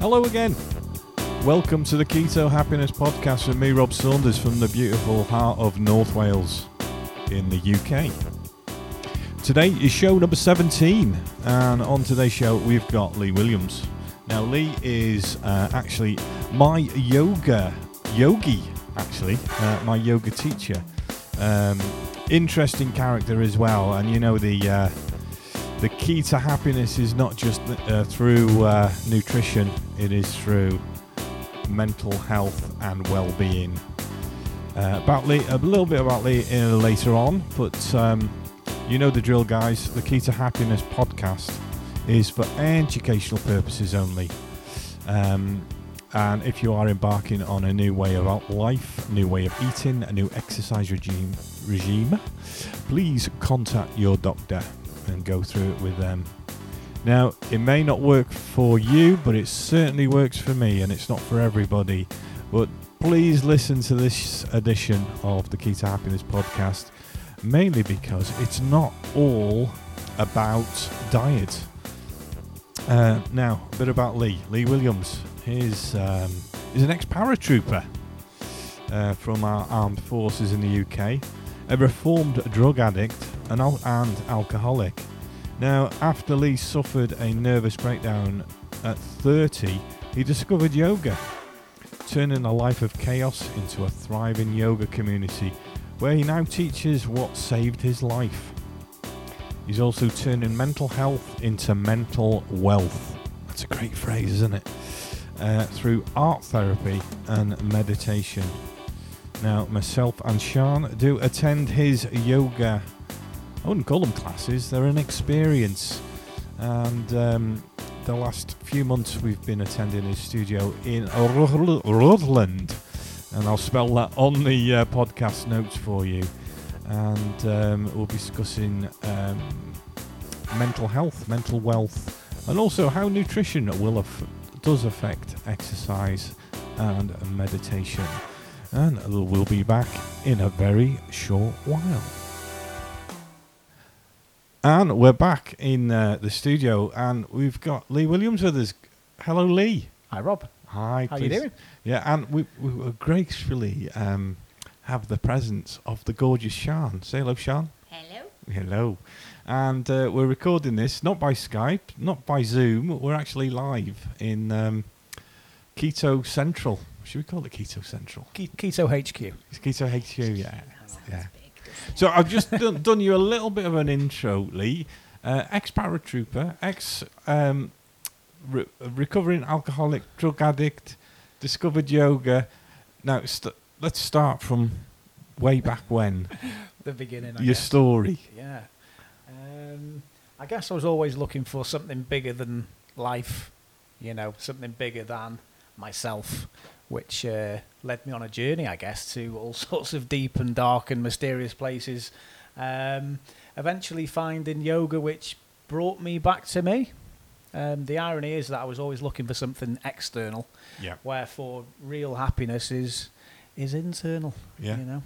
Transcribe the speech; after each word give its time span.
Hello 0.00 0.22
again. 0.22 0.54
Welcome 1.44 1.82
to 1.84 1.96
the 1.96 2.04
Keto 2.04 2.48
Happiness 2.48 2.92
Podcast 2.92 3.48
with 3.48 3.56
me, 3.56 3.72
Rob 3.72 3.92
Saunders, 3.92 4.38
from 4.38 4.60
the 4.60 4.68
beautiful 4.68 5.24
heart 5.24 5.58
of 5.58 5.80
North 5.80 6.14
Wales 6.14 6.66
in 7.32 7.50
the 7.50 7.56
UK. 7.58 8.12
Today 9.42 9.70
is 9.70 9.90
show 9.90 10.16
number 10.16 10.36
17, 10.36 11.16
and 11.46 11.82
on 11.82 12.04
today's 12.04 12.30
show, 12.30 12.58
we've 12.58 12.86
got 12.88 13.16
Lee 13.18 13.32
Williams. 13.32 13.84
Now, 14.28 14.42
Lee 14.42 14.72
is 14.84 15.36
uh, 15.42 15.68
actually 15.74 16.16
my 16.52 16.78
yoga 16.78 17.74
yogi, 18.14 18.62
actually, 18.96 19.36
uh, 19.58 19.80
my 19.84 19.96
yoga 19.96 20.30
teacher. 20.30 20.80
Um, 21.40 21.80
interesting 22.30 22.92
character 22.92 23.42
as 23.42 23.58
well, 23.58 23.94
and 23.94 24.08
you 24.08 24.20
know, 24.20 24.38
the 24.38 24.70
uh, 24.70 24.88
the 25.80 25.88
key 25.88 26.22
to 26.22 26.38
happiness 26.38 26.98
is 26.98 27.14
not 27.14 27.36
just 27.36 27.60
uh, 27.68 28.02
through 28.02 28.64
uh, 28.64 28.92
nutrition, 29.08 29.70
it 29.98 30.10
is 30.10 30.34
through 30.34 30.78
mental 31.68 32.12
health 32.12 32.74
and 32.82 33.06
well 33.08 33.30
being. 33.32 33.78
Uh, 34.74 35.00
about 35.02 35.26
Lee, 35.26 35.40
a 35.48 35.56
little 35.58 35.86
bit 35.86 36.00
about 36.00 36.24
Lee 36.24 36.44
uh, 36.52 36.76
later 36.76 37.14
on, 37.14 37.42
but 37.56 37.94
um, 37.94 38.28
you 38.88 38.98
know 38.98 39.10
the 39.10 39.20
drill, 39.20 39.44
guys. 39.44 39.92
The 39.94 40.02
Key 40.02 40.20
to 40.20 40.32
Happiness 40.32 40.82
podcast 40.82 41.56
is 42.08 42.28
for 42.28 42.44
educational 42.58 43.40
purposes 43.42 43.94
only. 43.94 44.28
Um, 45.06 45.64
and 46.14 46.42
if 46.42 46.62
you 46.62 46.72
are 46.72 46.88
embarking 46.88 47.42
on 47.42 47.64
a 47.64 47.72
new 47.72 47.94
way 47.94 48.16
of 48.16 48.50
life, 48.50 49.08
new 49.10 49.28
way 49.28 49.46
of 49.46 49.54
eating, 49.62 50.02
a 50.04 50.12
new 50.12 50.28
exercise 50.34 50.90
regime, 50.90 51.32
regime, 51.66 52.18
please 52.88 53.28
contact 53.40 53.96
your 53.96 54.16
doctor 54.16 54.60
and 55.08 55.24
go 55.24 55.42
through 55.42 55.72
it 55.72 55.80
with 55.80 55.96
them. 55.98 56.24
Now, 57.04 57.32
it 57.50 57.58
may 57.58 57.82
not 57.82 58.00
work 58.00 58.30
for 58.30 58.78
you, 58.78 59.18
but 59.24 59.34
it 59.34 59.48
certainly 59.48 60.06
works 60.06 60.36
for 60.38 60.54
me, 60.54 60.82
and 60.82 60.92
it's 60.92 61.08
not 61.08 61.20
for 61.20 61.40
everybody. 61.40 62.06
But 62.52 62.68
please 63.00 63.44
listen 63.44 63.80
to 63.82 63.94
this 63.94 64.44
edition 64.52 65.06
of 65.22 65.48
the 65.50 65.56
Key 65.56 65.74
to 65.76 65.86
Happiness 65.86 66.22
podcast, 66.22 66.90
mainly 67.42 67.82
because 67.82 68.38
it's 68.40 68.60
not 68.60 68.92
all 69.14 69.70
about 70.18 70.66
diet. 71.10 71.60
Uh, 72.88 73.20
now, 73.32 73.66
a 73.72 73.76
bit 73.76 73.88
about 73.88 74.16
Lee. 74.16 74.38
Lee 74.50 74.64
Williams. 74.64 75.20
He's, 75.44 75.94
um, 75.94 76.30
he's 76.72 76.82
an 76.82 76.90
ex 76.90 77.04
paratrooper 77.04 77.84
uh, 78.90 79.14
from 79.14 79.44
our 79.44 79.66
armed 79.70 80.02
forces 80.02 80.52
in 80.52 80.60
the 80.60 80.80
UK, 80.80 81.22
a 81.68 81.76
reformed 81.76 82.42
drug 82.52 82.78
addict, 82.78 83.14
an 83.50 83.60
al- 83.60 83.80
and 83.84 84.16
alcoholic. 84.28 85.00
Now, 85.60 85.90
after 86.00 86.36
Lee 86.36 86.56
suffered 86.56 87.12
a 87.12 87.32
nervous 87.34 87.76
breakdown 87.76 88.44
at 88.84 88.96
30, 88.98 89.80
he 90.14 90.22
discovered 90.24 90.72
yoga, 90.72 91.16
turning 92.08 92.44
a 92.44 92.52
life 92.52 92.82
of 92.82 92.92
chaos 92.98 93.48
into 93.56 93.84
a 93.84 93.90
thriving 93.90 94.52
yoga 94.54 94.86
community 94.86 95.52
where 95.98 96.14
he 96.14 96.22
now 96.22 96.44
teaches 96.44 97.08
what 97.08 97.36
saved 97.36 97.80
his 97.80 98.02
life. 98.02 98.52
He's 99.66 99.80
also 99.80 100.08
turning 100.08 100.56
mental 100.56 100.88
health 100.88 101.42
into 101.42 101.74
mental 101.74 102.44
wealth. 102.50 103.16
That's 103.48 103.64
a 103.64 103.66
great 103.66 103.94
phrase, 103.94 104.32
isn't 104.34 104.54
it? 104.54 104.68
Uh, 105.40 105.64
through 105.64 106.04
art 106.16 106.44
therapy 106.44 107.00
and 107.26 107.60
meditation. 107.72 108.44
Now, 109.42 109.66
myself 109.66 110.20
and 110.24 110.40
Sean 110.40 110.94
do 110.96 111.18
attend 111.18 111.68
his 111.68 112.08
yoga. 112.12 112.82
I 113.64 113.68
wouldn't 113.68 113.86
call 113.86 114.00
them 114.00 114.12
classes, 114.12 114.70
they're 114.70 114.84
an 114.84 114.98
experience. 114.98 116.00
And 116.58 117.12
um, 117.14 117.62
the 118.04 118.14
last 118.14 118.56
few 118.62 118.84
months 118.84 119.20
we've 119.20 119.44
been 119.44 119.60
attending 119.60 120.02
his 120.02 120.18
studio 120.18 120.74
in 120.84 121.06
Rhuddlan. 121.06 122.74
And 123.36 123.46
I'll 123.46 123.56
spell 123.56 123.88
that 123.94 124.12
on 124.16 124.44
the 124.44 124.74
uh, 124.76 124.84
podcast 124.86 125.46
notes 125.46 125.76
for 125.76 126.06
you. 126.06 126.24
And 126.86 127.46
um, 127.46 127.92
we'll 127.94 128.06
be 128.06 128.14
discussing 128.14 128.88
um, 129.02 129.74
mental 130.58 130.88
health, 130.88 131.28
mental 131.28 131.60
wealth, 131.60 132.48
and 132.48 132.58
also 132.58 132.88
how 132.88 133.08
nutrition 133.08 133.66
will 133.78 133.98
aff- 133.98 134.24
does 134.62 134.84
affect 134.86 135.36
exercise 135.46 136.34
and 136.78 137.12
meditation. 137.36 138.04
And 138.72 138.98
we'll 139.30 139.44
be 139.44 139.62
back 139.62 139.88
in 140.24 140.40
a 140.40 140.48
very 140.48 140.98
short 141.10 141.52
while. 141.66 142.17
And 144.64 144.98
we're 144.98 145.12
back 145.12 145.54
in 145.58 145.90
uh, 145.90 146.18
the 146.20 146.30
studio, 146.30 146.90
and 146.96 147.28
we've 147.28 147.60
got 147.60 147.88
Lee 147.90 148.06
Williams 148.06 148.42
with 148.42 148.56
us. 148.56 148.74
Hello, 149.20 149.44
Lee. 149.44 149.88
Hi, 150.08 150.20
Rob. 150.20 150.48
Hi. 150.66 151.06
How 151.10 151.16
you 151.16 151.28
doing? 151.28 151.52
Yeah, 151.84 152.02
and 152.04 152.28
we, 152.30 152.46
we 152.60 152.70
will 152.70 152.92
gracefully 152.92 153.88
um, 153.94 154.36
have 154.82 155.08
the 155.08 155.16
presence 155.16 155.78
of 155.86 156.04
the 156.04 156.12
gorgeous 156.12 156.52
Sean. 156.52 157.02
Say 157.02 157.18
hello, 157.18 157.34
Sean. 157.34 157.70
Hello. 157.88 158.22
Hello. 158.52 158.98
And 159.46 159.88
uh, 159.88 160.10
we're 160.12 160.26
recording 160.26 160.76
this 160.76 161.02
not 161.02 161.18
by 161.20 161.32
Skype, 161.34 161.96
not 161.96 162.26
by 162.26 162.42
Zoom. 162.42 163.00
We're 163.00 163.14
actually 163.14 163.50
live 163.50 164.08
in 164.18 164.50
um, 164.52 164.84
Keto 165.76 166.26
Central. 166.26 166.80
Should 167.04 167.18
we 167.18 167.22
call 167.24 167.44
it 167.46 167.52
Keto 167.52 167.82
Central? 167.84 168.26
Ke- 168.34 168.50
Keto 168.56 168.88
HQ. 168.88 169.34
It's 169.50 169.58
Keto 169.60 169.88
HQ, 169.88 170.18
yeah. 170.36 170.50
That 170.50 170.90
sounds 170.90 170.98
Yeah. 171.08 171.26
Big. 171.86 171.94
doesn't 171.94 171.94
it? 171.94 171.98
So 171.98 172.08
I've 172.08 172.28
just 172.28 172.50
done, 172.50 172.82
done 172.82 173.00
you 173.00 173.14
a 173.14 173.18
little 173.18 173.50
bit 173.50 173.64
of 173.66 173.74
an 173.74 173.88
intro, 173.88 174.48
Lee. 174.52 174.86
Uh, 175.24 175.44
ex 175.50 175.70
paratrooper, 175.70 176.56
ex 176.62 177.02
um, 177.26 177.72
re- 178.48 178.66
recovering 178.80 179.42
alcoholic, 179.44 180.02
drug 180.16 180.40
addict, 180.40 180.96
discovered 181.40 181.90
yoga. 181.90 182.46
Now 183.02 183.24
st- 183.24 183.54
let's 183.80 183.98
start 183.98 184.40
from 184.42 184.70
way 185.38 185.60
back 185.60 185.82
when. 185.88 186.28
The 186.84 186.92
beginning. 186.94 187.36
I 187.36 187.40
your 187.40 187.48
guess. 187.54 187.62
story. 187.62 188.18
Yeah. 188.34 188.60
Um, 189.28 190.02
I 190.38 190.46
guess 190.46 190.70
I 190.70 190.74
was 190.74 190.86
always 190.86 191.18
looking 191.18 191.44
for 191.44 191.62
something 191.64 192.02
bigger 192.02 192.32
than 192.32 192.66
life. 192.96 193.50
You 194.00 194.14
know, 194.14 194.32
something 194.38 194.70
bigger 194.78 195.04
than 195.04 195.38
myself, 195.76 196.46
which 196.88 197.24
uh, 197.24 197.58
led 197.82 198.04
me 198.06 198.12
on 198.12 198.22
a 198.22 198.28
journey, 198.28 198.66
I 198.66 198.76
guess, 198.76 199.12
to 199.14 199.36
all 199.38 199.52
sorts 199.70 199.92
of 199.94 200.08
deep 200.08 200.36
and 200.36 200.54
dark 200.54 200.90
and 200.90 201.02
mysterious 201.02 201.54
places. 201.54 202.10
Um, 202.56 203.20
eventually 203.56 204.06
finding 204.06 204.60
yoga, 204.62 205.00
which 205.00 205.36
brought 205.68 206.00
me 206.00 206.18
back 206.18 206.46
to 206.46 206.62
me. 206.62 206.92
Um, 207.54 207.86
the 207.86 207.98
irony 207.98 208.32
is 208.34 208.48
that 208.48 208.60
I 208.60 208.64
was 208.64 208.78
always 208.78 209.00
looking 209.00 209.26
for 209.26 209.34
something 209.34 209.78
external, 209.84 210.46
Yeah. 210.82 210.96
wherefore 211.02 211.64
real 211.82 212.16
happiness 212.16 212.70
is 212.70 213.10
is 213.56 213.74
internal. 213.74 214.34
Yeah. 214.58 214.76
You 214.76 214.84
know. 214.84 215.02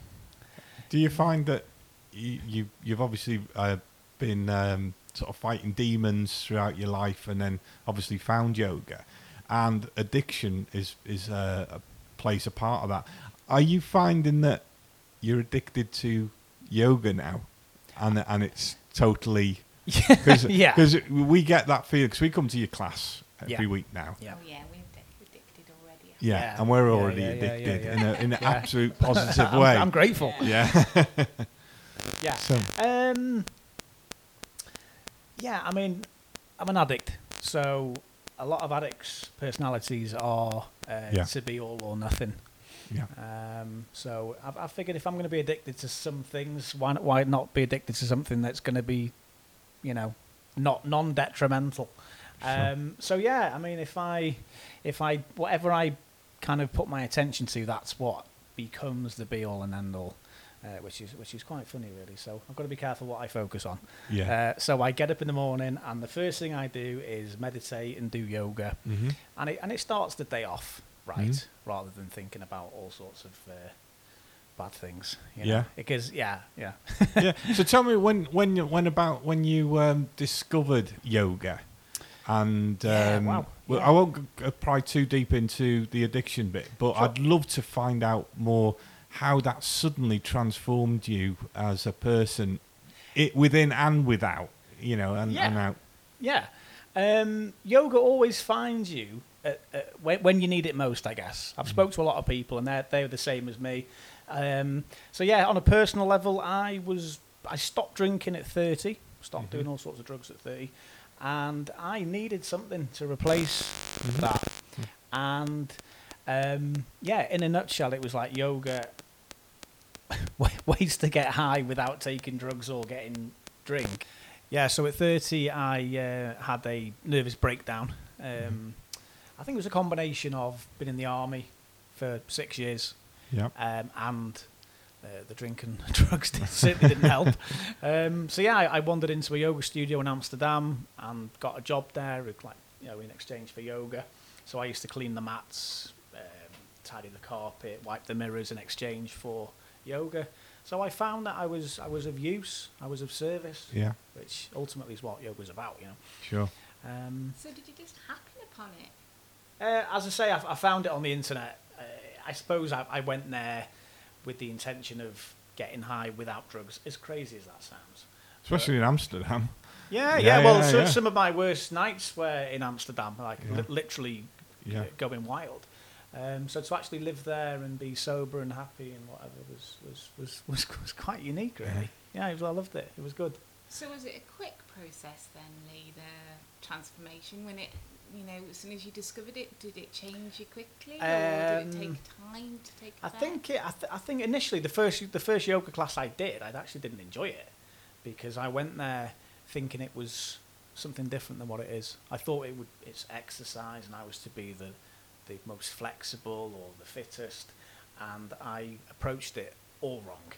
Do 0.90 0.98
you 0.98 1.08
find 1.08 1.46
that 1.46 1.64
you, 2.12 2.40
you 2.46 2.68
you've 2.82 3.00
obviously 3.00 3.40
uh, 3.54 3.76
been 4.18 4.48
um, 4.50 4.94
sort 5.14 5.30
of 5.30 5.36
fighting 5.36 5.72
demons 5.72 6.44
throughout 6.44 6.76
your 6.78 6.88
life, 6.88 7.28
and 7.28 7.40
then 7.40 7.60
obviously 7.86 8.18
found 8.18 8.58
yoga, 8.58 9.04
and 9.52 9.90
addiction 9.96 10.66
is 10.72 10.96
is 11.04 11.28
uh, 11.28 11.66
a, 11.70 11.80
plays 12.16 12.46
a 12.46 12.50
part 12.50 12.82
of 12.82 12.88
that. 12.88 13.06
Are 13.48 13.60
you 13.60 13.80
finding 13.80 14.40
that 14.40 14.62
you're 15.20 15.40
addicted 15.40 15.92
to 15.92 16.30
yoga 16.70 17.12
now, 17.12 17.42
and 18.00 18.24
and 18.26 18.42
it's 18.42 18.76
totally 18.94 19.60
because 19.84 20.44
Yeah. 20.46 20.74
we 21.10 21.42
get 21.42 21.66
that 21.66 21.86
feeling 21.86 22.06
because 22.06 22.20
we 22.22 22.30
come 22.30 22.48
to 22.48 22.58
your 22.58 22.68
class 22.68 23.22
every 23.40 23.52
Yeah. 23.66 23.66
week 23.66 23.86
now. 23.92 24.16
Yeah. 24.20 24.34
Oh 24.36 24.46
yeah, 24.48 24.62
we're 24.70 24.78
addic- 24.78 25.28
addicted 25.28 25.66
already. 25.82 26.14
Yeah, 26.20 26.38
Yeah. 26.40 26.56
and 26.60 26.68
we're 26.70 26.90
already 26.90 27.20
yeah, 27.22 27.28
yeah, 27.28 27.34
addicted 27.44 27.84
yeah, 27.84 27.92
in 27.92 28.02
a 28.02 28.12
in 28.24 28.32
an 28.32 28.38
Yeah. 28.40 28.50
absolute 28.50 28.98
positive 29.06 29.48
I'm, 29.52 29.60
way. 29.60 29.76
I'm 29.76 29.90
grateful. 29.90 30.32
Yeah. 30.40 30.68
Yeah. 32.22 32.34
so 32.36 32.58
Um. 32.78 33.44
Yeah, 35.38 35.60
I 35.64 35.72
mean, 35.74 36.04
I'm 36.58 36.68
an 36.68 36.76
addict, 36.76 37.18
so 37.40 37.94
a 38.38 38.46
lot 38.46 38.62
of 38.62 38.72
addicts' 38.72 39.26
personalities 39.38 40.14
are 40.14 40.66
uh, 40.88 41.00
Yeah. 41.12 41.24
to 41.24 41.42
be 41.42 41.60
all 41.60 41.78
or 41.82 41.96
nothing. 41.96 42.32
yeah. 42.90 43.06
Um, 43.60 43.86
so 43.92 44.36
I've, 44.44 44.56
I 44.56 44.66
figured 44.66 44.96
if 44.96 45.06
I'm 45.06 45.14
going 45.14 45.24
to 45.24 45.28
be 45.30 45.40
addicted 45.40 45.78
to 45.78 45.88
some 45.88 46.22
things, 46.24 46.74
why 46.74 46.92
not, 46.94 47.02
why 47.04 47.24
not 47.24 47.54
be 47.54 47.62
addicted 47.62 47.94
to 47.96 48.04
something 48.06 48.42
that's 48.42 48.60
going 48.60 48.74
to 48.76 48.82
be, 48.82 49.12
you 49.82 49.94
know, 49.94 50.14
not 50.56 50.86
non 50.86 51.14
detrimental. 51.14 51.88
Sure. 52.42 52.50
Um, 52.72 52.96
so 52.98 53.14
yeah, 53.16 53.52
I 53.54 53.58
mean, 53.58 53.78
if 53.78 53.96
I, 53.96 54.36
if 54.84 55.00
I, 55.00 55.18
whatever 55.36 55.70
I 55.72 55.96
kind 56.40 56.60
of 56.60 56.72
put 56.72 56.88
my 56.88 57.02
attention 57.04 57.46
to, 57.46 57.64
that's 57.64 57.98
what 58.00 58.26
becomes 58.56 59.14
the 59.14 59.24
be 59.24 59.44
all 59.44 59.62
and 59.62 59.74
end 59.74 59.94
all, 59.96 60.14
uh, 60.64 60.68
which 60.80 61.00
is 61.00 61.14
which 61.16 61.34
is 61.34 61.42
quite 61.42 61.66
funny 61.66 61.88
really. 61.98 62.16
So 62.16 62.40
I've 62.48 62.56
got 62.56 62.62
to 62.64 62.68
be 62.68 62.76
careful 62.76 63.06
what 63.08 63.20
I 63.20 63.28
focus 63.28 63.66
on. 63.66 63.78
Yeah. 64.10 64.52
Uh, 64.56 64.60
so 64.60 64.80
I 64.82 64.90
get 64.92 65.10
up 65.10 65.20
in 65.22 65.26
the 65.26 65.32
morning, 65.32 65.78
and 65.84 66.02
the 66.02 66.08
first 66.08 66.38
thing 66.38 66.54
I 66.54 66.66
do 66.68 67.00
is 67.06 67.38
meditate 67.38 67.98
and 67.98 68.10
do 68.10 68.18
yoga, 68.18 68.76
hmm 68.84 69.10
and 69.36 69.50
it 69.50 69.58
and 69.62 69.72
it 69.72 69.80
starts 69.80 70.14
the 70.14 70.24
day 70.24 70.44
off 70.44 70.80
right, 71.06 71.18
Mhm. 71.30 71.44
rather 71.64 71.90
than 71.96 72.06
thinking 72.06 72.42
about 72.42 72.70
all 72.76 72.90
sorts 72.90 73.24
of 73.24 73.32
uh, 73.48 73.52
bad 74.56 74.72
things. 74.72 75.16
You 75.36 75.44
Yeah. 75.44 75.64
because 75.76 76.12
yeah, 76.12 76.40
yeah. 76.56 76.72
yeah. 77.16 77.32
So 77.54 77.62
tell 77.64 77.82
me 77.82 77.96
when 77.96 78.26
when 78.26 78.56
you- 78.56 78.66
when 78.66 78.86
about 78.86 79.24
when 79.24 79.44
you 79.44 79.78
um, 79.78 80.08
discovered 80.16 80.92
yoga. 81.02 81.60
And 82.28 82.82
Yeah, 82.84 83.16
um, 83.16 83.24
wow, 83.24 83.46
well, 83.66 83.80
yeah. 83.80 83.86
I 83.88 83.90
won't 83.90 84.60
pry 84.60 84.78
too 84.80 85.04
deep 85.06 85.32
into 85.32 85.86
the 85.86 86.04
addiction 86.04 86.50
bit, 86.50 86.70
but 86.78 86.94
Sure. 86.94 87.02
I'd 87.04 87.18
love 87.18 87.46
to 87.48 87.62
find 87.62 88.04
out 88.04 88.28
more 88.36 88.76
how 89.12 89.40
that 89.40 89.62
suddenly 89.62 90.18
transformed 90.18 91.06
you 91.08 91.36
as 91.54 91.86
a 91.86 91.92
person, 91.92 92.58
it 93.14 93.36
within 93.36 93.70
and 93.72 94.06
without, 94.06 94.48
you 94.80 94.96
know, 94.96 95.14
and, 95.14 95.32
Yeah. 95.32 95.46
and 95.46 95.58
out. 95.58 95.76
Yeah. 96.20 96.46
Um, 96.96 97.52
yoga 97.64 97.98
always 97.98 98.40
finds 98.40 98.92
you 98.92 99.22
at, 99.44 99.60
at, 99.72 99.92
when, 100.02 100.20
when 100.22 100.40
you 100.40 100.48
need 100.48 100.66
it 100.66 100.74
most, 100.74 101.06
I 101.06 101.14
guess. 101.14 101.52
I've 101.58 101.68
spoke 101.68 101.92
to 101.92 102.02
a 102.02 102.04
lot 102.04 102.16
of 102.16 102.26
people, 102.26 102.58
and 102.58 102.66
they're, 102.66 102.86
they're 102.90 103.08
the 103.08 103.18
same 103.18 103.48
as 103.48 103.58
me. 103.58 103.86
Um, 104.28 104.84
so, 105.10 105.24
yeah, 105.24 105.46
on 105.46 105.56
a 105.56 105.60
personal 105.62 106.06
level, 106.06 106.40
I 106.40 106.80
was 106.84 107.18
I 107.46 107.56
stopped 107.56 107.94
drinking 107.96 108.36
at 108.36 108.46
30, 108.46 108.98
stopped 109.20 109.50
doing 109.50 109.66
all 109.66 109.78
sorts 109.78 109.98
of 109.98 110.06
drugs 110.06 110.30
at 110.30 110.38
30, 110.40 110.70
and 111.20 111.70
I 111.78 112.04
needed 112.04 112.44
something 112.44 112.88
to 112.94 113.06
replace 113.10 113.68
that. 114.20 114.48
And, 115.12 115.72
um, 116.26 116.86
yeah, 117.02 117.26
in 117.30 117.42
a 117.42 117.48
nutshell, 117.48 117.92
it 117.92 118.02
was 118.02 118.14
like 118.14 118.36
yoga 118.36 118.86
ways 120.66 120.96
to 120.98 121.08
get 121.08 121.28
high 121.28 121.62
without 121.62 122.00
taking 122.00 122.36
drugs 122.36 122.68
or 122.70 122.82
getting 122.84 123.32
drink. 123.64 124.06
Yeah, 124.50 124.66
so 124.66 124.84
at 124.86 124.94
30, 124.94 125.50
I 125.50 125.78
uh, 126.38 126.42
had 126.42 126.66
a 126.66 126.92
nervous 127.04 127.34
breakdown. 127.34 127.94
Um, 128.22 128.74
I 129.38 129.44
think 129.44 129.56
it 129.56 129.60
was 129.60 129.66
a 129.66 129.70
combination 129.70 130.34
of 130.34 130.66
being 130.78 130.88
in 130.90 130.96
the 130.96 131.06
army 131.06 131.46
for 131.94 132.20
six 132.28 132.58
years 132.58 132.94
Yeah. 133.32 133.46
um, 133.58 133.90
and 133.96 134.42
uh, 135.02 135.08
the 135.26 135.34
drink 135.34 135.62
and 135.62 135.78
drugs 135.92 136.30
did, 136.30 136.46
certainly 136.48 136.94
didn't 136.94 137.08
help. 137.08 137.28
Um, 137.82 138.28
so 138.28 138.42
yeah, 138.42 138.56
I, 138.56 138.64
I 138.76 138.80
wandered 138.80 139.10
into 139.10 139.34
a 139.34 139.38
yoga 139.38 139.60
studio 139.62 139.98
in 140.00 140.06
Amsterdam 140.06 140.86
and 141.00 141.30
got 141.40 141.58
a 141.58 141.60
job 141.60 141.92
there, 141.94 142.24
like 142.44 142.54
you 142.80 142.86
know, 142.88 143.00
in 143.00 143.10
exchange 143.10 143.50
for 143.50 143.60
yoga. 143.60 144.04
So 144.44 144.60
I 144.60 144.66
used 144.66 144.82
to 144.82 144.88
clean 144.88 145.14
the 145.16 145.20
mats, 145.20 145.92
um, 146.14 146.20
tidy 146.84 147.08
the 147.08 147.18
carpet, 147.18 147.80
wipe 147.84 148.04
the 148.06 148.14
mirrors 148.14 148.52
in 148.52 148.58
exchange 148.58 149.10
for 149.12 149.50
yoga. 149.84 150.26
So 150.64 150.80
I 150.80 150.90
found 150.90 151.26
that 151.26 151.36
I 151.36 151.46
was 151.46 151.78
I 151.78 151.88
was 151.88 152.06
of 152.06 152.18
use, 152.18 152.68
I 152.80 152.86
was 152.86 153.02
of 153.02 153.10
service, 153.12 153.68
Yeah. 153.72 153.92
which 154.14 154.48
ultimately 154.54 154.94
is 154.94 155.02
what 155.02 155.22
yoga's 155.22 155.50
about, 155.50 155.76
you 155.80 155.86
know. 155.86 155.96
Sure. 156.22 156.48
Um, 156.84 157.34
So 157.36 157.48
did 157.50 157.66
you 157.66 157.74
just 157.76 157.96
happen 158.08 158.42
upon 158.52 158.68
it? 158.80 158.90
uh, 159.64 159.84
as 159.96 160.06
I 160.06 160.10
say, 160.10 160.30
I, 160.32 160.38
I 160.52 160.54
found 160.54 160.86
it 160.86 160.92
on 160.92 161.02
the 161.02 161.12
internet. 161.12 161.58
Uh, 161.78 161.82
I 162.26 162.32
suppose 162.32 162.72
I, 162.72 162.86
I 162.90 163.00
went 163.00 163.30
there 163.30 163.66
with 164.24 164.38
the 164.38 164.50
intention 164.50 165.00
of 165.00 165.34
getting 165.56 165.82
high 165.82 166.10
without 166.16 166.48
drugs. 166.48 166.80
As 166.86 166.96
crazy 166.96 167.36
as 167.36 167.44
that 167.46 167.62
sounds. 167.62 168.06
Especially 168.44 168.76
in 168.76 168.82
Amsterdam. 168.82 169.48
Yeah, 169.90 170.16
Yeah, 170.16 170.38
yeah. 170.38 170.44
well, 170.44 170.56
yeah, 170.60 170.70
so, 170.70 170.78
yeah. 170.78 170.86
some 170.86 171.06
of 171.06 171.12
my 171.14 171.30
worst 171.30 171.70
nights 171.72 172.16
were 172.16 172.44
in 172.52 172.62
Amsterdam, 172.62 173.14
like 173.18 173.40
Yeah. 173.48 173.56
li- 173.58 173.64
literally 173.68 174.24
Yeah. 174.64 174.80
uh, 174.82 174.84
going 174.96 175.24
wild. 175.24 175.66
Um, 176.14 176.48
so 176.48 176.60
to 176.60 176.74
actually 176.74 176.98
live 176.98 177.24
there 177.24 177.56
and 177.62 177.78
be 177.78 177.94
sober 177.94 178.42
and 178.42 178.52
happy 178.52 178.92
and 178.92 179.08
whatever 179.08 179.32
was 179.50 179.76
was 179.88 180.10
was, 180.18 180.42
was, 180.46 180.66
was 180.82 180.92
quite 180.92 181.22
unique, 181.22 181.58
really. 181.58 181.88
Yeah, 182.14 182.28
it 182.28 182.34
was, 182.34 182.42
I 182.42 182.50
loved 182.50 182.74
it. 182.76 182.90
It 182.98 183.02
was 183.02 183.12
good. 183.14 183.38
So 183.68 183.88
was 183.88 184.04
it 184.04 184.16
a 184.16 184.32
quick 184.36 184.58
process 184.68 185.28
then, 185.34 185.44
Lee, 185.72 185.94
the 185.96 186.66
transformation? 186.66 187.46
When 187.46 187.58
it, 187.58 187.70
you 188.14 188.24
know, 188.24 188.44
as 188.50 188.58
soon 188.58 188.72
as 188.72 188.84
you 188.84 188.92
discovered 188.92 189.38
it, 189.38 189.58
did 189.58 189.78
it 189.78 189.90
change 189.94 190.38
you 190.38 190.44
quickly, 190.44 190.96
or 190.96 190.98
did 190.98 191.68
it 191.68 191.74
Um, 191.74 191.80
take 191.80 192.00
time 192.30 192.60
to 192.62 192.76
take 192.76 192.92
I 193.02 193.06
effect? 193.06 193.22
think 193.22 193.48
it, 193.50 193.66
I, 193.66 193.70
th- 193.70 193.90
I 193.92 193.96
think 193.98 194.20
initially 194.20 194.60
the 194.60 194.68
first 194.68 195.10
the 195.12 195.20
first 195.20 195.46
yoga 195.46 195.70
class 195.70 195.96
I 195.96 196.08
did, 196.08 196.42
I 196.42 196.50
actually 196.50 196.82
didn't 196.82 197.00
enjoy 197.00 197.28
it 197.28 197.48
because 198.04 198.36
I 198.36 198.48
went 198.48 198.76
there 198.76 199.12
thinking 199.46 199.80
it 199.80 199.92
was 199.94 200.38
something 200.74 201.06
different 201.06 201.38
than 201.38 201.48
what 201.48 201.60
it 201.60 201.70
is. 201.70 201.96
I 202.10 202.18
thought 202.18 202.46
it 202.46 202.56
would 202.58 202.66
it's 202.84 203.06
exercise 203.08 203.86
and 203.86 203.94
I 203.94 204.04
was 204.04 204.18
to 204.18 204.28
be 204.28 204.52
the 204.52 204.70
the 205.26 205.38
most 205.46 205.70
flexible 205.70 206.52
or 206.56 206.70
the 206.78 206.84
fittest, 206.86 207.52
and 208.00 208.32
I 208.40 208.78
approached 208.90 209.36
it 209.36 209.54
all 209.80 210.02
wrong. 210.06 210.32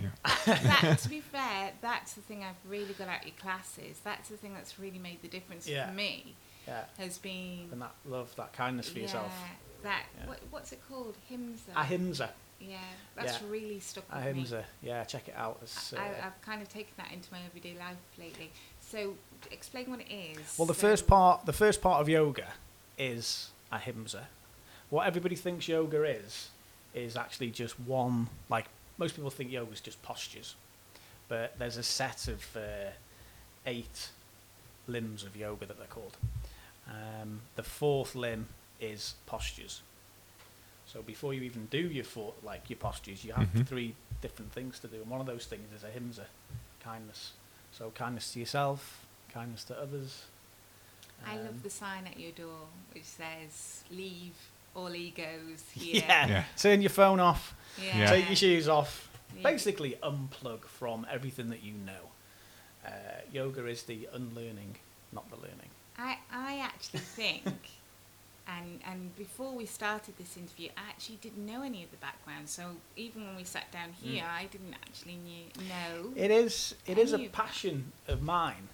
Yeah. 0.00 0.08
that, 0.46 0.98
to 1.02 1.08
be 1.08 1.20
fair, 1.20 1.72
that's 1.80 2.12
the 2.12 2.20
thing 2.20 2.44
I've 2.44 2.70
really 2.70 2.92
got 2.94 3.08
out 3.08 3.20
of 3.22 3.26
your 3.26 3.36
classes. 3.40 4.00
That's 4.04 4.28
the 4.28 4.36
thing 4.36 4.54
that's 4.54 4.78
really 4.78 4.98
made 4.98 5.22
the 5.22 5.28
difference 5.28 5.68
Yeah. 5.68 5.88
for 5.88 5.94
me. 5.94 6.34
Yeah, 6.66 6.84
Has 6.98 7.18
been 7.18 7.68
and 7.72 7.80
that 7.82 7.94
love, 8.04 8.34
that 8.36 8.52
kindness 8.52 8.88
for 8.90 8.98
yourself. 8.98 9.32
That 9.82 10.04
Yeah. 10.18 10.26
what, 10.26 10.38
what's 10.50 10.72
it 10.72 10.80
called? 10.88 11.16
Himsa. 11.30 11.70
Ahimsa, 11.74 12.30
Yeah, 12.60 12.76
that's 13.16 13.40
Yeah. 13.40 13.48
really 13.48 13.80
stuck 13.80 14.04
with 14.12 14.22
me. 14.22 14.30
ahimsa. 14.30 14.64
Yeah, 14.82 15.02
check 15.04 15.28
it 15.28 15.34
out. 15.36 15.58
It's, 15.62 15.92
uh, 15.94 15.96
I, 15.98 16.26
I've 16.26 16.40
kind 16.42 16.60
of 16.60 16.68
taken 16.68 16.92
that 16.98 17.10
into 17.10 17.32
my 17.32 17.38
everyday 17.46 17.74
life 17.78 17.96
lately. 18.18 18.50
So, 18.80 19.14
explain 19.50 19.90
what 19.90 20.00
it 20.00 20.12
is. 20.12 20.56
Well, 20.58 20.66
the 20.66 20.74
So- 20.74 20.80
first 20.80 21.06
part, 21.06 21.46
the 21.46 21.52
first 21.52 21.80
part 21.80 22.00
of 22.02 22.08
yoga 22.08 22.48
is 22.98 23.50
ahimsa. 23.72 24.28
What 24.90 25.06
everybody 25.06 25.36
thinks 25.36 25.68
yoga 25.68 26.02
is, 26.04 26.48
is 26.94 27.16
actually 27.16 27.50
just 27.50 27.78
one. 27.80 28.28
Like 28.48 28.66
most 28.96 29.14
people 29.16 29.30
think 29.30 29.50
yoga 29.52 29.72
is 29.72 29.80
just 29.80 30.02
postures, 30.02 30.54
but 31.28 31.58
there's 31.58 31.76
a 31.76 31.82
set 31.82 32.28
of 32.28 32.44
uh, 32.56 32.90
eight 33.66 34.08
limbs 34.86 35.24
of 35.24 35.36
yoga 35.36 35.66
that 35.66 35.78
they're 35.78 35.86
called. 35.86 36.16
Um, 36.88 37.40
the 37.56 37.62
fourth 37.62 38.14
limb 38.14 38.46
is 38.80 39.14
postures. 39.26 39.82
So 40.86 41.02
before 41.02 41.34
you 41.34 41.42
even 41.42 41.66
do 41.66 41.78
your 41.80 42.04
four, 42.04 42.32
like 42.42 42.70
your 42.70 42.78
postures, 42.78 43.22
you 43.24 43.34
have 43.34 43.52
Mhm. 43.52 43.66
three 43.66 43.94
different 44.22 44.52
things 44.52 44.78
to 44.80 44.88
do, 44.88 44.96
and 45.02 45.10
one 45.10 45.20
of 45.20 45.26
those 45.26 45.44
things 45.44 45.70
is 45.72 45.84
ahimsa, 45.84 46.26
kindness. 46.80 47.32
So 47.72 47.90
kindness 47.90 48.32
to 48.32 48.40
yourself, 48.40 49.04
kindness 49.28 49.64
to 49.64 49.78
others. 49.78 50.22
I 51.26 51.36
um, 51.36 51.44
love 51.44 51.62
the 51.62 51.70
sign 51.70 52.06
at 52.06 52.18
your 52.18 52.32
door 52.32 52.66
which 52.94 53.04
says 53.04 53.84
"Leave 53.90 54.34
all 54.74 54.94
egos 54.94 55.64
here." 55.72 56.02
Yeah. 56.06 56.26
Yeah. 56.28 56.44
Turn 56.56 56.80
your 56.82 56.90
phone 56.90 57.20
off. 57.20 57.54
Yeah. 57.82 57.98
Yeah. 57.98 58.10
Take 58.10 58.26
your 58.28 58.36
shoes 58.36 58.68
off. 58.68 59.10
Yeah. 59.36 59.42
Basically, 59.42 59.96
unplug 60.02 60.64
from 60.64 61.06
everything 61.10 61.50
that 61.50 61.62
you 61.62 61.74
know. 61.74 62.10
Uh, 62.86 62.90
yoga 63.32 63.66
is 63.66 63.82
the 63.82 64.08
unlearning, 64.14 64.76
not 65.12 65.28
the 65.30 65.36
learning. 65.36 65.68
I, 65.98 66.16
I 66.32 66.58
actually 66.60 67.00
think, 67.16 67.44
and 68.46 68.80
and 68.90 69.14
before 69.16 69.52
we 69.52 69.66
started 69.66 70.16
this 70.16 70.36
interview, 70.36 70.70
I 70.76 70.88
actually 70.88 71.16
didn't 71.20 71.44
know 71.44 71.62
any 71.62 71.84
of 71.84 71.90
the 71.90 71.98
background. 71.98 72.48
So 72.48 72.62
even 72.96 73.26
when 73.26 73.36
we 73.36 73.44
sat 73.44 73.70
down 73.72 73.90
here, 74.02 74.24
I 74.24 74.46
didn't 74.46 74.74
actually 74.74 75.16
knew, 75.16 75.44
know. 75.68 76.08
Mm. 76.10 76.16
It 76.16 76.30
is. 76.30 76.74
It 76.86 76.96
is 76.98 77.12
a 77.12 77.16
Any 77.16 77.26
of 77.26 77.32
that. 77.32 77.44
passion 77.46 77.92
of 78.06 78.22
mine 78.22 78.68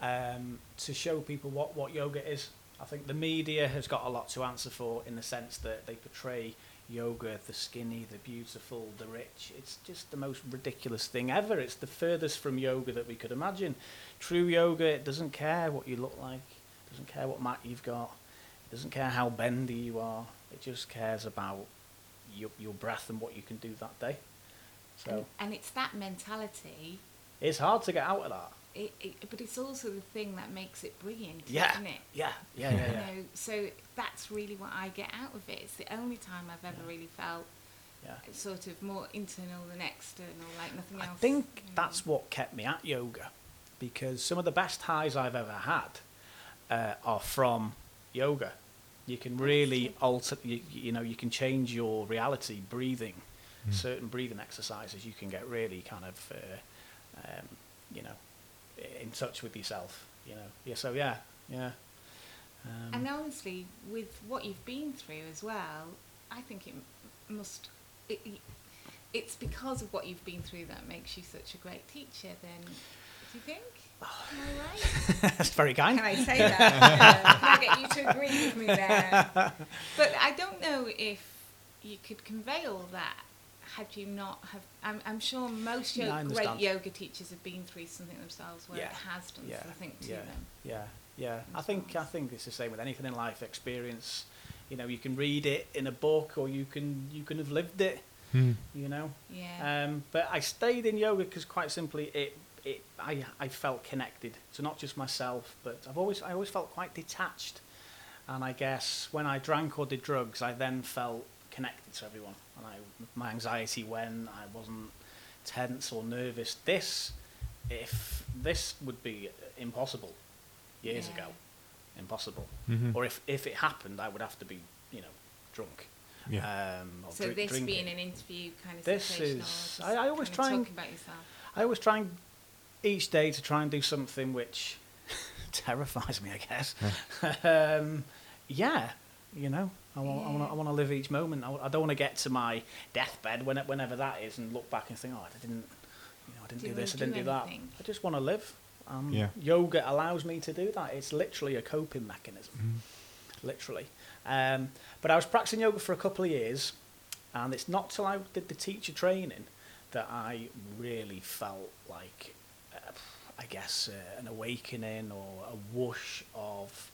um, 0.00 0.58
to 0.78 0.94
show 0.94 1.20
people 1.20 1.50
what 1.50 1.76
what 1.76 1.94
yoga 1.94 2.26
is. 2.30 2.50
I 2.80 2.84
think 2.84 3.06
the 3.06 3.14
media 3.14 3.66
has 3.66 3.88
got 3.88 4.04
a 4.06 4.08
lot 4.08 4.28
to 4.30 4.44
answer 4.44 4.70
for 4.70 5.02
in 5.04 5.16
the 5.16 5.22
sense 5.22 5.58
that 5.58 5.86
they 5.86 5.94
portray 5.94 6.54
yoga, 6.88 7.38
the 7.46 7.52
skinny, 7.52 8.06
the 8.10 8.18
beautiful, 8.18 8.88
the 8.98 9.06
rich. 9.06 9.52
It's 9.58 9.78
just 9.84 10.10
the 10.10 10.16
most 10.16 10.40
ridiculous 10.50 11.06
thing 11.06 11.30
ever. 11.30 11.58
It's 11.58 11.74
the 11.74 11.86
furthest 11.86 12.38
from 12.38 12.56
yoga 12.56 12.92
that 12.92 13.06
we 13.06 13.14
could 13.14 13.32
imagine. 13.32 13.74
True 14.20 14.44
yoga, 14.44 14.86
it 14.86 15.04
doesn't 15.04 15.32
care 15.32 15.70
what 15.70 15.86
you 15.86 15.96
look 15.96 16.16
like, 16.20 16.40
it 16.86 16.90
doesn't 16.90 17.08
care 17.08 17.28
what 17.28 17.42
mat 17.42 17.58
you've 17.62 17.82
got, 17.82 18.12
it 18.70 18.74
doesn't 18.74 18.90
care 18.90 19.10
how 19.10 19.28
bendy 19.28 19.74
you 19.74 19.98
are. 19.98 20.26
It 20.50 20.62
just 20.62 20.88
cares 20.88 21.26
about 21.26 21.66
your, 22.34 22.50
your 22.58 22.72
breath 22.72 23.10
and 23.10 23.20
what 23.20 23.36
you 23.36 23.42
can 23.42 23.56
do 23.56 23.74
that 23.80 23.98
day. 24.00 24.16
So 24.96 25.10
and, 25.10 25.24
and 25.40 25.54
it's 25.54 25.70
that 25.70 25.94
mentality. 25.94 27.00
it's 27.40 27.58
hard 27.58 27.82
to 27.82 27.92
get 27.92 28.06
out 28.06 28.22
of 28.22 28.30
that. 28.30 28.52
It, 28.84 28.92
it, 29.00 29.30
but 29.30 29.40
it's 29.40 29.58
also 29.58 29.88
the 29.90 30.00
thing 30.00 30.36
that 30.36 30.52
makes 30.52 30.84
it 30.84 30.98
brilliant, 31.00 31.42
Yeah, 31.48 31.72
isn't 31.72 31.86
it? 31.86 32.00
yeah, 32.14 32.30
yeah, 32.56 32.70
yeah, 32.70 32.86
You 32.86 32.92
yeah. 32.92 33.00
know, 33.06 33.24
so 33.34 33.54
that's 33.96 34.30
really 34.30 34.54
what 34.54 34.70
I 34.72 34.88
get 34.90 35.10
out 35.20 35.34
of 35.34 35.42
it. 35.48 35.58
It's 35.64 35.74
the 35.74 35.92
only 35.92 36.16
time 36.16 36.44
I've 36.52 36.64
ever 36.64 36.82
Yeah. 36.82 36.88
really 36.92 37.08
felt 37.16 37.46
yeah. 38.04 38.14
sort 38.32 38.68
of 38.68 38.80
more 38.80 39.08
internal 39.12 39.62
than 39.70 39.80
external, 39.80 40.48
like 40.62 40.74
nothing 40.76 41.00
else. 41.00 41.10
I 41.12 41.14
think 41.16 41.46
you 41.56 41.62
know. 41.70 41.82
that's 41.82 42.06
what 42.06 42.30
kept 42.30 42.54
me 42.54 42.64
at 42.64 42.84
yoga, 42.84 43.30
because 43.80 44.22
some 44.24 44.38
of 44.38 44.44
the 44.44 44.52
best 44.52 44.82
highs 44.82 45.16
I've 45.16 45.34
ever 45.34 45.52
had 45.52 45.90
uh, 46.70 46.94
are 47.04 47.20
from 47.20 47.72
yoga. 48.12 48.52
You 49.06 49.16
can 49.16 49.38
really 49.38 49.92
alter, 50.00 50.36
you, 50.44 50.60
you 50.70 50.92
know, 50.92 51.00
you 51.00 51.16
can 51.16 51.30
change 51.30 51.74
your 51.74 52.06
reality 52.06 52.60
breathing. 52.70 53.14
Mm. 53.68 53.74
Certain 53.74 54.06
breathing 54.06 54.38
exercises, 54.38 55.04
you 55.04 55.12
can 55.12 55.28
get 55.30 55.44
really 55.48 55.80
kind 55.80 56.04
of, 56.04 56.32
uh, 56.32 57.26
um, 57.26 57.48
you 57.92 58.02
know, 58.02 58.12
in 59.00 59.10
touch 59.10 59.42
with 59.42 59.56
yourself. 59.56 60.06
You 60.26 60.34
know, 60.34 60.48
yeah. 60.64 60.74
So 60.74 60.92
yeah, 60.92 61.16
yeah. 61.48 61.70
Um, 62.64 62.90
And 62.92 63.08
honestly, 63.08 63.66
with 63.90 64.20
what 64.26 64.44
you've 64.44 64.64
been 64.64 64.92
through 64.92 65.22
as 65.30 65.42
well, 65.42 65.88
I 66.30 66.40
think 66.42 66.66
it 66.66 66.74
must. 67.28 67.68
It, 68.08 68.20
it's 69.14 69.36
because 69.36 69.80
of 69.82 69.92
what 69.92 70.06
you've 70.06 70.24
been 70.24 70.42
through 70.42 70.66
that 70.66 70.86
makes 70.88 71.16
you 71.16 71.22
such 71.22 71.54
a 71.54 71.58
great 71.58 71.86
teacher. 71.88 72.34
Then, 72.42 72.62
do 72.64 73.34
you 73.34 73.40
think? 73.40 73.62
Am 74.00 74.08
I 74.08 74.60
right? 74.62 75.20
that's 75.36 75.50
very 75.50 75.74
kind. 75.74 75.98
Can 75.98 76.06
I 76.06 76.14
say 76.14 76.38
that? 76.38 76.58
Can 77.58 77.58
I 77.58 77.64
get 77.64 77.80
you 77.80 77.88
to 78.04 78.10
agree 78.10 78.46
with 78.46 78.56
me 78.56 78.66
there? 78.66 79.30
But 79.96 80.12
I 80.20 80.32
don't 80.32 80.60
know 80.60 80.86
if 80.86 81.20
you 81.82 81.96
could 82.06 82.24
convey 82.24 82.66
all 82.66 82.86
that 82.92 83.16
had 83.78 83.96
you 83.96 84.06
not 84.06 84.38
have, 84.52 84.62
I'm, 84.82 85.00
I'm 85.06 85.20
sure 85.20 85.48
most 85.48 85.96
yo- 85.96 86.22
No, 86.22 86.28
great 86.34 86.58
yoga 86.60 86.90
teachers 86.90 87.30
have 87.30 87.42
been 87.42 87.62
through 87.64 87.86
something 87.86 88.18
themselves 88.18 88.68
where 88.68 88.78
Yeah. 88.80 88.86
it 88.90 88.96
has 89.08 89.30
done 89.30 89.46
Yeah. 89.48 89.62
something 89.62 89.92
to 90.02 90.08
yeah. 90.08 90.16
them. 90.16 90.46
Yeah, 90.64 90.84
yeah. 91.16 91.40
I 91.54 91.62
think. 91.62 91.94
I 91.96 92.04
think 92.04 92.32
it's 92.32 92.44
the 92.44 92.50
same 92.50 92.70
with 92.70 92.80
anything 92.80 93.06
in 93.06 93.14
life. 93.14 93.42
Experience, 93.42 94.24
you 94.68 94.76
know, 94.76 94.86
you 94.86 94.98
can 94.98 95.14
read 95.16 95.46
it 95.46 95.66
in 95.74 95.86
a 95.86 95.92
book, 95.92 96.36
or 96.36 96.48
you 96.48 96.64
can 96.64 97.08
you 97.12 97.22
can 97.24 97.38
have 97.38 97.50
lived 97.50 97.80
it. 97.80 98.00
Hmm. 98.32 98.52
You 98.74 98.88
know. 98.88 99.10
Yeah. 99.30 99.84
Um, 99.86 100.02
but 100.12 100.28
I 100.30 100.40
stayed 100.40 100.84
in 100.84 100.96
yoga 100.98 101.24
because 101.24 101.44
quite 101.46 101.70
simply 101.70 102.04
it 102.14 102.36
it 102.64 102.82
I 102.98 103.24
I 103.40 103.48
felt 103.48 103.84
connected 103.84 104.32
to 104.54 104.62
not 104.62 104.78
just 104.78 104.96
myself, 104.96 105.56
but 105.62 105.78
I've 105.88 105.96
always 105.98 106.20
I 106.22 106.32
always 106.32 106.50
felt 106.50 106.70
quite 106.74 106.92
detached. 106.94 107.60
And 108.26 108.44
I 108.44 108.52
guess 108.52 109.08
when 109.10 109.26
I 109.26 109.38
drank 109.38 109.78
or 109.78 109.86
did 109.86 110.02
drugs, 110.02 110.42
I 110.42 110.52
then 110.52 110.82
felt 110.82 111.24
connected 111.58 111.92
to 111.98 112.04
everyone, 112.08 112.34
and 112.56 112.64
I 112.72 112.74
my 113.22 113.30
anxiety 113.36 113.82
when 113.94 114.28
I 114.42 114.44
wasn't 114.58 114.90
tense 115.44 115.86
or 115.94 116.02
nervous. 116.18 116.50
This, 116.64 117.12
if 117.84 117.92
this 118.48 118.62
would 118.86 119.00
be 119.02 119.16
impossible 119.66 120.12
years 120.82 121.06
Yeah. 121.08 121.14
ago, 121.14 121.28
impossible. 122.04 122.46
Mhm. 122.68 122.94
Or 122.96 123.04
if 123.10 123.20
if 123.26 123.42
it 123.50 123.56
happened, 123.68 123.96
I 124.06 124.08
would 124.12 124.22
have 124.28 124.36
to 124.42 124.44
be 124.52 124.58
you 124.96 125.00
know 125.04 125.14
drunk. 125.56 125.78
Yeah. 126.30 126.42
Um, 126.82 127.04
or 127.06 127.12
so 127.12 127.24
dri- 127.24 127.34
this 127.40 127.50
drinking. 127.50 127.66
being 127.74 127.88
an 127.94 127.98
interview 128.08 128.44
kind 128.64 128.78
of 128.78 128.84
This 128.84 129.04
situation, 129.04 129.40
or 129.40 129.42
is- 129.42 129.80
I- 129.88 129.98
I 130.04 130.08
always 130.12 130.30
try 130.38 130.48
and- 130.52 130.58
talking 130.66 130.78
about 130.78 130.90
yourself. 130.96 131.22
I 131.56 131.60
always 131.66 131.78
try 131.88 131.96
and 132.02 132.08
each 132.92 133.06
day 133.18 133.32
to 133.36 133.40
try 133.50 133.60
and 133.62 133.70
do 133.70 133.82
something 133.82 134.28
which 134.40 134.76
terrifies 135.52 136.20
me, 136.24 136.30
I 136.38 136.40
guess. 136.48 136.74
um, 137.52 138.04
yeah, 138.46 138.92
you 139.34 139.48
know, 139.54 139.70
I 139.98 140.00
want, 140.02 140.26
I, 140.26 140.30
want 140.30 140.38
to, 140.44 140.50
I 140.50 140.54
want 140.54 140.68
to 140.68 140.72
live 140.72 140.92
each 140.92 141.10
moment. 141.10 141.44
I, 141.44 141.52
I 141.62 141.68
don't 141.68 141.80
want 141.80 141.90
to 141.90 141.96
get 141.96 142.16
to 142.18 142.30
my 142.30 142.62
deathbed 142.92 143.44
when, 143.44 143.56
whenever 143.58 143.96
that 143.96 144.22
is 144.22 144.38
and 144.38 144.52
look 144.52 144.70
back 144.70 144.90
and 144.90 144.98
think, 144.98 145.14
oh, 145.16 145.26
I 145.26 145.38
didn't, 145.40 145.64
you 146.28 146.34
know, 146.34 146.40
I 146.44 146.46
didn't 146.46 146.60
do, 146.62 146.66
Didn't 146.68 146.76
this, 146.80 146.94
I 146.94 146.98
didn't 146.98 147.14
do 147.14 147.24
that. 147.24 147.48
I 147.48 147.82
just 147.82 148.04
want 148.04 148.14
to 148.16 148.20
live. 148.20 148.52
Um, 148.86 149.12
Yeah. 149.12 149.28
Yoga 149.40 149.82
allows 149.90 150.24
me 150.24 150.40
to 150.40 150.52
do 150.52 150.70
that. 150.72 150.94
It's 150.94 151.12
literally 151.12 151.56
a 151.56 151.62
coping 151.62 152.06
mechanism, 152.06 152.54
Mhm. 152.56 153.44
literally. 153.44 153.86
Um, 154.24 154.70
but 155.02 155.10
I 155.10 155.16
was 155.16 155.26
practicing 155.26 155.60
yoga 155.60 155.78
for 155.80 155.92
a 155.92 155.96
couple 155.96 156.24
of 156.24 156.30
years, 156.30 156.72
and 157.34 157.52
it's 157.52 157.68
not 157.68 157.90
till 157.90 158.06
I 158.06 158.18
did 158.32 158.48
the 158.48 158.54
teacher 158.54 158.92
training 158.92 159.44
that 159.90 160.06
I 160.10 160.48
really 160.78 161.20
felt 161.20 161.70
like, 161.88 162.34
uh, 162.74 162.92
I 163.38 163.46
guess, 163.46 163.88
uh, 163.88 164.18
an 164.20 164.28
awakening 164.28 165.10
or 165.10 165.44
a 165.50 165.56
whoosh 165.76 166.22
of, 166.34 166.90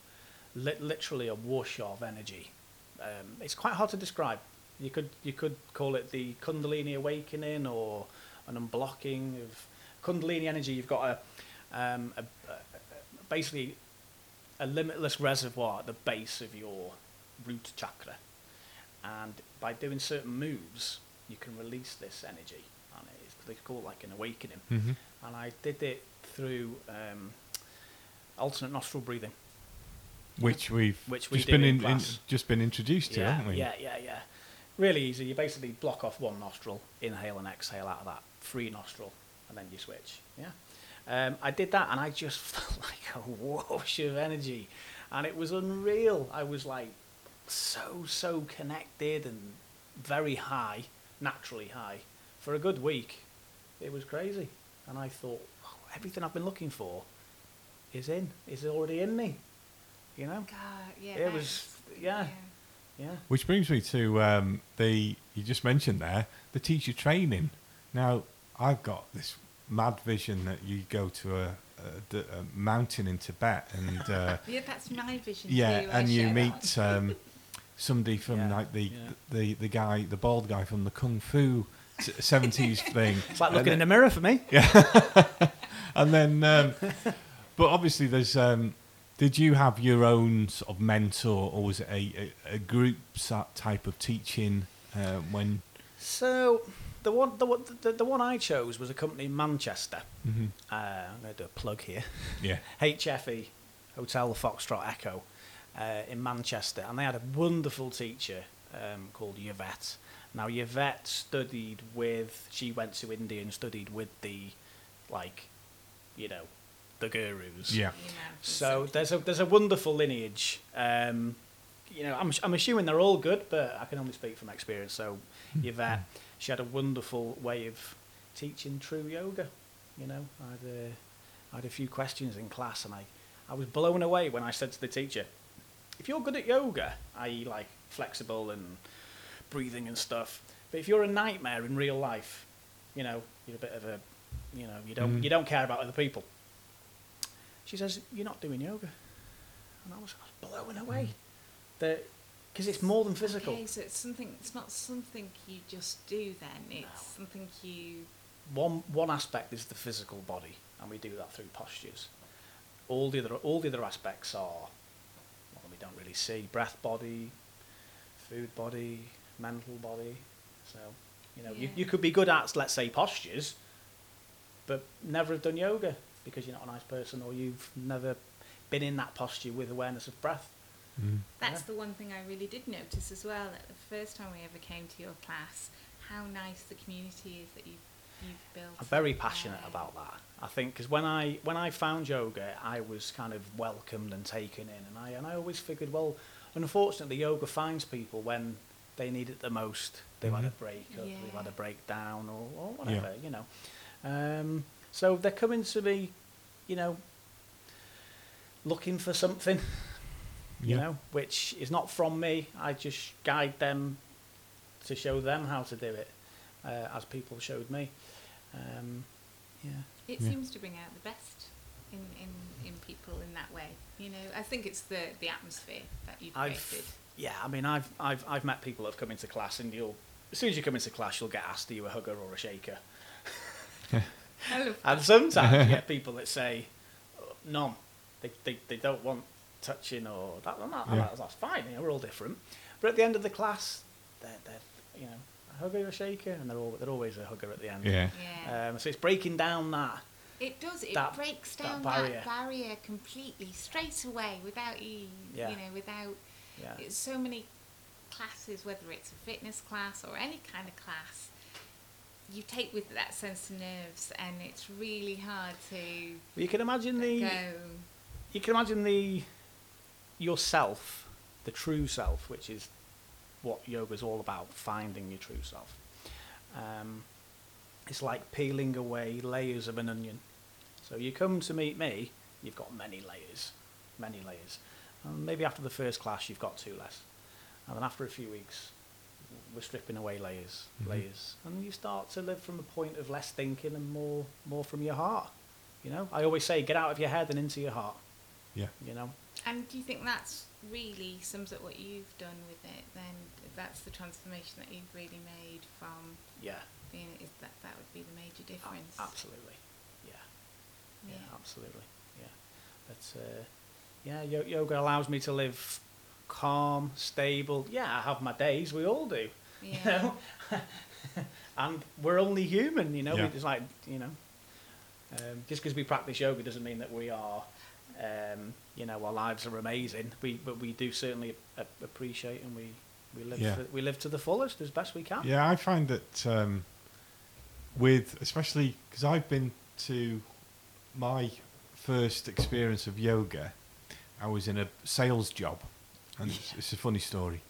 li- 0.55 0.79
literally 0.79 1.27
a 1.27 1.35
whoosh 1.35 1.79
of 1.79 2.01
energy. 2.01 2.51
Um, 3.01 3.37
it's 3.41 3.55
quite 3.55 3.73
hard 3.73 3.89
to 3.91 3.97
describe. 3.97 4.39
You 4.79 4.89
could 4.89 5.09
you 5.23 5.33
could 5.33 5.55
call 5.73 5.95
it 5.95 6.11
the 6.11 6.35
Kundalini 6.41 6.95
awakening 6.95 7.65
or 7.67 8.05
an 8.47 8.55
unblocking 8.55 9.41
of 9.41 9.65
Kundalini 10.03 10.47
energy. 10.47 10.73
You've 10.73 10.87
got 10.87 11.03
a, 11.73 11.77
um, 11.79 12.13
a, 12.17 12.21
a, 12.51 12.57
basically 13.29 13.75
a 14.59 14.65
limitless 14.67 15.19
reservoir 15.19 15.79
at 15.79 15.85
the 15.87 15.93
base 15.93 16.41
of 16.41 16.55
your 16.55 16.91
root 17.45 17.71
chakra, 17.75 18.15
and 19.03 19.33
by 19.59 19.73
doing 19.73 19.99
certain 19.99 20.31
moves, 20.31 20.99
you 21.29 21.37
can 21.39 21.57
release 21.57 21.95
this 21.95 22.23
energy, 22.27 22.63
and 22.97 23.07
it's 23.25 23.35
they 23.45 23.55
call 23.55 23.79
it 23.79 23.85
like 23.85 24.03
an 24.03 24.11
awakening. 24.11 24.61
Mhm. 24.71 24.95
And 25.25 25.35
I 25.35 25.51
did 25.61 25.81
it 25.81 26.03
through 26.23 26.75
um, 26.89 27.31
alternate 28.37 28.71
nostril 28.71 29.01
breathing. 29.01 29.31
Which 30.39 30.69
we've 30.69 30.99
Which 31.07 31.31
we 31.31 31.37
just 31.37 31.49
been 31.49 31.63
in 31.63 31.83
in, 31.83 31.99
just 32.27 32.47
been 32.47 32.61
introduced 32.61 33.13
to, 33.13 33.25
haven't 33.25 33.47
we? 33.47 33.55
Yeah, 33.55 33.73
yeah, 33.79 33.97
yeah. 34.03 34.19
Really 34.77 35.01
easy. 35.01 35.25
You 35.25 35.35
basically 35.35 35.69
block 35.69 36.03
off 36.03 36.19
one 36.19 36.39
nostril, 36.39 36.81
inhale 37.01 37.37
and 37.37 37.47
exhale 37.47 37.87
out 37.87 37.99
of 37.99 38.05
that 38.05 38.21
free 38.41 38.69
nostril, 38.69 39.13
and 39.47 39.57
then 39.57 39.65
you 39.71 39.77
switch. 39.77 40.19
Yeah. 40.37 40.47
Um, 41.07 41.37
I 41.41 41.51
did 41.51 41.71
that, 41.71 41.87
and 41.91 41.99
I 41.99 42.09
just 42.09 42.39
felt 42.53 42.79
like 42.81 43.15
a 43.25 43.29
wash 43.29 43.99
of 43.99 44.17
energy, 44.17 44.67
and 45.11 45.25
it 45.25 45.37
was 45.37 45.51
unreal. 45.51 46.29
I 46.33 46.43
was 46.43 46.65
like 46.65 46.91
so 47.47 48.03
so 48.05 48.41
connected 48.41 49.25
and 49.25 49.39
very 50.03 50.35
high, 50.35 50.83
naturally 51.21 51.67
high, 51.69 51.99
for 52.41 52.53
a 52.53 52.59
good 52.59 52.83
week. 52.83 53.19
It 53.79 53.93
was 53.93 54.03
crazy, 54.03 54.49
and 54.87 54.97
I 54.97 55.07
thought 55.07 55.47
"Wow, 55.63 55.75
everything 55.95 56.23
I've 56.23 56.33
been 56.33 56.45
looking 56.45 56.69
for 56.69 57.03
is 57.93 58.09
in, 58.09 58.31
is 58.47 58.65
already 58.65 58.99
in 58.99 59.15
me. 59.15 59.37
You 60.17 60.27
know? 60.27 60.45
God, 60.49 60.93
yeah. 61.01 61.15
It 61.15 61.33
was- 61.33 61.43
is- 61.43 61.77
yeah. 62.01 62.27
Yeah. 62.97 63.07
Which 63.27 63.45
brings 63.45 63.69
me 63.69 63.81
to 63.81 64.21
um, 64.21 64.61
the 64.77 65.15
you 65.33 65.43
just 65.43 65.63
mentioned 65.65 65.99
there 65.99 66.27
the 66.53 66.59
teacher 66.61 66.93
training. 66.93 67.49
Now 67.93 68.23
I've 68.57 68.81
got 68.83 69.13
this 69.13 69.35
mad 69.69 69.99
vision 70.05 70.45
that 70.45 70.63
you 70.63 70.83
go 70.89 71.09
to 71.09 71.35
a 71.37 71.55
mountain 72.55 73.05
in 73.07 73.17
Tibet 73.17 73.69
and 73.73 74.09
uh, 74.09 74.37
Yeah, 74.47 74.61
that's 74.65 74.89
my 74.91 75.17
vision 75.17 75.49
yeah, 75.53 75.81
too. 75.81 75.89
I 75.91 75.99
and 75.99 76.09
you 76.09 76.29
meet 76.29 76.77
um, 76.77 77.15
somebody 77.75 78.17
from 78.17 78.37
Yeah, 78.39 78.55
like 78.55 78.71
the, 78.71 78.83
yeah. 78.83 78.97
the 79.29 79.53
the 79.55 79.67
guy, 79.67 80.05
the 80.09 80.17
bald 80.17 80.47
guy 80.47 80.63
from 80.63 80.85
the 80.85 80.91
kung 80.91 81.19
fu 81.19 81.65
seventies 81.99 82.81
thing. 82.93 83.17
It's 83.29 83.41
like 83.41 83.49
And 83.49 83.57
looking 83.57 83.73
in 83.73 83.79
then- 83.79 83.89
the 83.89 83.93
mirror 83.93 84.09
for 84.09 84.21
me. 84.21 84.39
Yeah, 84.51 85.25
and 85.95 86.13
then, 86.13 86.43
um, 86.45 86.73
but 87.57 87.65
obviously, 87.67 88.07
there's. 88.07 88.37
Um, 88.37 88.73
did 89.17 89.37
you 89.37 89.53
have 89.53 89.79
your 89.79 90.03
own 90.03 90.47
sort 90.49 90.69
of 90.69 90.79
mentor, 90.81 91.51
or 91.51 91.63
was 91.63 91.79
it 91.79 91.87
a, 91.89 92.31
a, 92.49 92.55
a 92.55 92.59
group 92.59 92.97
type 93.55 93.87
of 93.87 93.97
teaching 93.99 94.67
uh, 94.95 95.17
when? 95.31 95.61
So 95.97 96.61
the 97.03 97.11
one 97.11 97.37
the, 97.37 97.45
one- 97.45 97.63
the, 97.81 97.91
the 97.93 98.05
one 98.05 98.21
I 98.21 98.37
chose 98.37 98.79
was 98.79 98.89
a 98.89 98.93
company 98.93 99.25
in 99.25 99.35
Manchester. 99.35 100.01
Mhm. 100.27 100.49
Uh, 100.71 100.75
I'm 100.75 101.21
going 101.21 101.33
to 101.33 101.43
do 101.43 101.45
a 101.45 101.59
plug 101.59 101.81
here. 101.81 102.03
Yeah. 102.41 102.57
HFE, 102.81 103.47
Hotel 103.95 104.33
Foxtrot 104.33 104.87
Echo, 104.87 105.23
uh, 105.77 106.01
in 106.09 106.21
Manchester, 106.21 106.83
and 106.87 106.97
they 106.99 107.03
had 107.03 107.15
a 107.15 107.21
wonderful 107.33 107.89
teacher 107.91 108.43
um, 108.73 109.09
called 109.13 109.35
Yvette. 109.39 109.97
Now 110.33 110.47
Yvette 110.47 111.07
studied 111.07 111.81
with. 111.93 112.47
She 112.51 112.71
went 112.73 112.93
to 112.95 113.13
India 113.13 113.41
and 113.41 113.53
studied 113.53 113.89
with 113.93 114.09
the, 114.21 114.49
like, 115.09 115.43
you 116.17 116.27
know, 116.27 116.41
the 116.99 117.09
gurus. 117.09 117.73
Yeah. 117.73 117.91
So 118.41 118.85
there's 118.91 119.11
a 119.11 119.17
there's 119.19 119.39
a 119.39 119.45
wonderful 119.45 119.93
lineage. 119.95 120.59
Um, 120.75 121.35
you 121.93 122.03
know, 122.03 122.15
I'm 122.19 122.31
I'm 122.43 122.53
assuming 122.53 122.85
they're 122.85 122.99
all 122.99 123.17
good, 123.17 123.43
but 123.49 123.77
I 123.79 123.85
can 123.85 123.99
only 123.99 124.13
speak 124.13 124.37
from 124.37 124.49
experience. 124.49 124.93
So 124.93 125.17
Yvette, 125.63 126.03
she 126.37 126.51
had 126.51 126.59
a 126.59 126.63
wonderful 126.63 127.37
way 127.41 127.67
of 127.67 127.95
teaching 128.35 128.79
true 128.79 129.03
yoga. 129.07 129.47
You 129.97 130.07
know, 130.07 130.25
I 130.41 130.51
had 130.51 130.59
a, 130.73 130.91
I 131.53 131.55
had 131.57 131.65
a 131.65 131.69
few 131.69 131.87
questions 131.87 132.37
in 132.37 132.49
class, 132.49 132.85
and 132.85 132.93
I 132.93 133.03
I 133.49 133.53
was 133.53 133.67
blown 133.67 134.01
away 134.01 134.29
when 134.29 134.43
I 134.43 134.51
said 134.51 134.71
to 134.73 134.81
the 134.81 134.87
teacher, 134.87 135.25
"If 135.99 136.07
you're 136.09 136.19
good 136.19 136.35
at 136.35 136.45
yoga, 136.45 136.93
i.e., 137.19 137.45
like 137.45 137.67
flexible 137.89 138.49
and 138.51 138.77
breathing 139.49 139.87
and 139.87 139.97
stuff, 139.97 140.41
but 140.71 140.79
if 140.79 140.87
you're 140.87 141.03
a 141.03 141.07
nightmare 141.07 141.63
in 141.63 141.75
real 141.75 141.97
life, 141.97 142.45
you 142.95 143.03
know, 143.03 143.21
you're 143.47 143.55
a 143.55 143.59
bit 143.59 143.71
of 143.73 143.85
a, 143.85 143.99
you 144.53 144.67
know, 144.67 144.77
you 144.87 144.95
don't 144.95 145.19
Mhm. 145.19 145.23
you 145.23 145.29
don't 145.29 145.47
care 145.47 145.63
about 145.63 145.79
other 145.79 145.91
people." 145.93 146.23
She 147.65 147.77
says, 147.77 147.99
"You're 148.13 148.25
not 148.25 148.39
doing 148.39 148.61
yoga," 148.61 148.89
and 149.83 149.93
I 149.93 149.97
was, 149.99 150.13
I 150.21 150.47
was 150.47 150.51
blown 150.51 150.77
away. 150.77 151.03
Mm. 151.03 151.79
That 151.79 152.05
because 152.53 152.67
it's 152.69 152.81
more 152.81 153.03
than 153.03 153.15
physical. 153.15 153.53
Okay, 153.53 153.65
so 153.65 153.81
it's 153.81 153.97
something. 153.97 154.35
It's 154.39 154.55
not 154.55 154.71
something 154.71 155.29
you 155.47 155.59
just 155.67 156.05
do. 156.07 156.35
Then 156.39 156.79
it's 156.79 157.01
something 157.01 157.49
you. 157.63 158.05
One 158.53 158.83
one 158.93 159.09
aspect 159.09 159.51
is 159.51 159.65
the 159.65 159.75
physical 159.75 160.19
body, 160.19 160.55
and 160.79 160.89
we 160.89 160.97
do 160.97 161.11
that 161.17 161.33
through 161.33 161.49
postures. 161.53 162.07
All 162.87 163.09
the 163.09 163.19
other 163.19 163.35
all 163.35 163.59
the 163.59 163.67
other 163.69 163.83
aspects 163.83 164.35
are 164.35 164.69
well, 165.53 165.65
we 165.71 165.77
don't 165.79 165.97
really 165.97 166.13
see 166.13 166.47
breath 166.51 166.77
body, 166.83 167.31
food 168.29 168.53
body, 168.55 168.99
mental 169.39 169.73
body. 169.81 170.15
So 170.71 170.79
you 171.35 171.43
know 171.43 171.51
you, 171.51 171.69
you 171.75 171.85
could 171.85 172.01
be 172.01 172.11
good 172.11 172.29
at 172.29 172.55
let's 172.55 172.73
say 172.73 172.89
postures, 172.89 173.55
but 174.67 174.83
never 175.03 175.33
have 175.33 175.41
done 175.41 175.57
yoga 175.57 175.95
because 176.25 176.45
you're 176.45 176.55
not 176.55 176.65
a 176.67 176.71
nice 176.71 176.83
person 176.83 177.21
or 177.25 177.31
you've 177.33 177.69
never 177.75 178.15
been 178.69 178.83
in 178.83 178.97
that 178.97 179.13
posture 179.15 179.51
with 179.53 179.71
awareness 179.71 180.07
of 180.07 180.19
breath. 180.21 180.49
Mm. 181.01 181.19
That's 181.39 181.61
Yeah. 181.61 181.67
the 181.67 181.73
one 181.75 181.93
thing 181.93 182.11
I 182.13 182.21
really 182.27 182.47
did 182.47 182.67
notice 182.67 183.11
as 183.11 183.23
well. 183.23 183.45
That 183.51 183.67
the 183.67 183.73
first 183.95 184.15
time 184.17 184.27
we 184.33 184.39
ever 184.43 184.57
came 184.59 184.87
to 184.97 185.01
your 185.03 185.13
class, 185.25 185.69
how 186.09 186.25
nice 186.25 186.63
the 186.63 186.75
community 186.75 187.41
is 187.43 187.49
that 187.55 187.65
you've 187.67 187.79
you've 188.21 188.53
built. 188.53 188.75
I'm 188.79 188.85
very 188.85 189.13
passionate 189.13 189.59
there. 189.59 189.69
about 189.69 189.93
that. 189.95 190.19
I 190.41 190.47
think 190.47 190.73
because 190.73 190.89
when 190.89 191.05
I 191.05 191.37
when 191.43 191.57
I 191.57 191.69
found 191.69 192.07
yoga, 192.09 192.55
I 192.63 192.79
was 192.81 193.11
kind 193.11 193.33
of 193.33 193.41
welcomed 193.59 194.13
and 194.13 194.25
taken 194.25 194.69
in, 194.69 194.85
and 194.89 194.97
I 194.97 195.09
and 195.11 195.27
I 195.27 195.35
always 195.35 195.59
figured, 195.59 195.91
well, 195.91 196.15
unfortunately, 196.55 197.17
yoga 197.17 197.45
finds 197.45 197.83
people 197.85 198.21
when 198.21 198.55
they 198.95 199.11
need 199.11 199.29
it 199.29 199.41
the 199.41 199.49
most. 199.49 200.01
They've 200.21 200.31
had 200.33 200.45
a 200.45 200.49
Mhm. 200.49 200.57
breakup, 200.59 201.05
they've 201.05 201.33
had 201.33 201.47
a 201.47 201.51
breakdown, 201.51 202.29
or, 202.29 202.47
or 202.57 202.69
Yeah. 202.71 202.77
whatever, 203.01 203.13
you 203.21 203.29
know. 203.29 203.45
Um, 204.05 204.63
so 204.95 205.17
they're 205.17 205.29
coming 205.43 205.61
to 205.65 205.81
me, 205.81 206.11
you 206.67 206.77
know, 206.77 206.95
looking 208.63 208.97
for 208.97 209.11
something, 209.13 209.59
you 210.61 210.75
Yeah. 210.77 210.83
know, 210.83 210.97
which 211.11 211.53
is 211.59 211.69
not 211.69 211.91
from 211.91 212.17
me. 212.19 212.47
I 212.57 212.71
just 212.71 213.11
guide 213.25 213.59
them 213.59 213.97
to 214.85 214.95
show 214.95 215.19
them 215.19 215.47
how 215.47 215.63
to 215.63 215.75
do 215.75 215.87
it. 215.87 216.09
uh, 216.63 216.89
as 216.95 217.05
people 217.05 217.37
showed 217.39 217.69
me. 217.69 217.91
Um, 218.55 219.03
yeah. 219.63 219.69
It 220.07 220.19
Yeah. 220.19 220.29
seems 220.29 220.49
to 220.49 220.57
bring 220.57 220.73
out 220.83 220.91
the 220.95 220.99
best 221.07 221.45
in, 221.93 221.99
in, 222.19 222.29
in 222.67 222.73
people 222.79 223.21
in 223.21 223.35
that 223.35 223.51
way. 223.53 223.67
You 223.99 224.09
know, 224.09 224.25
I 224.35 224.41
think 224.41 224.65
it's 224.65 224.81
the, 224.81 225.01
the 225.19 225.29
atmosphere 225.29 225.83
that 226.07 226.15
you've 226.19 226.33
created. 226.33 226.79
I've 226.79 226.97
yeah, 227.17 227.33
I 227.43 227.47
mean, 227.49 227.65
I've 227.67 227.87
I've 227.99 228.25
I've 228.27 228.43
met 228.43 228.61
people 228.63 228.85
that 228.85 228.93
have 228.93 228.99
come 228.99 229.11
into 229.11 229.27
class, 229.27 229.59
and 229.59 229.71
you'll 229.75 229.95
as 230.31 230.39
soon 230.39 230.49
as 230.49 230.57
you 230.57 230.63
come 230.63 230.73
into 230.73 230.89
class, 230.89 231.19
you'll 231.19 231.29
get 231.29 231.43
asked, 231.47 231.69
"Are 231.69 231.75
you 231.75 231.85
a 231.85 231.89
hugger 231.89 232.15
or 232.17 232.33
a 232.33 232.37
shaker?" 232.37 232.79
I 234.51 234.59
love 234.65 234.77
And 234.83 235.01
sometimes 235.01 235.67
you 235.67 235.75
get 235.75 235.87
people 235.87 236.13
that 236.13 236.27
say, 236.27 236.65
"No, 237.45 237.75
They, 238.21 238.31
they 238.43 238.57
they 238.67 238.77
don't 238.77 239.03
want 239.03 239.23
touching 239.61 240.05
or 240.07 240.35
that. 240.43 240.57
and 240.59 240.71
that- 240.73 240.87
and 240.87 240.95
Yeah. 240.97 241.01
that's, 241.05 241.19
that's 241.19 241.35
fine. 241.35 241.63
You 241.69 241.75
know, 241.77 241.81
we're 241.83 241.91
all 241.91 241.99
different. 241.99 242.37
But 242.81 242.89
at 242.89 242.95
the 242.95 243.03
end 243.03 243.15
of 243.15 243.23
the 243.23 243.29
class, 243.29 243.83
they're 244.21 244.31
they're 244.45 244.59
you 245.01 245.05
know 245.07 245.19
a 245.55 245.57
hugger 245.63 245.79
or 245.85 245.87
a 245.87 245.91
shaker, 245.91 246.31
and 246.31 246.49
they're 246.49 246.57
all 246.57 246.75
they're 246.79 246.89
always 246.89 247.17
a 247.17 247.25
hugger 247.25 247.51
at 247.51 247.59
the 247.59 247.69
end. 247.71 247.83
Yeah. 247.85 248.09
Yeah. 248.45 248.69
Um, 248.69 248.79
so 248.79 248.89
it's 248.89 248.99
breaking 248.99 249.37
down 249.37 249.71
that. 249.71 250.01
It 250.39 250.59
does. 250.59 250.83
It 250.83 250.93
that- 250.95 251.15
breaks 251.15 251.55
that 251.55 251.63
down 251.63 251.81
barrier. 251.81 252.13
that 252.15 252.25
barrier 252.25 252.75
completely 252.83 253.49
straight 253.53 254.03
away 254.05 254.39
without 254.43 254.81
you, 254.81 255.07
Yeah. 255.33 255.49
you 255.49 255.55
know, 255.55 255.71
without 255.73 256.15
Yeah. 256.61 256.73
it's 256.77 256.95
so 256.97 257.17
many 257.17 257.45
classes, 258.11 258.63
whether 258.65 258.91
it's 258.91 259.11
a 259.11 259.15
fitness 259.25 259.61
class 259.61 260.03
or 260.03 260.15
any 260.17 260.39
kind 260.53 260.67
of 260.67 260.75
class, 260.75 261.29
you 262.33 262.43
take 262.47 262.73
with 262.73 262.93
that 262.93 263.13
sense 263.13 263.49
of 263.49 263.59
nerves, 263.59 264.11
and 264.17 264.35
it's 264.43 264.69
really 264.69 265.15
hard 265.15 265.55
to 265.69 265.77
You 266.35 266.47
can 266.47 266.61
imagine 266.61 266.99
the 266.99 267.21
go. 267.21 267.29
you 268.33 268.41
can 268.41 268.55
imagine 268.55 268.83
the 268.83 269.23
yourself, 270.17 271.07
the 271.43 271.51
true 271.51 271.87
self, 271.87 272.29
which 272.29 272.49
is 272.49 272.67
what 273.41 273.59
yoga's 273.67 274.01
all 274.01 274.19
about, 274.19 274.51
finding 274.53 275.09
your 275.09 275.19
true 275.19 275.41
self. 275.43 275.73
Um, 276.55 277.03
it's 277.87 278.01
like 278.01 278.31
peeling 278.31 278.75
away 278.75 279.19
layers 279.21 279.67
of 279.67 279.77
an 279.77 279.89
onion. 279.89 280.19
So 280.81 280.95
you 280.95 281.11
come 281.11 281.39
to 281.41 281.53
meet 281.53 281.77
me, 281.77 282.11
you've 282.41 282.55
got 282.55 282.73
many 282.73 283.01
layers, 283.01 283.51
many 283.99 284.21
layers. 284.25 284.59
And 285.03 285.25
maybe 285.25 285.45
after 285.45 285.61
the 285.61 285.69
first 285.69 285.99
class, 285.99 286.29
you've 286.29 286.39
got 286.39 286.57
two 286.57 286.75
less. 286.79 287.01
And 287.67 287.75
then 287.75 287.83
after 287.83 288.03
a 288.03 288.09
few 288.09 288.29
weeks, 288.29 288.71
we're 289.53 289.61
stripping 289.61 289.97
away 289.97 290.17
layers, 290.19 290.65
Mhm. 290.83 290.87
layers, 290.89 291.35
and 291.45 291.63
you 291.63 291.71
start 291.71 292.09
to 292.11 292.21
live 292.21 292.41
from 292.43 292.59
a 292.59 292.63
point 292.63 292.97
of 292.97 293.09
less 293.09 293.31
thinking 293.31 293.73
and 293.75 293.91
more, 293.91 294.25
more 294.45 294.63
from 294.65 294.81
your 294.81 294.95
heart. 294.95 295.29
You 295.83 295.91
know, 295.91 296.09
I 296.11 296.23
always 296.23 296.43
say, 296.43 296.61
get 296.63 296.75
out 296.75 296.91
of 296.91 296.99
your 296.99 297.09
head 297.09 297.29
and 297.29 297.37
into 297.39 297.61
your 297.61 297.71
heart. 297.71 297.95
Yeah. 298.53 298.67
You 298.85 298.93
know, 298.93 299.13
And 299.45 299.67
do 299.69 299.77
you 299.77 299.83
think 299.83 300.03
that's 300.03 300.45
really 300.71 301.19
sums 301.21 301.53
up 301.53 301.61
what 301.61 301.77
you've 301.79 302.17
done 302.17 302.37
with 302.47 302.63
it? 302.65 302.83
Then 302.95 303.15
that's 303.55 303.81
the 303.81 303.91
transformation 303.91 304.53
that 304.57 304.71
you've 304.73 304.93
really 304.93 305.19
made 305.23 305.61
from 305.79 306.17
yeah, 306.41 306.59
being. 306.91 307.09
Is 307.21 307.29
that 307.41 307.51
that 307.61 307.75
would 307.77 307.93
be 307.93 308.01
the 308.01 308.13
major 308.15 308.41
a- 308.41 308.43
difference? 308.43 308.95
absolutely, 308.99 309.53
yeah, 310.07 310.13
yeah, 311.07 311.15
Yeah. 311.15 311.35
absolutely, 311.35 311.83
yeah. 312.19 312.27
But 312.87 313.13
uh, 313.21 313.43
yeah, 314.03 314.21
yoga 314.23 314.79
allows 314.79 315.07
me 315.09 315.19
to 315.21 315.31
live 315.33 315.79
calm, 316.27 316.91
stable. 316.95 317.65
Yeah, 317.69 317.85
I 317.85 318.01
have 318.01 318.21
my 318.21 318.33
days. 318.33 318.73
We 318.73 318.85
all 318.85 319.05
do. 319.05 319.29
You 319.63 319.77
know, 319.85 320.13
and 321.57 321.83
we're 322.01 322.19
only 322.19 322.43
human. 322.43 322.93
You 322.93 323.03
know, 323.03 323.15
Yeah. 323.15 323.29
it's 323.33 323.43
like 323.43 323.61
you 323.87 323.99
know, 323.99 324.09
um, 325.17 325.43
just 325.47 325.61
because 325.63 325.75
we 325.75 325.83
practice 325.83 326.19
yoga 326.19 326.43
doesn't 326.43 326.63
mean 326.63 326.79
that 326.79 326.91
we 326.91 327.09
are. 327.09 327.43
Um, 327.99 328.53
you 328.75 328.85
know, 328.85 329.03
our 329.05 329.13
lives 329.13 329.45
are 329.45 329.57
amazing. 329.57 330.11
We, 330.21 330.33
but 330.33 330.59
we 330.59 330.73
do 330.73 330.91
certainly 330.91 331.35
a- 331.57 331.65
appreciate 331.81 332.43
and 332.43 332.53
we, 332.55 332.67
we 333.17 333.23
live 333.23 333.39
Yeah. 333.39 333.55
to, 333.55 333.67
we 333.71 333.81
live 333.81 333.97
to 333.99 334.09
the 334.09 334.17
fullest 334.19 334.59
as 334.59 334.69
best 334.69 334.93
we 334.93 335.01
can. 335.03 335.21
Yeah, 335.23 335.47
I 335.49 335.55
find 335.55 335.87
that 335.87 336.25
um, 336.27 336.65
with 337.77 338.21
especially 338.21 338.75
because 338.89 339.05
I've 339.05 339.29
been 339.29 339.51
to 339.87 340.21
my 340.97 341.31
first 341.75 342.27
experience 342.27 342.85
of 342.85 342.99
yoga, 342.99 343.53
I 344.21 344.27
was 344.27 344.47
in 344.49 344.57
a 344.57 344.67
sales 344.83 345.29
job, 345.29 345.61
and 346.19 346.29
it's, 346.31 346.53
it's 346.57 346.73
a 346.73 346.77
funny 346.77 346.99
story. 346.99 347.41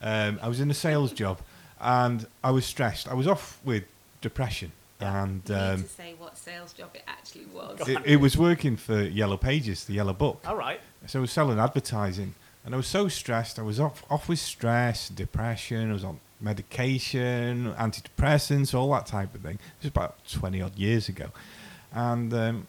Um, 0.00 0.38
I 0.42 0.48
was 0.48 0.60
in 0.60 0.70
a 0.70 0.74
sales 0.74 1.12
job, 1.12 1.38
and 1.80 2.26
I 2.42 2.50
was 2.50 2.64
stressed. 2.66 3.08
I 3.08 3.14
was 3.14 3.26
off 3.28 3.58
with 3.64 3.84
depression, 4.20 4.72
Yeah. 5.00 5.22
and 5.24 5.42
You 5.48 5.54
need 5.54 5.60
um, 5.60 5.82
to 5.82 5.88
say 5.88 6.14
what 6.18 6.36
sales 6.38 6.72
job 6.72 6.90
it 6.94 7.02
actually 7.06 7.46
was. 7.46 7.88
It, 7.88 7.98
it 8.04 8.16
was 8.16 8.36
working 8.36 8.76
for 8.76 9.02
Yellow 9.02 9.36
Pages, 9.36 9.84
the 9.84 9.94
Yellow 9.94 10.12
Book. 10.12 10.42
All 10.46 10.56
right. 10.56 10.80
So 11.06 11.18
I 11.18 11.22
was 11.22 11.30
selling 11.32 11.58
advertising, 11.58 12.34
and 12.64 12.74
I 12.74 12.76
was 12.76 12.86
so 12.86 13.08
stressed. 13.08 13.58
I 13.58 13.62
was 13.62 13.78
off 13.80 14.04
off 14.10 14.28
with 14.28 14.38
stress, 14.38 15.08
depression. 15.08 15.90
I 15.90 15.92
was 15.92 16.04
on 16.04 16.20
medication, 16.40 17.72
antidepressants, 17.78 18.74
all 18.74 18.92
that 18.92 19.06
type 19.06 19.34
of 19.34 19.40
thing. 19.42 19.58
This 19.80 19.84
was 19.84 19.88
about 19.90 20.16
twenty 20.30 20.60
odd 20.62 20.76
years 20.76 21.08
ago, 21.08 21.26
and 21.92 22.32
um, 22.34 22.66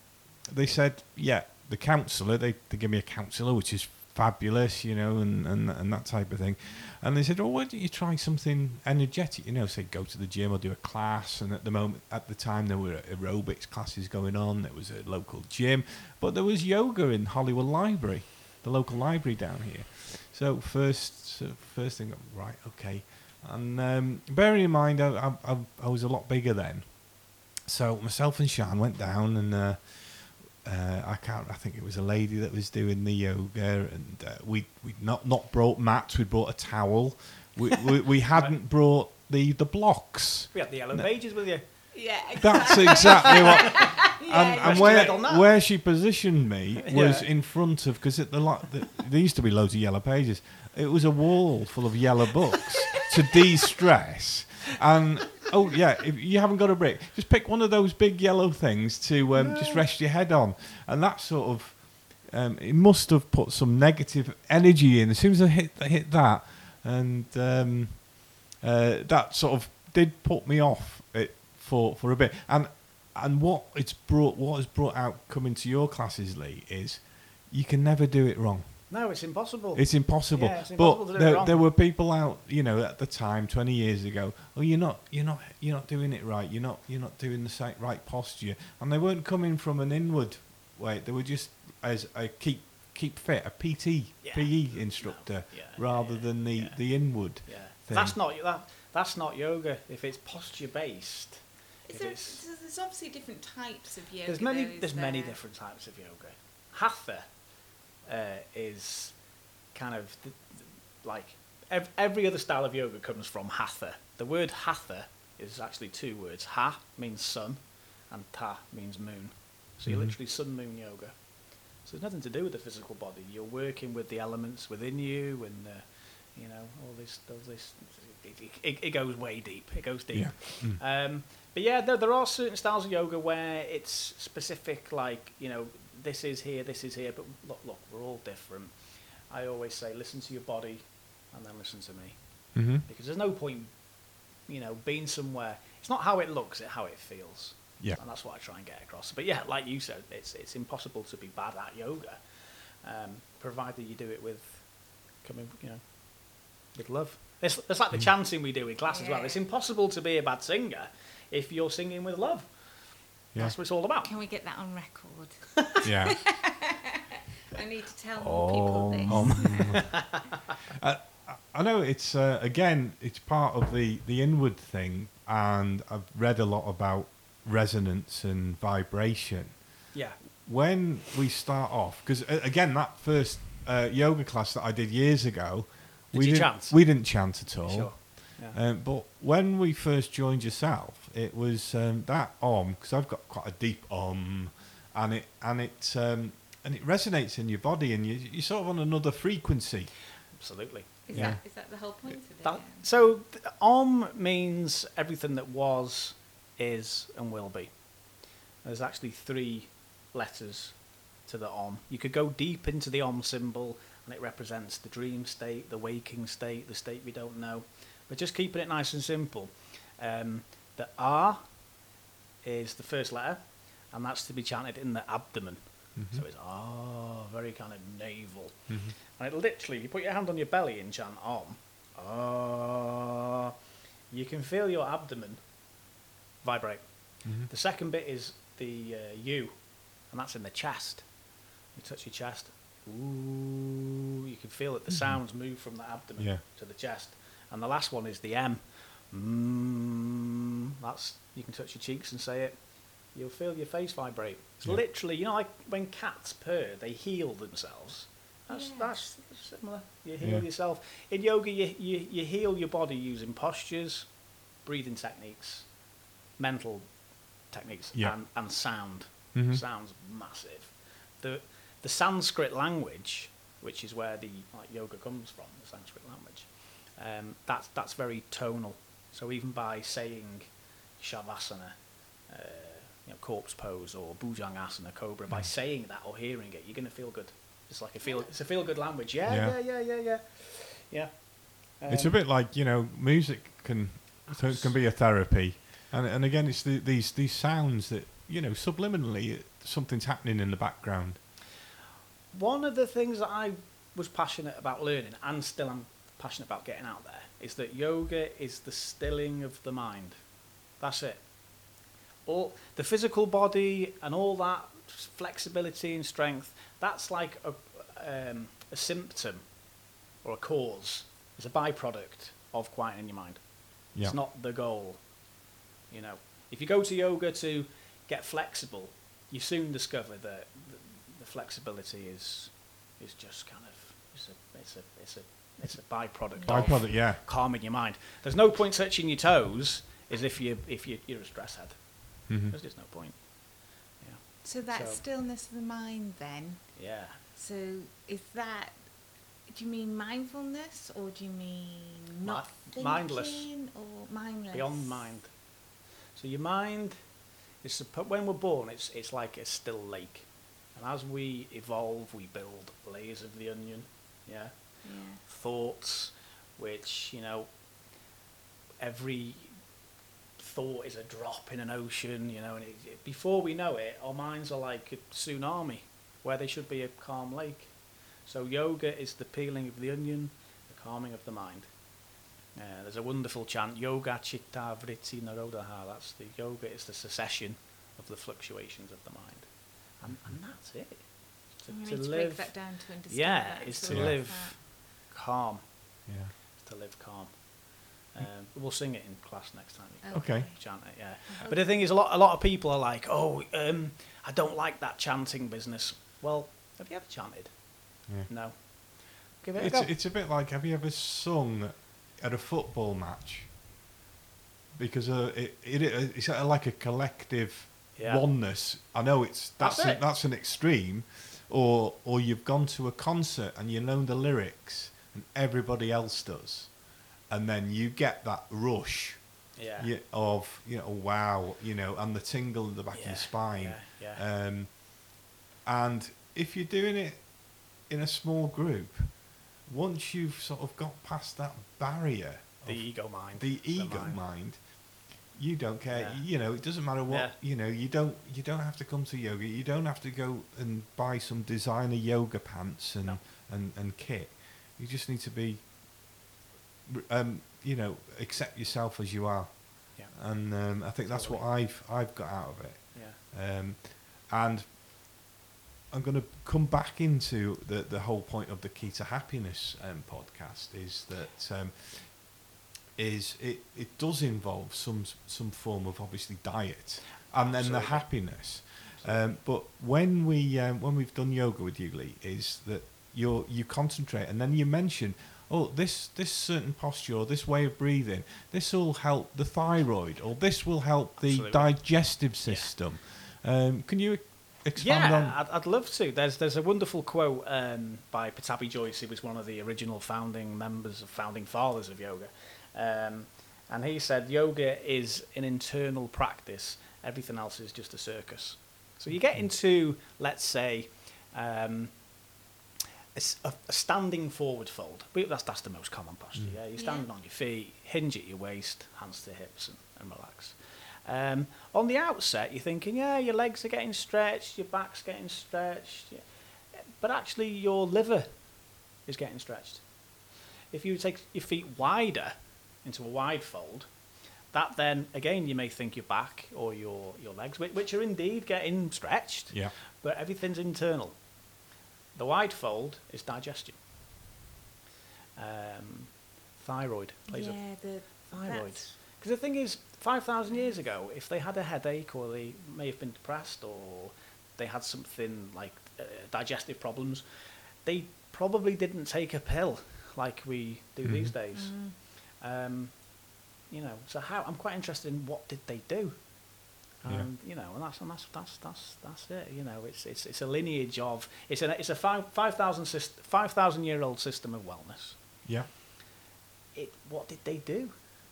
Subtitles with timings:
[0.51, 2.37] they said, "Yeah, the counsellor.
[2.37, 6.05] They they give me a counsellor, which is fabulous, you know, and, and and that
[6.05, 6.55] type of thing.
[7.01, 9.45] And they said, "Oh, why don't you try something energetic?
[9.45, 12.01] You know, say go to the gym or do a class." And at the moment,
[12.11, 14.61] at the time, there were aerobics classes going on.
[14.61, 15.83] There was a local gym,
[16.19, 18.23] but there was yoga in Holywell Library,
[18.63, 19.83] the local library down here.
[20.31, 23.03] So first, so first thing, right, okay.
[23.49, 26.83] And um, bearing in mind, I, I, I, I was a lot bigger then.
[27.65, 29.75] So myself and Sean went down, and uh,
[30.65, 31.47] uh, I can't.
[31.49, 34.93] I think it was a lady that was doing the yoga, and uh, we we
[35.01, 36.17] not not brought mats.
[36.17, 37.15] We brought a towel.
[37.57, 40.47] We we, we hadn't brought the the blocks.
[40.53, 41.03] We had the yellow No.
[41.03, 41.59] pages with you.
[41.95, 42.17] Yeah.
[42.41, 43.73] That's exactly what.
[44.23, 44.69] And yeah.
[44.71, 45.37] and where read on that.
[45.37, 47.27] where she positioned me was Yeah.
[47.29, 50.41] in front of because the, lo- the there used to be loads of yellow pages.
[50.77, 52.75] It was a wall full of yellow books
[53.13, 54.45] to de-stress.
[54.81, 55.19] And
[55.51, 58.51] oh yeah, if you haven't got a brick, just pick one of those big yellow
[58.51, 60.55] things to um, just rest your head on,
[60.87, 61.73] and that sort of
[62.31, 66.11] um, it must have put some negative energy in as soon as I hit hit
[66.11, 66.45] that,
[66.83, 67.87] and um,
[68.63, 72.33] uh, that sort of did put me off it for for a bit.
[72.47, 72.67] And
[73.15, 76.99] and what it's brought, what has brought out coming to your classes, Lee, is
[77.51, 78.63] you can never do it wrong.
[78.93, 79.75] No, it's impossible.
[79.79, 80.47] It's impossible.
[80.47, 81.45] Yeah, it's impossible to but do it there, wrong.
[81.47, 84.33] there were people out, you know, at the time, twenty years ago.
[84.55, 86.49] Oh, you're not, you're not, you're not doing it right.
[86.49, 88.55] You're not, you're not doing the right posture.
[88.79, 90.37] And they weren't coming from an inward
[90.77, 91.01] way.
[91.03, 91.49] They were just
[91.81, 92.61] as a keep
[92.93, 94.33] keep fit, a PT Yeah.
[94.35, 96.69] PE instructor, No, yeah, rather yeah, than the yeah.
[96.77, 97.41] the inward.
[97.49, 97.55] yeah.
[97.87, 97.95] thing.
[97.95, 98.69] That's not that.
[98.93, 99.77] That's not yoga.
[99.89, 101.39] If it's posture based,
[101.89, 104.27] Is there, there's obviously different types of yoga.
[104.27, 104.65] there's many.
[104.65, 106.31] though, is There's many different types of yoga.
[106.73, 107.23] Hatha
[108.11, 109.13] uh, is
[109.75, 110.65] kind of th- th-
[111.05, 111.25] like
[111.71, 113.95] ev- every other style of yoga comes from hatha.
[114.17, 115.05] The word hatha
[115.39, 116.45] is actually two words.
[116.45, 117.57] Ha means sun,
[118.11, 119.29] and ta means moon.
[119.79, 120.05] So you're Mhm.
[120.05, 121.11] literally sun moon yoga.
[121.85, 123.25] So it's nothing to do with the physical body.
[123.31, 125.71] You're working with the elements within you, and uh,
[126.37, 127.19] you know all this.
[127.29, 127.73] All this
[128.23, 129.69] it, it, it goes way deep.
[129.75, 130.19] It goes deep.
[130.19, 130.29] Yeah.
[130.61, 131.07] Mm.
[131.11, 135.49] Um, but yeah, there, there are certain styles of yoga where it's specific, like, you
[135.49, 135.67] know,
[136.03, 138.69] this is here, this is here, but look, look, we're all different.
[139.31, 140.79] I always say, listen to your body
[141.35, 142.13] and then listen to me.
[142.57, 142.77] Mm-hmm.
[142.87, 143.65] Because there's no point
[144.47, 145.57] you know, being somewhere.
[145.79, 147.53] It's not how it looks; it's how it feels.
[147.81, 147.95] Yeah.
[147.99, 149.11] and that's what I try and get across.
[149.11, 152.15] But yeah, like you said, it's it's impossible to be bad at yoga,
[152.85, 154.41] um, provided you do it with
[155.27, 155.79] coming, you know,
[156.77, 157.17] with love.
[157.41, 159.23] It's, it's like the chanting we do in class as well.
[159.25, 160.87] It's impossible to be a bad singer
[161.29, 162.45] if you're singing with love.
[163.33, 163.43] Yeah.
[163.43, 164.05] That's what it's all about.
[164.05, 165.29] Can we get that on record?
[165.87, 166.13] Yeah.
[167.59, 169.11] I need to tell more people this.
[169.11, 169.83] Um,
[170.83, 170.97] I,
[171.53, 176.39] I know it's uh, again it's part of the the inward thing, and I've read
[176.39, 177.05] a lot about
[177.45, 179.45] resonance and vibration.
[179.93, 180.09] Yeah.
[180.47, 185.25] When we start off, because again that first uh, yoga class that I did years
[185.25, 185.65] ago,
[186.11, 186.69] Did we you didn't chant?
[186.73, 187.69] we didn't chant at all.
[187.69, 187.93] Sure.
[188.41, 188.49] Yeah.
[188.69, 193.27] Um, but when we first joined yourself, it was um, that om because I've got
[193.29, 194.49] quite a deep om,
[194.95, 196.31] and it and it um,
[196.65, 199.87] and it resonates in your body, and you you're sort of on another frequency.
[200.39, 200.83] Absolutely.
[201.07, 201.31] Is, Yeah.
[201.31, 202.43] that, is that the whole point of it?
[202.43, 206.13] That, so th- Om means everything that was,
[206.57, 207.69] is, and will be.
[208.65, 209.67] There's actually three
[210.13, 210.71] letters
[211.27, 211.79] to the Om.
[211.89, 215.77] You could go deep into the Om symbol, and it represents the dream state, the
[215.77, 217.63] waking state, the state we don't know.
[218.09, 219.49] But just keeping it nice and simple.
[220.01, 220.43] Um,
[220.77, 221.39] the R
[222.45, 223.37] is the first letter,
[223.93, 225.57] and that's to be chanted in the abdomen.
[225.99, 226.19] Mhm.
[226.19, 228.51] So it's ah, very kind of navel.
[228.69, 228.79] Mhm.
[229.19, 231.55] And it literally, you put your hand on your belly and chant Om.
[231.97, 233.53] Ah,
[234.11, 235.37] you can feel your abdomen
[236.45, 236.79] vibrate.
[237.27, 237.49] Mhm.
[237.49, 239.51] The second bit is the uh, U,
[240.11, 241.03] and that's in the chest.
[241.77, 242.47] You touch your chest.
[242.89, 246.37] Ooh, you can feel that The sounds move from the abdomen Yeah.
[246.57, 247.09] to the chest.
[247.49, 248.59] And the last one is the M.
[249.15, 252.55] Mm, that's you can touch your cheeks and say it.
[253.15, 254.37] You'll feel your face vibrate.
[254.57, 254.73] It's Yeah.
[254.73, 258.07] literally, you know, like when cats purr, they heal themselves.
[258.47, 258.75] That's Yeah.
[258.79, 259.81] that's similar.
[260.05, 260.39] You heal Yeah.
[260.41, 261.49] yourself in yoga.
[261.51, 264.05] You, you you heal your body using postures,
[264.65, 265.63] breathing techniques,
[266.39, 266.81] mental
[267.51, 268.13] techniques, Yeah.
[268.13, 269.05] and, and sound.
[269.35, 269.55] Mhm.
[269.57, 270.71] Sounds massive.
[271.21, 271.39] The
[271.83, 273.29] the Sanskrit language,
[273.61, 276.45] which is where the like yoga comes from, the Sanskrit language.
[276.99, 278.75] Um, that's that's very tonal.
[279.13, 280.41] So even by saying
[281.01, 281.71] shavasana,
[282.33, 282.35] uh,
[283.07, 285.45] you know, corpse pose, or bhujangasana, cobra, by Mm.
[285.45, 287.31] saying that or hearing it, you're going to feel good.
[287.69, 288.19] It's like a feel.
[288.21, 289.13] It's a feel good language.
[289.15, 289.59] Yeah, Yeah.
[289.59, 290.19] yeah, yeah, yeah, yeah.
[290.91, 291.91] Yeah.
[291.93, 293.89] it's a Um, bit like you know, music can
[294.37, 295.55] so it can be a therapy,
[295.91, 300.49] and and again, it's the, these these sounds that you know subliminally something's happening in
[300.51, 301.19] the background.
[302.39, 303.53] One of the things that I
[303.95, 305.85] was passionate about learning, and still I'm
[306.19, 310.15] passionate about getting out there, is that yoga is the stilling of the mind.
[310.79, 311.17] That's it.
[312.25, 316.53] All the physical body and all that flexibility and strength.
[316.79, 317.53] That's like a
[318.05, 319.39] um, a symptom
[320.25, 321.03] or a cause.
[321.37, 323.39] It's a byproduct of quieting your mind.
[323.95, 324.07] Yeah.
[324.07, 324.95] It's not the goal.
[325.91, 326.13] You know,
[326.51, 327.65] if you go to yoga to
[328.07, 328.89] get flexible,
[329.31, 330.77] you soon discover that the,
[331.19, 332.49] the flexibility is
[333.03, 335.21] is just kind of it's a it's a it's a
[335.61, 337.15] it's a byproduct, Byproduct, of yeah.
[337.25, 337.97] calming your mind.
[338.23, 341.69] There's no point touching your toes as if you if you you're a stress head.
[342.29, 342.51] Mhm.
[342.51, 343.13] There's just no point.
[344.07, 344.15] Yeah.
[344.43, 346.57] So that So- stillness of the mind, then.
[346.81, 347.05] Yeah.
[347.35, 348.69] So is that?
[349.55, 351.67] Do you mean mindfulness, or do you mean
[352.19, 352.49] Mi- not
[352.81, 353.29] mindless.
[353.29, 354.53] thinking, or mindless?
[354.53, 355.21] Beyond mind.
[356.15, 356.95] So your mind
[357.63, 360.21] is suppo- when we're born, it's it's like a still lake,
[360.75, 363.83] and as we evolve, we build layers of the onion.
[364.27, 364.49] Yeah.
[364.85, 364.91] Yeah.
[365.27, 366.11] thoughts,
[366.57, 367.45] which you know,
[368.81, 369.33] every
[370.39, 372.29] thought is a drop in an ocean.
[372.29, 375.79] You know, and it, it- before we know it, our minds are like a tsunami,
[376.23, 377.67] where they should be a calm lake.
[378.25, 380.29] So yoga is the peeling of the onion,
[380.73, 381.63] the calming of the mind.
[382.57, 385.87] Uh, there's a wonderful chant, Yoga Chitta Vritti Nirodhah.
[385.87, 387.55] That's the yoga is the cessation
[387.97, 389.41] of the fluctuations of the mind,
[390.03, 390.97] and, and that's it.
[391.65, 393.19] To, to live break that down to understand.
[393.19, 394.55] yeah, that, is to that's live.
[395.15, 395.59] Calm.
[396.07, 396.15] Yeah.
[396.69, 397.27] To live calm.
[398.15, 398.23] Um,
[398.55, 399.87] we'll sing it in class next time.
[400.07, 400.43] You Okay.
[400.59, 401.15] chant it, yeah.
[401.49, 403.91] But the thing is, a lot, a lot of people are like, "Oh, um,
[404.25, 406.47] I don't like that chanting business." Well,
[406.77, 407.49] have you ever chanted?
[408.09, 408.23] Yeah.
[408.29, 408.51] No.
[409.43, 409.87] Give it It's a go.
[409.91, 411.71] it's a bit like have you ever sung
[412.21, 413.43] at a football match?
[414.77, 415.81] Because uh, it, it
[416.15, 417.65] it's like a collective
[417.97, 418.17] Yeah.
[418.17, 418.77] oneness.
[418.95, 420.01] I know it's that's That's a, it.
[420.01, 421.03] that's an extreme,
[421.49, 426.23] or or you've gone to a concert and you know the lyrics and everybody else
[426.23, 426.67] does,
[427.31, 429.15] and then you get that rush
[429.61, 429.83] yeah.
[429.85, 433.15] you- of you know wow you know and the tingle in the back of your
[433.15, 433.73] spine.
[434.01, 434.45] yeah, yeah.
[434.47, 434.67] Um,
[435.67, 437.13] and if you're doing it
[437.89, 438.87] in a small group,
[439.73, 443.39] once you've sort of got past that barrier The ego mind.
[443.39, 444.15] the ego mind.
[444.15, 444.53] mind.
[445.39, 446.01] You don't care.
[446.01, 446.21] Yeah.
[446.23, 447.29] You know, it doesn't matter what Yeah.
[447.41, 447.67] you know.
[447.67, 448.15] You don't.
[448.33, 449.45] You don't have to come to yoga.
[449.45, 453.17] You don't have to go and buy some designer yoga pants and No.
[453.51, 454.29] and, and kit.
[454.79, 455.57] You just need to be.
[457.09, 459.47] Um, you know, accept yourself as you are,
[459.97, 460.05] Yeah.
[460.23, 462.73] and um, I think that's what I've I've got out of it.
[462.99, 463.59] Yeah.
[463.59, 463.75] Um,
[464.31, 464.63] and
[465.93, 469.77] I'm going to come back into the, the whole point of the Key to Happiness
[469.81, 471.71] um, podcast is that um,
[472.97, 476.99] is it, it does involve some some form of obviously diet
[477.33, 478.61] and then the happiness.
[479.05, 482.83] Um, but when we um, when we've done yoga with you, Lee, is that
[483.13, 485.13] you you concentrate and then you mention,
[485.51, 490.19] oh, this this certain posture or this way of breathing, this will help the thyroid
[490.21, 491.51] or this will help the Absolutely.
[491.51, 492.99] digestive system.
[493.43, 494.17] Um, can you
[494.65, 495.23] expand yeah, on?
[495.23, 496.11] I'd, I'd love to.
[496.11, 499.99] There's there's a wonderful quote um, by Pattabhi Jois, who was one of the original
[499.99, 502.27] founding members of founding fathers of yoga,
[502.75, 503.25] um,
[503.69, 506.77] and he said yoga is an internal practice.
[507.03, 508.55] Everything else is just a circus.
[508.97, 510.87] So you get into, let's say,
[511.35, 511.89] um,
[513.15, 515.03] a, s- a- a standing forward fold.
[515.13, 516.41] That's that's the most common posture.
[516.43, 516.53] Mm.
[516.55, 516.79] Yeah, you're Yeah.
[516.79, 520.53] standing on your feet, hinge at your waist, hands to hips, and, and relax.
[521.07, 525.27] Um, on the outset, you're thinking, yeah, your legs are getting stretched, your back's getting
[525.27, 526.19] stretched, yeah.
[527.01, 528.23] but actually your liver
[529.05, 529.79] is getting stretched.
[530.71, 532.33] If you take your feet wider
[532.85, 533.85] into a wide fold,
[534.53, 538.01] that then again you may think your back or your your legs, which, which are
[538.01, 539.69] indeed getting stretched, yeah,
[540.03, 541.11] but everything's internal.
[542.17, 543.75] The wide fold is digestion.
[545.37, 546.07] Um,
[546.65, 547.99] thyroid plays a yeah, the
[548.31, 548.73] thyroid.
[549.19, 552.87] Because the thing is, 5,000 years ago, if they had a headache or they may
[552.87, 554.11] have been depressed or
[554.57, 557.23] they had something like uh, digestive problems,
[557.85, 559.79] they probably didn't take a pill
[560.15, 561.33] like we do these Mhm.
[561.33, 561.69] days.
[562.43, 562.65] Mm.
[562.65, 562.91] Um,
[563.71, 566.11] you know, so how I'm quite interested in what did they do,
[567.09, 567.19] Yeah.
[567.19, 569.51] and you know, and that's and that's that's that's that's it.
[569.53, 572.85] You know, it's it's it's a lineage of it's a it's a five five thousand
[573.23, 575.13] five thousand year old system of wellness.
[575.47, 575.63] yeah,
[576.75, 577.89] It what did they do?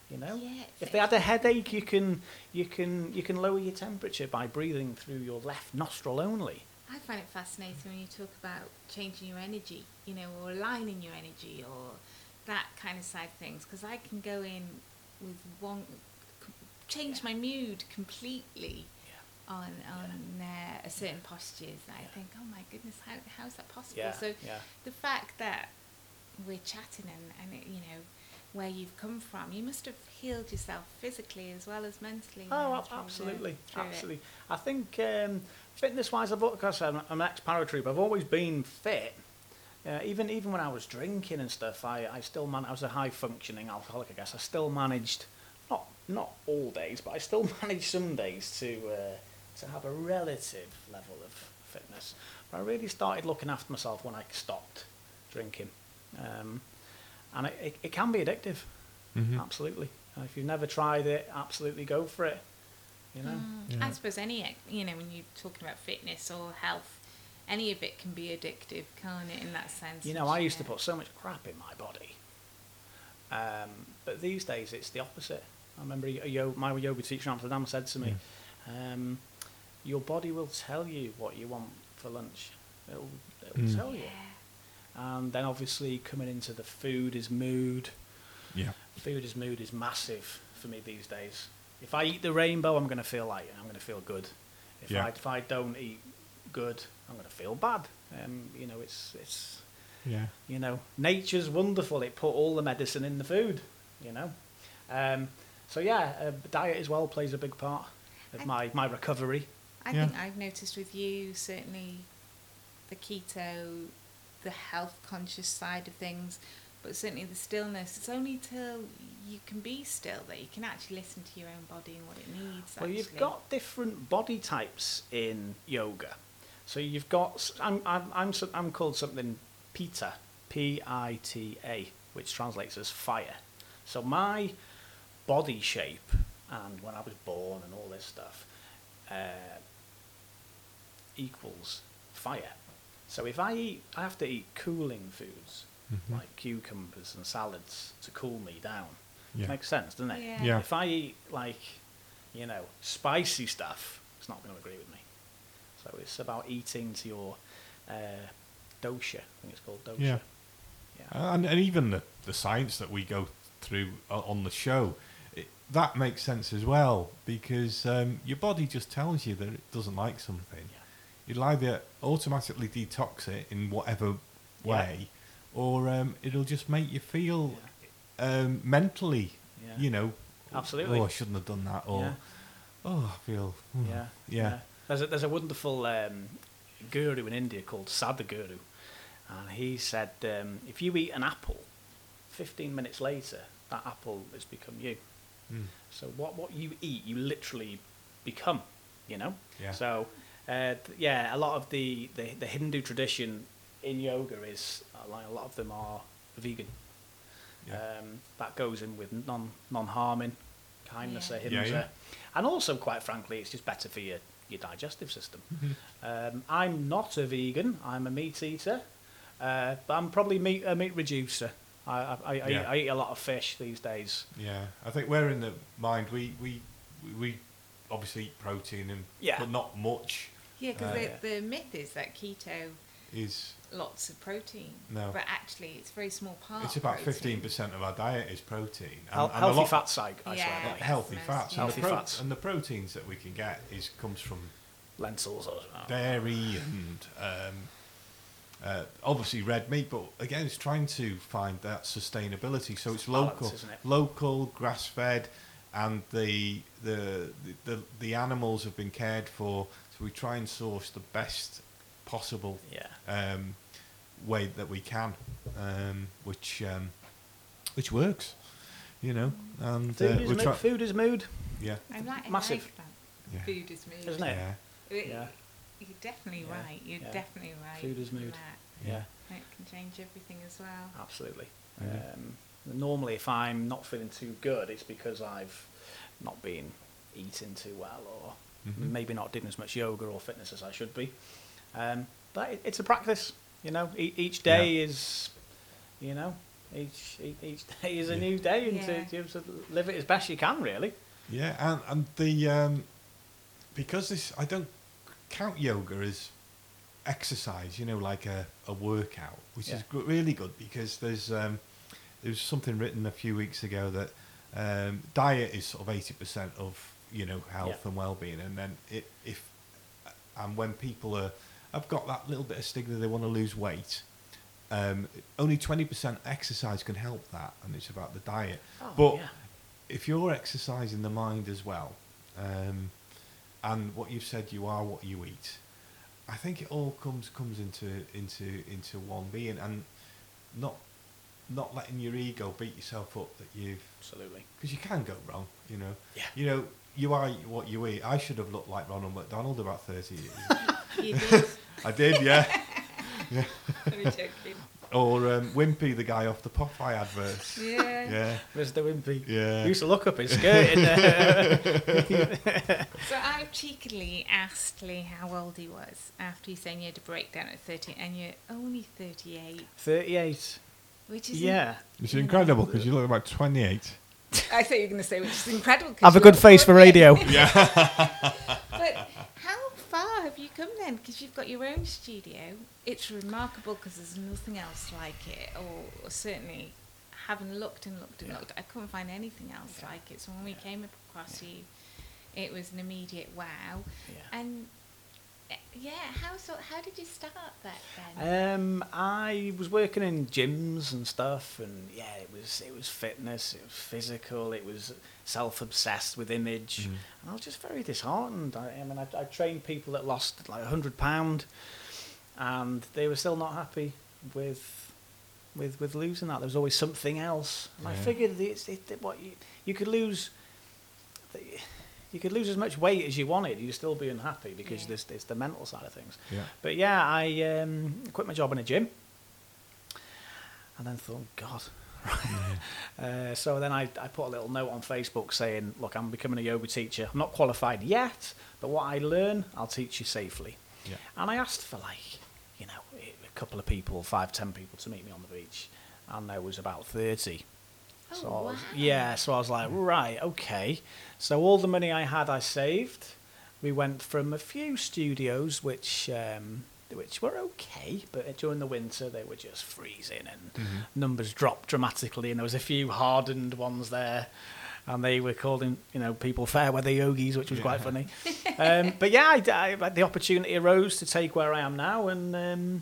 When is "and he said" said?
189.29-190.10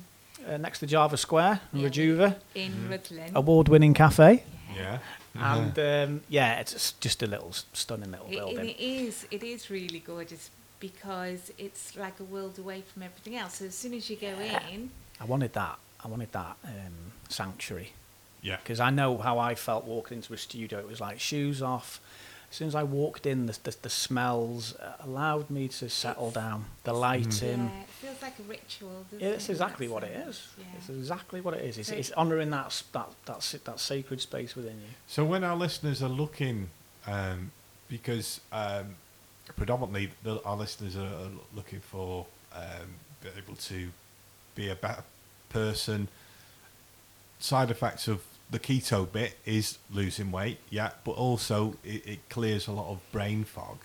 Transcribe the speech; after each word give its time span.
uh, 0.49 0.55
next 0.57 0.79
to 0.79 0.87
Java 0.87 1.17
Square, 1.17 1.59
in 1.73 1.79
Yeah. 1.81 1.89
Rejuva, 1.89 2.35
in 2.55 2.71
Mhm. 2.71 2.89
Rhuddlan. 2.89 3.31
award-winning 3.35 3.93
cafe. 3.93 4.43
Yeah. 4.73 4.99
And 5.35 5.77
um, 5.79 6.21
yeah, 6.29 6.59
it's 6.59 6.93
just 6.93 7.23
a 7.23 7.27
little 7.27 7.53
stunning 7.73 8.11
little 8.11 8.27
It, 8.27 8.35
building. 8.35 8.69
it 8.69 8.79
is. 8.79 9.27
It 9.31 9.43
is 9.43 9.69
really 9.69 9.99
gorgeous 9.99 10.49
because 10.79 11.51
it's 11.57 11.95
like 11.95 12.19
a 12.19 12.23
world 12.23 12.57
away 12.57 12.81
from 12.81 13.03
everything 13.03 13.35
else. 13.35 13.55
So 13.55 13.65
as 13.65 13.75
soon 13.75 13.93
as 13.93 14.09
you 14.09 14.15
go 14.15 14.27
in, 14.27 14.89
I 15.19 15.25
wanted 15.25 15.53
that. 15.53 15.77
I 16.03 16.07
wanted 16.07 16.31
that 16.31 16.55
um, 16.63 17.11
sanctuary 17.27 17.91
yeah. 18.41 18.57
because 18.57 18.79
I 18.79 18.89
know 18.89 19.17
how 19.17 19.37
I 19.37 19.55
felt 19.55 19.85
walking 19.85 20.17
into 20.17 20.33
a 20.33 20.37
studio. 20.37 20.79
It 20.79 20.87
was 20.87 21.01
like 21.01 21.19
shoes 21.19 21.61
off. 21.61 21.99
As 22.49 22.55
soon 22.55 22.67
as 22.67 22.75
I 22.75 22.83
walked 22.83 23.25
in, 23.25 23.45
the, 23.45 23.57
the, 23.63 23.75
the 23.83 23.89
smells 23.89 24.75
uh, 24.75 24.93
allowed 25.03 25.49
me 25.51 25.67
to 25.67 25.89
settle 25.89 26.31
down. 26.31 26.65
The 26.83 26.93
lighting. 26.93 27.71
yeah, 27.71 27.81
it 27.81 27.89
feels 27.89 28.21
like 28.21 28.39
a 28.39 28.43
ritual. 28.43 29.05
Doesn't 29.11 29.19
Yeah, 29.19 29.27
it, 29.27 29.31
that's 29.33 29.49
in 29.49 29.55
exactly 29.55 29.87
that 29.87 29.93
what 29.93 30.03
it 30.03 30.15
is. 30.27 30.47
Yeah. 30.57 30.65
It's 30.77 30.89
exactly 30.89 31.41
what 31.41 31.53
it 31.53 31.63
is. 31.63 31.77
It's, 31.77 31.91
it's 31.91 32.11
honouring 32.13 32.49
that, 32.49 32.81
that 32.93 33.09
that 33.25 33.55
that 33.65 33.79
sacred 33.79 34.19
space 34.19 34.55
within 34.55 34.77
you. 34.77 34.87
So 35.07 35.23
when 35.23 35.43
our 35.43 35.55
listeners 35.55 36.01
are 36.01 36.09
looking, 36.09 36.69
um, 37.05 37.51
because 37.87 38.41
um, 38.51 38.95
predominantly 39.55 40.11
the, 40.23 40.41
our 40.43 40.57
listeners 40.57 40.95
are 40.95 41.05
are 41.05 41.31
looking 41.55 41.81
for 41.81 42.25
um, 42.55 42.95
be 43.21 43.29
able 43.37 43.55
to 43.55 43.89
be 44.55 44.69
a 44.69 44.75
better 44.75 45.03
person. 45.49 46.07
Side 47.39 47.71
effects 47.71 48.07
of 48.07 48.23
the 48.49 48.59
keto 48.59 49.11
bit 49.11 49.37
is 49.45 49.77
losing 49.91 50.31
weight, 50.31 50.59
yeah, 50.69 50.91
but 51.03 51.11
also 51.11 51.75
it, 51.83 52.07
it 52.07 52.29
clears 52.29 52.67
a 52.67 52.71
lot 52.71 52.87
of 52.89 52.99
brain 53.11 53.43
fog. 53.43 53.77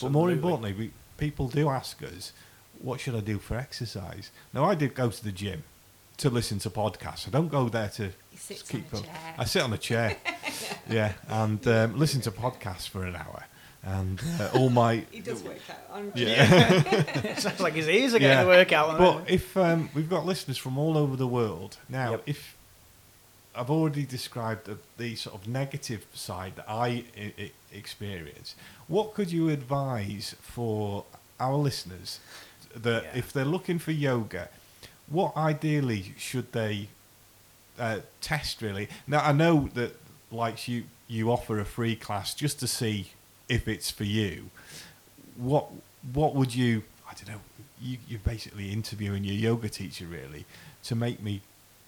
But 0.00 0.12
more 0.12 0.30
importantly, 0.30 0.72
we, 0.72 0.90
people 1.16 1.48
do 1.48 1.68
ask 1.68 2.02
us, 2.02 2.32
what 2.80 3.00
should 3.00 3.14
I 3.16 3.20
do 3.20 3.38
for 3.38 3.56
exercise? 3.56 4.30
Now, 4.52 4.64
I 4.64 4.74
did 4.74 4.94
go 4.94 5.10
to 5.10 5.24
the 5.24 5.32
gym 5.32 5.64
to 6.18 6.30
listen 6.30 6.58
to 6.60 6.70
podcasts. 6.70 7.26
I 7.28 7.30
don't 7.30 7.48
go 7.48 7.68
there 7.68 7.88
to 7.90 8.10
He 8.30 8.36
sits 8.36 8.62
keep 8.62 8.92
on 8.92 9.00
a 9.00 9.02
up- 9.02 9.06
chair. 9.06 9.34
I 9.38 9.44
sit 9.44 9.62
on 9.62 9.72
a 9.72 9.78
chair, 9.78 10.16
yeah, 10.90 11.12
and 11.28 11.66
um, 11.68 11.98
listen 11.98 12.20
to 12.22 12.30
podcasts 12.30 12.88
for 12.88 13.04
an 13.04 13.14
hour, 13.16 13.44
and 13.84 14.20
uh, 14.40 14.50
all 14.54 14.68
my 14.70 15.04
He 15.12 15.20
does 15.20 15.42
work 15.44 15.58
out. 15.70 15.96
On 15.96 16.12
yeah. 16.16 16.82
it 17.24 17.38
sounds 17.44 17.60
like 17.60 17.74
his 17.74 17.88
ears 17.88 18.14
are 18.14 18.18
getting 18.18 18.36
Yeah. 18.38 18.42
a 18.44 18.46
workout. 18.58 18.98
but 18.98 19.30
if 19.30 19.56
um, 19.56 19.90
we've 19.94 20.10
got 20.10 20.26
listeners 20.26 20.58
from 20.58 20.76
all 20.78 20.96
over 20.98 21.14
the 21.16 21.26
world 21.28 21.76
now, 21.88 22.12
Yep. 22.12 22.22
if 22.26 22.56
I've 23.58 23.70
already 23.70 24.04
described 24.04 24.66
the, 24.66 24.78
the 24.96 25.16
sort 25.16 25.34
of 25.36 25.48
negative 25.48 26.06
side 26.14 26.56
that 26.56 26.66
I, 26.68 27.04
I, 27.16 27.32
I 27.38 27.50
experience, 27.72 28.54
what 28.86 29.14
could 29.14 29.30
you 29.32 29.48
advise 29.48 30.34
for 30.40 31.04
our 31.40 31.54
listeners 31.54 32.20
that 32.74 33.02
Yeah. 33.04 33.18
if 33.18 33.32
they're 33.32 33.44
looking 33.56 33.78
for 33.78 33.92
yoga, 33.92 34.48
what 35.08 35.36
ideally 35.36 36.14
should 36.18 36.52
they 36.52 36.88
uh, 37.78 38.00
test 38.20 38.60
really? 38.62 38.88
Now 39.06 39.20
I 39.24 39.32
know 39.32 39.68
that 39.74 39.92
like 40.30 40.68
you 40.68 40.84
you 41.06 41.30
offer 41.32 41.58
a 41.58 41.64
free 41.64 41.96
class 41.96 42.34
just 42.34 42.60
to 42.60 42.66
see 42.66 43.12
if 43.48 43.66
it's 43.66 43.90
for 43.90 44.04
you. 44.04 44.50
What 45.36 45.66
what 46.12 46.34
would 46.34 46.54
you 46.54 46.82
I 47.08 47.14
don't 47.14 47.28
know 47.34 47.40
you 47.80 47.98
you're 48.08 48.20
basically 48.20 48.70
interviewing 48.72 49.24
your 49.24 49.34
yoga 49.36 49.68
teacher 49.68 50.06
really 50.06 50.44
to 50.84 50.94
make 50.94 51.22
me 51.22 51.40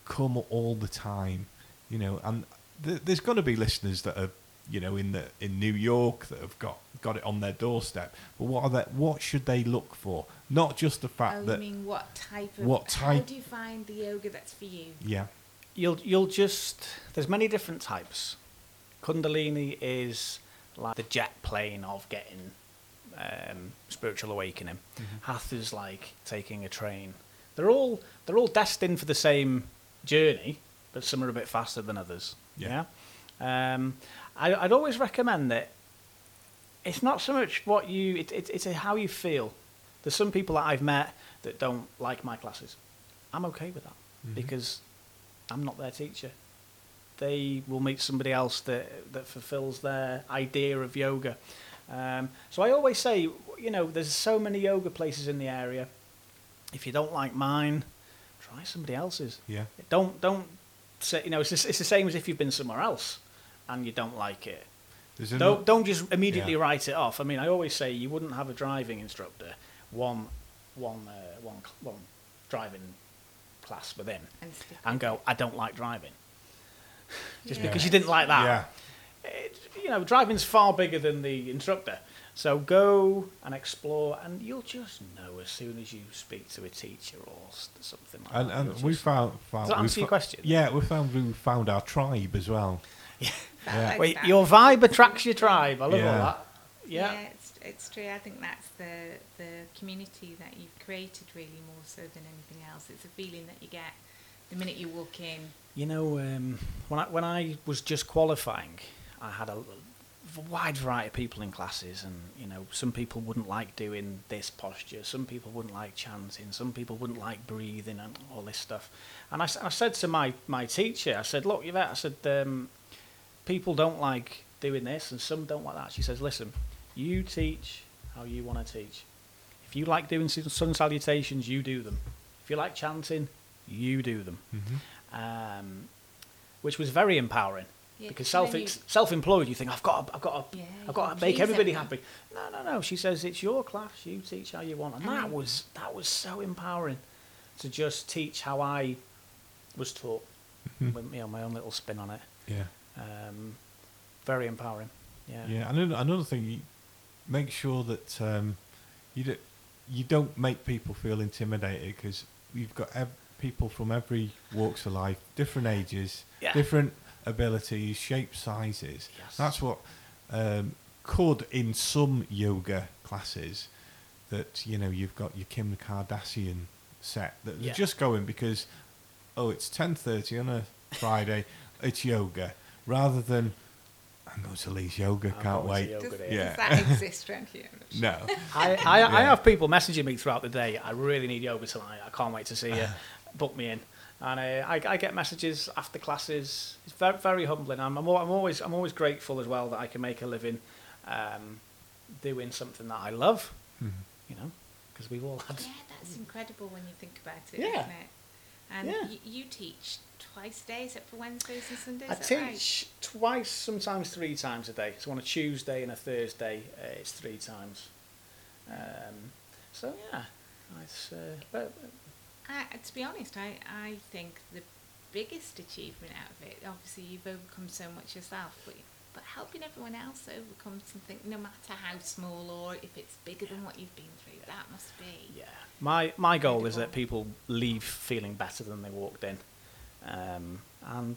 come 0.07 0.37
all 0.49 0.75
the 0.75 0.89
time, 0.89 1.47
you 1.91 1.99
know, 1.99 2.21
and 2.25 2.45
th- 2.85 3.03
there's 3.05 3.21
going 3.21 3.37
to 3.37 3.43
be 3.43 3.57
listeners 3.57 4.03
that 4.03 4.17
are 4.17 4.31
you 4.71 4.81
know 4.81 4.97
in 4.97 5.13
the 5.13 5.25
in 5.41 5.59
New 5.59 5.73
York 5.73 6.27
that 6.27 6.39
have 6.41 6.59
got 6.59 6.79
got 7.03 7.17
it 7.17 7.25
on 7.25 7.41
their 7.41 7.53
doorstep. 7.53 8.15
But 8.39 8.45
what 8.45 8.63
are 8.65 8.71
that? 8.71 8.93
What 8.95 9.21
should 9.21 9.45
they 9.47 9.65
look 9.65 9.95
for? 9.95 10.27
Not 10.49 10.77
just 10.77 11.03
the 11.03 11.09
fact 11.09 11.37
Oh, 11.37 11.41
you 11.41 11.47
that 11.47 11.61
mean 11.61 11.85
what 11.85 12.15
type 12.15 12.57
of? 12.59 12.65
What 12.65 12.93
How 12.93 13.19
do 13.19 13.35
you 13.35 13.43
find 13.43 13.87
the 13.87 13.95
yoga 13.95 14.31
that's 14.31 14.53
for 14.55 14.65
you? 14.67 14.87
yeah 15.05 15.27
you'll 15.75 15.99
you'll 16.03 16.27
just 16.27 16.87
there's 17.15 17.29
many 17.29 17.49
different 17.49 17.81
types. 17.81 18.37
Kundalini 19.03 19.79
is 19.81 20.39
like 20.77 20.97
the 20.97 21.03
jet 21.05 21.33
plane 21.43 21.85
of 21.85 22.09
getting 22.09 22.51
um, 23.17 23.73
spiritual 23.89 24.31
awakening. 24.33 24.79
Hatha 25.23 25.57
is 25.57 25.73
like 25.73 26.13
taking 26.25 26.65
a 26.65 26.69
train. 26.69 27.15
They're 27.57 27.71
all 27.71 28.01
they're 28.27 28.37
all 28.37 28.47
destined 28.47 28.99
for 28.99 29.07
the 29.07 29.15
same 29.15 29.65
journey, 30.05 30.59
but 30.93 31.05
some 31.05 31.23
are 31.25 31.29
a 31.29 31.33
bit 31.33 31.49
faster 31.49 31.83
than 31.83 31.97
others. 31.97 32.35
Yeah. 32.57 32.85
Yeah. 33.41 33.75
Um, 33.75 33.95
I, 34.37 34.55
I'd 34.55 34.73
always 34.73 34.99
recommend 34.99 35.51
that 35.51 35.71
it's 36.85 37.03
not 37.03 37.21
so 37.21 37.33
much 37.33 37.67
what 37.67 37.89
you 37.89 38.17
it, 38.17 38.33
it, 38.33 38.51
it's 38.53 38.67
a 38.67 38.73
how 38.73 38.97
you 38.97 39.09
feel. 39.09 39.53
There's 40.03 40.15
some 40.15 40.33
people 40.33 40.55
that 40.57 40.65
I've 40.67 40.83
met 40.83 41.15
that 41.43 41.59
don't 41.59 41.87
like 41.99 42.25
my 42.25 42.37
classes. 42.37 42.77
I'm 43.33 43.45
okay 43.47 43.71
with 43.71 43.85
that 43.85 43.93
Mhm. 44.27 44.35
because 44.35 44.81
I'm 45.51 45.65
not 45.65 45.79
their 45.79 45.91
teacher. 45.91 46.31
They 47.19 47.63
will 47.69 47.81
meet 47.81 48.01
somebody 48.01 48.33
else 48.33 48.61
that 48.63 49.13
that 49.13 49.27
fulfills 49.27 49.81
their 49.81 50.25
idea 50.31 50.79
of 50.81 50.97
yoga. 50.97 51.37
Um, 51.91 52.29
so 52.51 52.63
I 52.63 52.71
always 52.71 52.99
say, 52.99 53.29
you 53.59 53.71
know, 53.71 53.87
there's 53.87 54.13
so 54.13 54.39
many 54.39 54.59
yoga 54.61 54.91
places 54.91 55.29
in 55.29 55.39
the 55.39 55.49
area. 55.49 55.89
If 56.73 56.87
you 56.87 56.93
don't 56.93 57.13
like 57.13 57.35
mine, 57.35 57.85
try 58.41 58.63
somebody 58.65 58.95
else's. 58.95 59.39
yeah 59.49 59.65
Don't 59.91 60.21
don't 60.21 60.47
say, 61.01 61.23
you 61.25 61.31
know, 61.31 61.41
it's, 61.41 61.51
the- 61.51 61.69
it's 61.69 61.79
the 61.79 61.85
same 61.85 62.07
as 62.09 62.15
if 62.15 62.29
you've 62.29 62.39
been 62.39 62.51
somewhere 62.51 62.81
else 62.81 63.19
and 63.69 63.85
you 63.87 63.93
don't 63.93 64.17
like 64.17 64.47
it. 64.47 64.65
Don't 65.19 65.33
ano- 65.43 65.63
don't 65.63 65.85
just 65.85 66.11
immediately 66.13 66.53
Yeah. 66.53 66.59
write 66.61 66.89
it 66.89 66.95
off. 66.95 67.21
I 67.21 67.25
mean, 67.25 67.39
I 67.39 67.49
always 67.49 67.75
say 67.75 67.91
you 67.91 68.09
wouldn't 68.09 68.33
have 68.33 68.49
a 68.49 68.55
driving 68.55 69.01
instructor, 69.01 69.55
one 69.91 70.29
one 70.77 71.07
uh, 71.09 71.41
one 71.43 71.57
cl- 71.63 71.93
one 71.93 72.01
driving 72.49 72.81
class 73.63 73.95
with 73.99 74.07
him, 74.07 74.23
And, 74.41 74.53
and 74.85 74.99
go. 75.01 75.21
I 75.27 75.35
don't 75.35 75.57
like 75.57 75.75
driving, 75.77 76.13
just 77.47 77.61
Yeah. 77.61 77.67
because 77.67 77.85
you 77.85 77.91
didn't 77.91 78.09
like 78.09 78.29
that. 78.29 78.45
yeah 78.45 79.31
It, 79.31 79.59
you 79.83 79.91
know, 79.91 80.03
driving's 80.05 80.43
far 80.43 80.73
bigger 80.73 80.99
than 80.99 81.21
the 81.23 81.51
instructor. 81.51 81.99
So 82.35 82.59
go 82.59 83.27
and 83.45 83.55
explore, 83.55 84.19
and 84.25 84.41
you'll 84.41 84.63
just 84.63 85.03
know 85.17 85.41
as 85.41 85.51
soon 85.51 85.79
as 85.81 85.93
you 85.93 86.01
speak 86.13 86.49
to 86.51 86.65
a 86.65 86.69
teacher 86.69 87.19
or 87.27 87.49
something 87.81 88.23
like 88.25 88.35
and 88.35 88.51
that. 88.51 88.57
and 88.75 88.83
we 88.83 88.93
just- 88.93 89.03
found, 89.05 89.39
found 89.41 89.65
Does 89.65 89.69
that 89.71 89.77
we 89.79 89.83
answer 89.83 90.01
your 90.01 90.09
question? 90.09 90.41
yeah 90.45 90.71
we 90.71 90.81
found 90.81 91.13
we 91.15 91.33
found 91.33 91.69
our 91.69 91.81
tribe 91.83 92.35
as 92.37 92.49
well 92.49 92.81
That 93.21 93.33
yeah. 93.67 93.89
like 93.89 93.99
Wait, 93.99 94.17
your 94.25 94.47
vibe 94.47 94.83
attracts 94.83 95.25
your 95.27 95.35
tribe. 95.35 95.83
I 95.83 95.87
love 95.87 96.01
Yeah. 96.01 96.13
all 96.13 96.19
that. 96.25 96.47
Yeah. 96.87 97.21
it's, 97.33 97.53
it's 97.63 97.89
true. 97.91 98.09
I 98.09 98.19
think 98.19 98.41
that's 98.41 98.69
the 98.79 99.19
the 99.39 99.51
community 99.79 100.35
that 100.39 100.57
you've 100.57 100.77
created 100.85 101.27
really 101.35 101.61
more 101.67 101.85
so 101.85 102.03
than 102.03 102.23
anything 102.35 102.65
else. 102.73 102.89
It's 102.91 103.05
a 103.05 103.09
feeling 103.09 103.47
that 103.47 103.57
you 103.61 103.69
get 103.69 103.93
the 104.51 104.57
minute 104.57 104.77
you 104.77 104.89
walk 104.89 105.21
in. 105.21 105.41
You 105.75 105.87
know, 105.87 106.19
um, 106.19 106.59
when 106.89 107.01
I 107.01 107.05
when 107.05 107.25
I 107.25 107.57
was 107.67 107.81
just 107.81 108.07
qualifying, 108.07 108.79
I 109.21 109.31
had 109.31 109.49
a 109.49 109.53
l- 109.53 109.65
wide 110.37 110.77
variety 110.77 111.09
of 111.09 111.13
people 111.13 111.43
in 111.43 111.51
classes, 111.51 112.05
and 112.05 112.15
you 112.39 112.47
know, 112.47 112.67
some 112.71 112.93
people 112.93 113.21
wouldn't 113.21 113.49
like 113.49 113.75
doing 113.77 114.21
this 114.29 114.51
posture, 114.51 115.03
some 115.03 115.27
people 115.27 115.51
wouldn't 115.53 115.75
like 115.75 115.95
chanting, 115.95 116.53
some 116.53 116.73
people 116.73 116.97
wouldn't 116.97 117.19
like 117.19 117.47
breathing, 117.47 117.99
and 117.99 118.19
all 118.35 118.43
this 118.43 118.59
stuff. 118.59 118.91
And 119.31 119.43
I, 119.43 119.45
I 119.63 119.69
said 119.69 119.95
to 119.95 120.09
my 120.09 120.35
my 120.47 120.67
teacher, 120.67 121.17
I 121.19 121.23
said, 121.23 121.47
"Look, 121.47 121.65
Yvette," 121.65 121.91
I 121.91 121.95
said, 121.95 122.17
um, 122.25 122.69
"People 123.45 123.75
don't 123.75 124.01
like 124.01 124.45
doing 124.61 124.85
this, 124.85 125.11
and 125.11 125.21
some 125.21 125.45
don't 125.45 125.65
like 125.65 125.77
that." 125.77 125.93
She 125.93 126.03
says, 126.03 126.21
"Listen, 126.21 126.53
you 126.95 127.23
teach 127.23 127.83
how 128.15 128.25
you 128.25 128.45
want 128.45 128.65
to 128.65 128.73
teach. 128.73 129.05
If 129.67 129.77
you 129.77 129.85
like 129.85 130.09
doing 130.09 130.29
sun 130.29 130.75
salutations, 130.75 131.49
you 131.49 131.63
do 131.63 131.83
them. 131.83 131.99
If 132.45 132.51
you 132.51 132.57
like 132.57 132.75
chanting, 132.75 133.29
you 133.67 134.03
do 134.03 134.23
them." 134.23 134.39
mm-hmm. 134.55 135.59
um, 135.59 135.89
which 136.63 136.79
was 136.79 136.91
very 136.91 137.17
empowering. 137.17 137.67
Yeah, 138.01 138.09
because 138.09 138.27
'cause 138.27 138.31
self 138.31 138.55
you... 138.55 138.67
self-employed, 138.87 139.47
you 139.49 139.55
think 139.55 139.71
I've 139.71 139.83
got 139.83 140.07
to, 140.07 140.15
I've 140.15 140.21
got 140.23 140.53
to, 140.53 140.59
Yeah, 140.59 140.65
I've 140.89 140.95
got 140.95 141.19
to 141.19 141.25
make 141.25 141.39
everybody 141.39 141.73
everyone. 141.73 141.85
happy. 141.99 142.03
No, 142.35 142.49
no, 142.51 142.73
no. 142.73 142.81
She 142.81 142.97
says 142.97 143.25
it's 143.25 143.43
your 143.43 143.63
class. 143.63 143.91
You 144.05 144.21
teach 144.21 144.53
how 144.53 144.63
you 144.63 144.77
want, 144.77 144.95
and 144.95 145.05
And 145.05 145.13
that 145.13 145.23
then- 145.23 145.33
was 145.33 145.65
that 145.75 145.95
was 145.95 146.09
so 146.09 146.41
empowering 146.41 146.97
to 147.59 147.69
just 147.69 148.09
teach 148.09 148.41
how 148.43 148.61
I 148.63 148.97
was 149.77 149.93
taught 149.93 150.25
Mhm. 150.83 150.93
with 150.95 151.13
you 151.15 151.21
know 151.21 151.29
my 151.29 151.43
own 151.43 151.53
little 151.53 151.71
spin 151.71 151.99
on 151.99 152.11
it. 152.11 152.21
yeah 152.47 152.65
Um, 152.97 153.57
very 154.25 154.47
empowering. 154.47 154.91
Yeah. 155.29 155.47
Yeah, 155.47 155.69
and 155.69 155.79
another, 155.79 156.01
another 156.03 156.25
thing, 156.25 156.45
you 156.45 156.61
make 157.29 157.51
sure 157.51 157.85
that 157.85 158.21
um, 158.21 158.57
you 159.15 159.25
do, 159.25 159.37
you 159.89 160.05
don't 160.05 160.37
make 160.37 160.65
people 160.65 160.95
feel 160.95 161.21
intimidated 161.21 161.95
because 161.97 162.25
you've 162.55 162.75
got 162.75 162.95
ev- 162.97 163.09
people 163.39 163.69
from 163.69 163.91
every 163.93 164.31
walks 164.53 164.85
of 164.87 164.93
life, 164.93 165.19
different 165.37 165.69
ages, 165.69 166.25
Yeah. 166.41 166.53
different 166.53 166.93
abilities, 167.27 167.97
shapes, 167.97 168.41
sizes. 168.41 169.09
Yes. 169.19 169.37
That's 169.37 169.61
what 169.63 169.79
um, 170.31 170.73
could 171.03 171.47
in 171.51 171.75
some 171.75 172.27
yoga 172.31 172.89
classes 173.05 173.69
that 174.31 174.65
you 174.67 174.79
know 174.79 174.91
you've 174.91 175.15
got 175.17 175.37
your 175.37 175.47
Kim 175.49 175.77
Kardashian 175.77 176.63
set 177.01 177.35
that 177.45 177.59
they're 177.59 177.69
Yeah. 177.69 177.73
just 177.73 177.99
going 177.99 178.25
because 178.27 178.67
oh 179.37 179.51
it's 179.51 179.69
ten 179.69 179.95
thirty 179.95 180.39
on 180.39 180.49
a 180.49 180.65
Friday, 180.93 181.45
it's 181.83 182.05
yoga 182.05 182.55
rather 182.87 183.21
than 183.21 183.53
I'm 184.33 184.43
going 184.45 184.55
to 184.55 184.71
Lee's 184.71 184.97
yoga, 184.99 185.35
I'm 185.37 185.43
can't 185.43 185.65
wait. 185.65 185.91
yoga 185.91 186.11
Does. 186.11 186.21
Yeah. 186.31 186.45
does 186.49 186.57
that 186.57 186.81
exist 186.81 187.29
around 187.29 187.49
here? 187.53 187.69
No, 188.01 188.17
I, 188.55 188.77
I, 188.77 189.03
I 189.03 189.21
have 189.23 189.43
people 189.43 189.69
messaging 189.69 190.05
me 190.05 190.15
throughout 190.17 190.43
the 190.43 190.49
day. 190.49 190.79
I 190.79 190.93
really 190.93 191.27
need 191.27 191.43
yoga 191.43 191.67
tonight. 191.67 191.99
I 192.07 192.11
can't 192.11 192.33
wait 192.33 192.47
to 192.47 192.55
see 192.55 192.69
you. 192.69 192.87
Book 193.35 193.57
me 193.57 193.69
in. 193.71 193.81
And 194.23 194.39
uh, 194.39 194.67
I, 194.69 194.81
I 194.87 194.97
get 194.99 195.15
messages 195.15 195.69
after 195.77 195.99
classes. 195.99 196.77
It's 196.85 196.95
very, 196.95 197.17
very 197.19 197.45
humbling. 197.47 197.81
I'm, 197.81 197.97
I'm, 197.97 198.07
I'm 198.07 198.31
always 198.31 198.61
I'm 198.61 198.75
always 198.75 198.93
grateful 198.93 199.41
as 199.41 199.47
well 199.47 199.71
that 199.71 199.79
I 199.81 199.87
can 199.87 200.01
make 200.03 200.21
a 200.23 200.27
living 200.27 200.59
um, 201.07 201.61
doing 202.23 202.51
something 202.51 202.89
that 202.89 203.01
I 203.01 203.11
love. 203.11 203.53
Mhm. 203.83 203.91
You 204.29 204.37
know, 204.37 204.51
because 204.93 205.11
we've 205.11 205.25
all 205.25 205.39
had. 205.49 205.59
Yeah, 205.61 205.69
that's 205.89 206.17
incredible 206.17 206.69
when 206.69 206.83
you 206.83 206.95
think 206.99 207.19
about 207.25 207.37
it, 207.53 207.61
Yeah. 207.61 207.69
isn't 207.81 207.91
it? 207.93 208.09
And 208.73 208.89
Yeah. 208.89 209.03
y- 209.09 209.19
you 209.25 209.45
teach 209.45 209.99
twice 210.35 210.63
a 210.65 210.67
day, 210.67 210.85
except 210.85 211.09
for 211.09 211.17
Wednesdays 211.17 211.65
and 211.71 211.79
Sundays. 211.79 212.11
I 212.11 212.13
is 212.13 212.29
that 212.29 212.37
right? 212.43 212.53
teach 212.53 212.87
twice, 213.01 213.51
sometimes 213.51 214.11
three 214.11 214.37
times 214.37 214.69
a 214.69 214.73
day. 214.75 214.95
So 214.99 215.11
on 215.11 215.19
a 215.19 215.23
Tuesday 215.23 215.83
and 215.83 215.91
a 215.91 215.97
Thursday, 215.97 216.63
uh, 216.81 216.87
it's 217.01 217.11
three 217.13 217.39
times. 217.39 217.89
Um, 218.71 219.33
so 219.73 219.95
yeah, 220.13 220.25
it's, 220.83 221.13
uh, 221.13 221.37
but, 221.51 221.73
I, 222.51 222.77
to 222.77 222.95
be 222.95 223.03
honest, 223.03 223.37
I, 223.37 223.55
I 223.85 223.95
think 224.11 224.41
the 224.53 224.63
biggest 225.13 225.59
achievement 225.59 226.13
out 226.23 226.31
of 226.31 226.47
it, 226.47 226.59
obviously 226.67 227.05
you've 227.05 227.27
overcome 227.27 227.69
so 227.69 227.85
much 227.95 228.15
yourself, 228.15 228.57
but, 228.65 228.75
but 229.15 229.23
helping 229.35 229.63
everyone 229.63 229.95
else 229.95 230.29
overcome 230.29 230.81
something, 230.87 231.19
no 231.25 231.39
matter 231.39 231.73
how 231.83 231.99
small 232.01 232.51
or 232.51 232.75
if 232.77 232.97
it's 232.97 233.17
bigger 233.25 233.47
than 233.47 233.65
what 233.65 233.79
you've 233.79 233.95
been 233.97 234.05
through, 234.25 234.41
that 234.47 234.67
must 234.71 234.97
be. 234.99 235.33
Yeah, 235.37 235.45
my 235.81 236.13
my 236.17 236.39
goal 236.39 236.67
is 236.67 236.77
that 236.77 236.93
people 236.93 237.27
leave 237.49 237.83
feeling 237.83 238.35
better 238.35 238.63
than 238.65 238.83
they 238.83 238.91
walked 238.91 239.25
in, 239.25 239.39
um, 240.07 240.61
and 240.87 241.17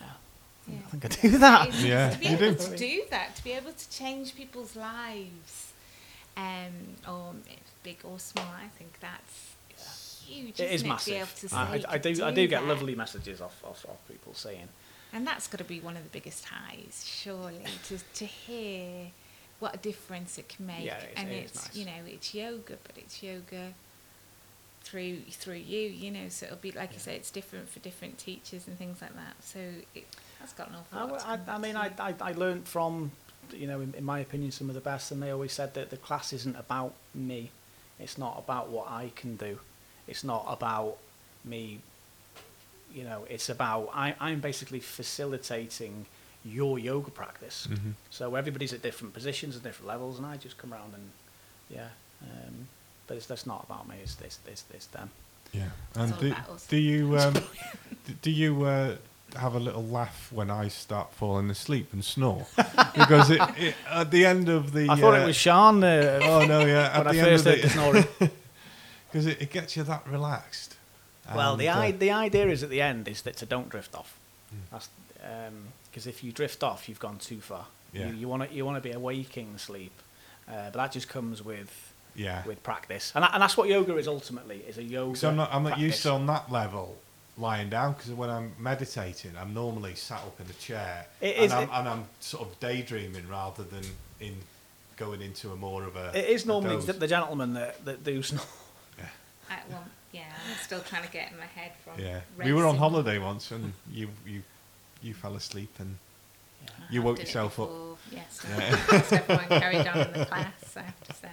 yeah, 0.00 0.06
I 0.06 0.70
think- 0.70 0.74
Yeah. 0.80 0.80
I 0.86 0.90
think 0.90 1.04
I 1.04 1.08
do 1.28 1.38
that. 1.46 1.68
It's- 1.68 1.84
Yeah, 1.84 2.10
to 2.10 2.18
be 2.18 2.26
you 2.26 2.32
able 2.36 2.52
do. 2.54 2.70
to 2.70 2.76
do 2.76 3.02
that, 3.10 3.36
to 3.36 3.44
be 3.44 3.52
able 3.52 3.72
to 3.72 3.90
change 3.90 4.34
people's 4.36 4.76
lives, 4.76 5.72
um, 6.36 6.96
or 7.08 7.34
big 7.82 7.98
or 8.04 8.18
small, 8.18 8.44
I 8.46 8.68
think 8.78 8.98
that's 9.00 9.54
huge. 10.28 10.60
It 10.60 10.64
is 10.72 10.82
isn't 10.82 10.90
it, 10.92 10.98
To 10.98 11.04
be 11.06 11.12
able 11.16 11.26
massive. 11.26 11.50
to 11.50 11.56
I, 11.56 11.60
I, 11.60 11.94
I 11.94 11.98
do 11.98 12.14
"Could 12.14 12.22
I 12.24 12.30
do 12.32 12.46
get 12.46 12.60
that." 12.62 12.68
lovely 12.68 12.94
messages 12.94 13.40
off, 13.40 13.62
off 13.64 13.84
off 13.88 13.98
people 14.08 14.34
saying, 14.34 14.68
And 15.12 15.26
that's 15.26 15.46
got 15.48 15.58
to 15.58 15.64
be 15.64 15.80
one 15.80 15.96
of 15.96 16.02
the 16.04 16.10
biggest 16.10 16.44
highs, 16.46 17.04
surely, 17.06 17.64
to 17.88 17.98
to 18.14 18.24
hear 18.24 19.08
what 19.58 19.74
a 19.74 19.78
difference 19.78 20.38
it 20.38 20.48
can 20.48 20.66
make. 20.66 20.84
Yeah, 20.84 20.98
it 20.98 21.04
is- 21.10 21.14
and 21.16 21.28
it 21.30 21.34
it's 21.44 21.66
nice. 21.66 21.76
you 21.76 21.84
know 21.86 22.00
it's 22.06 22.34
yoga, 22.34 22.76
but 22.84 22.96
it's 22.96 23.22
yoga 23.22 23.72
through 24.82 25.18
through 25.30 25.54
you. 25.56 25.80
You 25.88 26.10
know, 26.10 26.28
so 26.28 26.46
it'll 26.46 26.58
be 26.58 26.72
like 26.72 26.92
you 26.92 26.98
say, 26.98 27.14
it's 27.16 27.30
different 27.30 27.68
for 27.68 27.78
different 27.80 28.18
teachers 28.18 28.66
and 28.68 28.78
things 28.78 29.00
like 29.02 29.14
that. 29.14 29.34
So 29.42 29.58
it, 29.94 30.06
that's 30.40 30.52
got 30.52 30.68
an 30.68 30.76
awful 30.76 30.98
I, 30.98 31.04
lot. 31.04 31.26
I, 31.48 31.54
I 31.54 31.58
mean. 31.58 31.76
I, 31.76 31.90
I, 31.98 32.14
I 32.20 32.32
learned 32.32 32.68
from, 32.68 33.10
you 33.52 33.66
know, 33.66 33.80
in, 33.80 33.92
in 33.98 34.04
my 34.04 34.20
opinion, 34.20 34.50
some 34.52 34.68
of 34.68 34.74
the 34.74 34.80
best, 34.80 35.10
and 35.10 35.20
they 35.22 35.30
always 35.30 35.52
said 35.52 35.74
that 35.74 35.90
the 35.90 35.96
class 35.96 36.32
isn't 36.32 36.56
about 36.56 36.94
me. 37.14 37.50
It's 37.98 38.16
not 38.16 38.38
about 38.38 38.70
what 38.70 38.88
I 38.88 39.10
can 39.16 39.34
do. 39.36 39.58
It's 40.08 40.24
not 40.24 40.44
about 40.48 40.96
me, 41.44 41.80
you 42.94 43.04
know, 43.04 43.24
it's 43.28 43.48
about, 43.48 43.90
I, 43.94 44.14
I'm 44.20 44.40
basically 44.40 44.80
facilitating 44.80 46.06
your 46.44 46.78
yoga 46.78 47.10
practice. 47.10 47.68
Mhm. 47.70 47.92
So 48.10 48.34
everybody's 48.34 48.72
at 48.72 48.82
different 48.82 49.12
positions 49.14 49.54
and 49.54 49.62
different 49.64 49.88
levels, 49.88 50.18
and 50.18 50.26
I 50.26 50.36
just 50.36 50.56
come 50.58 50.72
around 50.72 50.94
and, 50.94 51.10
yeah. 51.68 51.88
Um, 52.22 52.68
but 53.06 53.16
it's, 53.16 53.26
that's 53.26 53.46
not 53.46 53.64
about 53.64 53.88
me, 53.88 53.96
it's, 54.02 54.16
it's, 54.24 54.38
it's, 54.46 54.64
it's 54.72 54.86
them. 54.86 55.10
yeah. 55.52 55.70
And 55.94 56.18
do, 56.18 56.34
do 56.68 56.76
you 56.76 57.18
um, 57.22 57.34
do 58.22 58.30
you 58.30 58.64
uh, 58.64 58.96
have 59.36 59.54
a 59.54 59.58
little 59.58 59.84
laugh 59.84 60.30
when 60.32 60.50
I 60.50 60.68
start 60.68 61.12
falling 61.12 61.50
asleep 61.50 61.92
and 61.92 62.04
snore? 62.04 62.46
because 62.94 63.30
it, 63.30 63.40
it, 63.56 63.74
at 63.90 64.10
the 64.10 64.24
end 64.26 64.48
of 64.48 64.72
the 64.72 64.88
I 64.88 64.96
thought 64.96 65.14
uh, 65.14 65.22
it 65.22 65.26
was 65.26 65.36
Sean 65.36 65.82
uh, 65.84 66.20
oh 66.22 66.44
no 66.46 66.64
yeah 66.64 66.90
at 66.92 66.98
when 66.98 67.06
I 67.08 67.12
the 67.12 67.18
end 67.20 67.28
first 67.28 67.46
of 67.46 67.54
the 67.54 67.62
the 67.62 67.68
snoring. 67.68 68.04
Because 69.10 69.26
it, 69.26 69.40
it 69.42 69.50
gets 69.50 69.76
you 69.76 69.82
that 69.84 70.06
relaxed. 70.06 70.76
Well, 71.34 71.56
the 71.56 71.68
uh, 71.68 71.78
i 71.78 71.90
the 71.90 72.10
idea 72.10 72.48
is 72.48 72.62
at 72.62 72.70
the 72.70 72.80
end 72.80 73.06
is 73.06 73.22
that 73.22 73.36
to 73.38 73.46
don't 73.46 73.68
drift 73.68 73.94
off. 73.94 74.18
Mm. 74.54 74.58
That's 74.72 74.88
because 75.90 76.06
if 76.06 76.22
you 76.22 76.32
drift 76.32 76.62
off, 76.62 76.88
you've 76.88 77.00
gone 77.00 77.18
too 77.18 77.40
far. 77.40 77.66
Yeah. 77.92 78.08
You, 78.08 78.14
you 78.14 78.28
want 78.28 78.48
to 78.48 78.54
you 78.54 78.64
want 78.64 78.82
to 78.82 78.88
be 78.88 78.94
awaking 78.94 79.58
sleep, 79.58 79.92
uh, 80.48 80.70
but 80.70 80.74
that 80.74 80.92
just 80.92 81.08
comes 81.08 81.44
with 81.44 81.92
yeah. 82.14 82.44
with 82.46 82.62
practice, 82.62 83.12
and 83.14 83.24
that, 83.24 83.30
and 83.32 83.42
that's 83.42 83.56
what 83.56 83.68
yoga 83.68 83.96
is 83.96 84.08
ultimately 84.08 84.58
is 84.68 84.78
a 84.78 84.82
yoga. 84.82 85.16
So 85.16 85.28
I'm 85.28 85.36
not 85.36 85.52
I'm 85.52 85.62
not 85.62 85.78
used 85.78 86.02
to 86.02 86.12
on 86.12 86.26
that 86.26 86.50
level 86.52 86.96
lying 87.36 87.70
down 87.70 87.92
because 87.92 88.10
when 88.12 88.30
I'm 88.30 88.52
meditating, 88.58 89.32
I'm 89.40 89.54
normally 89.54 89.94
sat 89.94 90.18
up 90.18 90.40
in 90.40 90.46
a 90.50 90.54
chair 90.54 91.06
It 91.20 91.36
and, 91.36 91.44
is- 91.44 91.52
I'm, 91.52 91.62
it- 91.62 91.70
and 91.72 91.88
I'm 91.88 92.04
sort 92.20 92.48
of 92.48 92.60
daydreaming 92.60 93.28
rather 93.28 93.62
than 93.62 93.84
in 94.20 94.36
going 94.96 95.22
into 95.22 95.52
a 95.52 95.56
more 95.56 95.84
of 95.84 95.96
a. 95.96 96.10
It 96.14 96.28
is 96.28 96.44
normally 96.44 96.76
the, 96.84 96.92
the 96.92 97.06
gentlemen 97.06 97.54
that 97.54 97.84
that 97.84 98.04
do 98.04 98.22
snore. 98.22 98.44
I, 99.50 99.58
well, 99.70 99.84
yeah, 100.12 100.22
I'm 100.48 100.56
still 100.62 100.80
trying 100.80 101.04
to 101.04 101.10
get 101.10 101.32
in 101.32 101.38
my 101.38 101.46
head 101.46 101.72
from. 101.84 102.02
Yeah, 102.02 102.20
we 102.36 102.52
were 102.52 102.66
on 102.66 102.76
holiday 102.76 103.18
once 103.18 103.50
and 103.50 103.72
you 103.90 104.08
you 104.26 104.42
you 105.02 105.14
fell 105.14 105.36
asleep 105.36 105.74
and 105.78 105.96
I 106.66 106.70
You 106.90 107.02
woke 107.02 107.18
yourself 107.20 107.58
up. 107.60 107.70
Yes, 108.10 108.44
Yeah. 108.48 108.58
yeah. 108.58 109.02
everyone 109.12 109.48
carried 109.60 109.86
on 109.86 109.98
in 109.98 110.12
the 110.12 110.26
class, 110.26 110.76
I 110.76 110.82
have 110.82 111.00
to 111.04 111.14
say. 111.14 111.28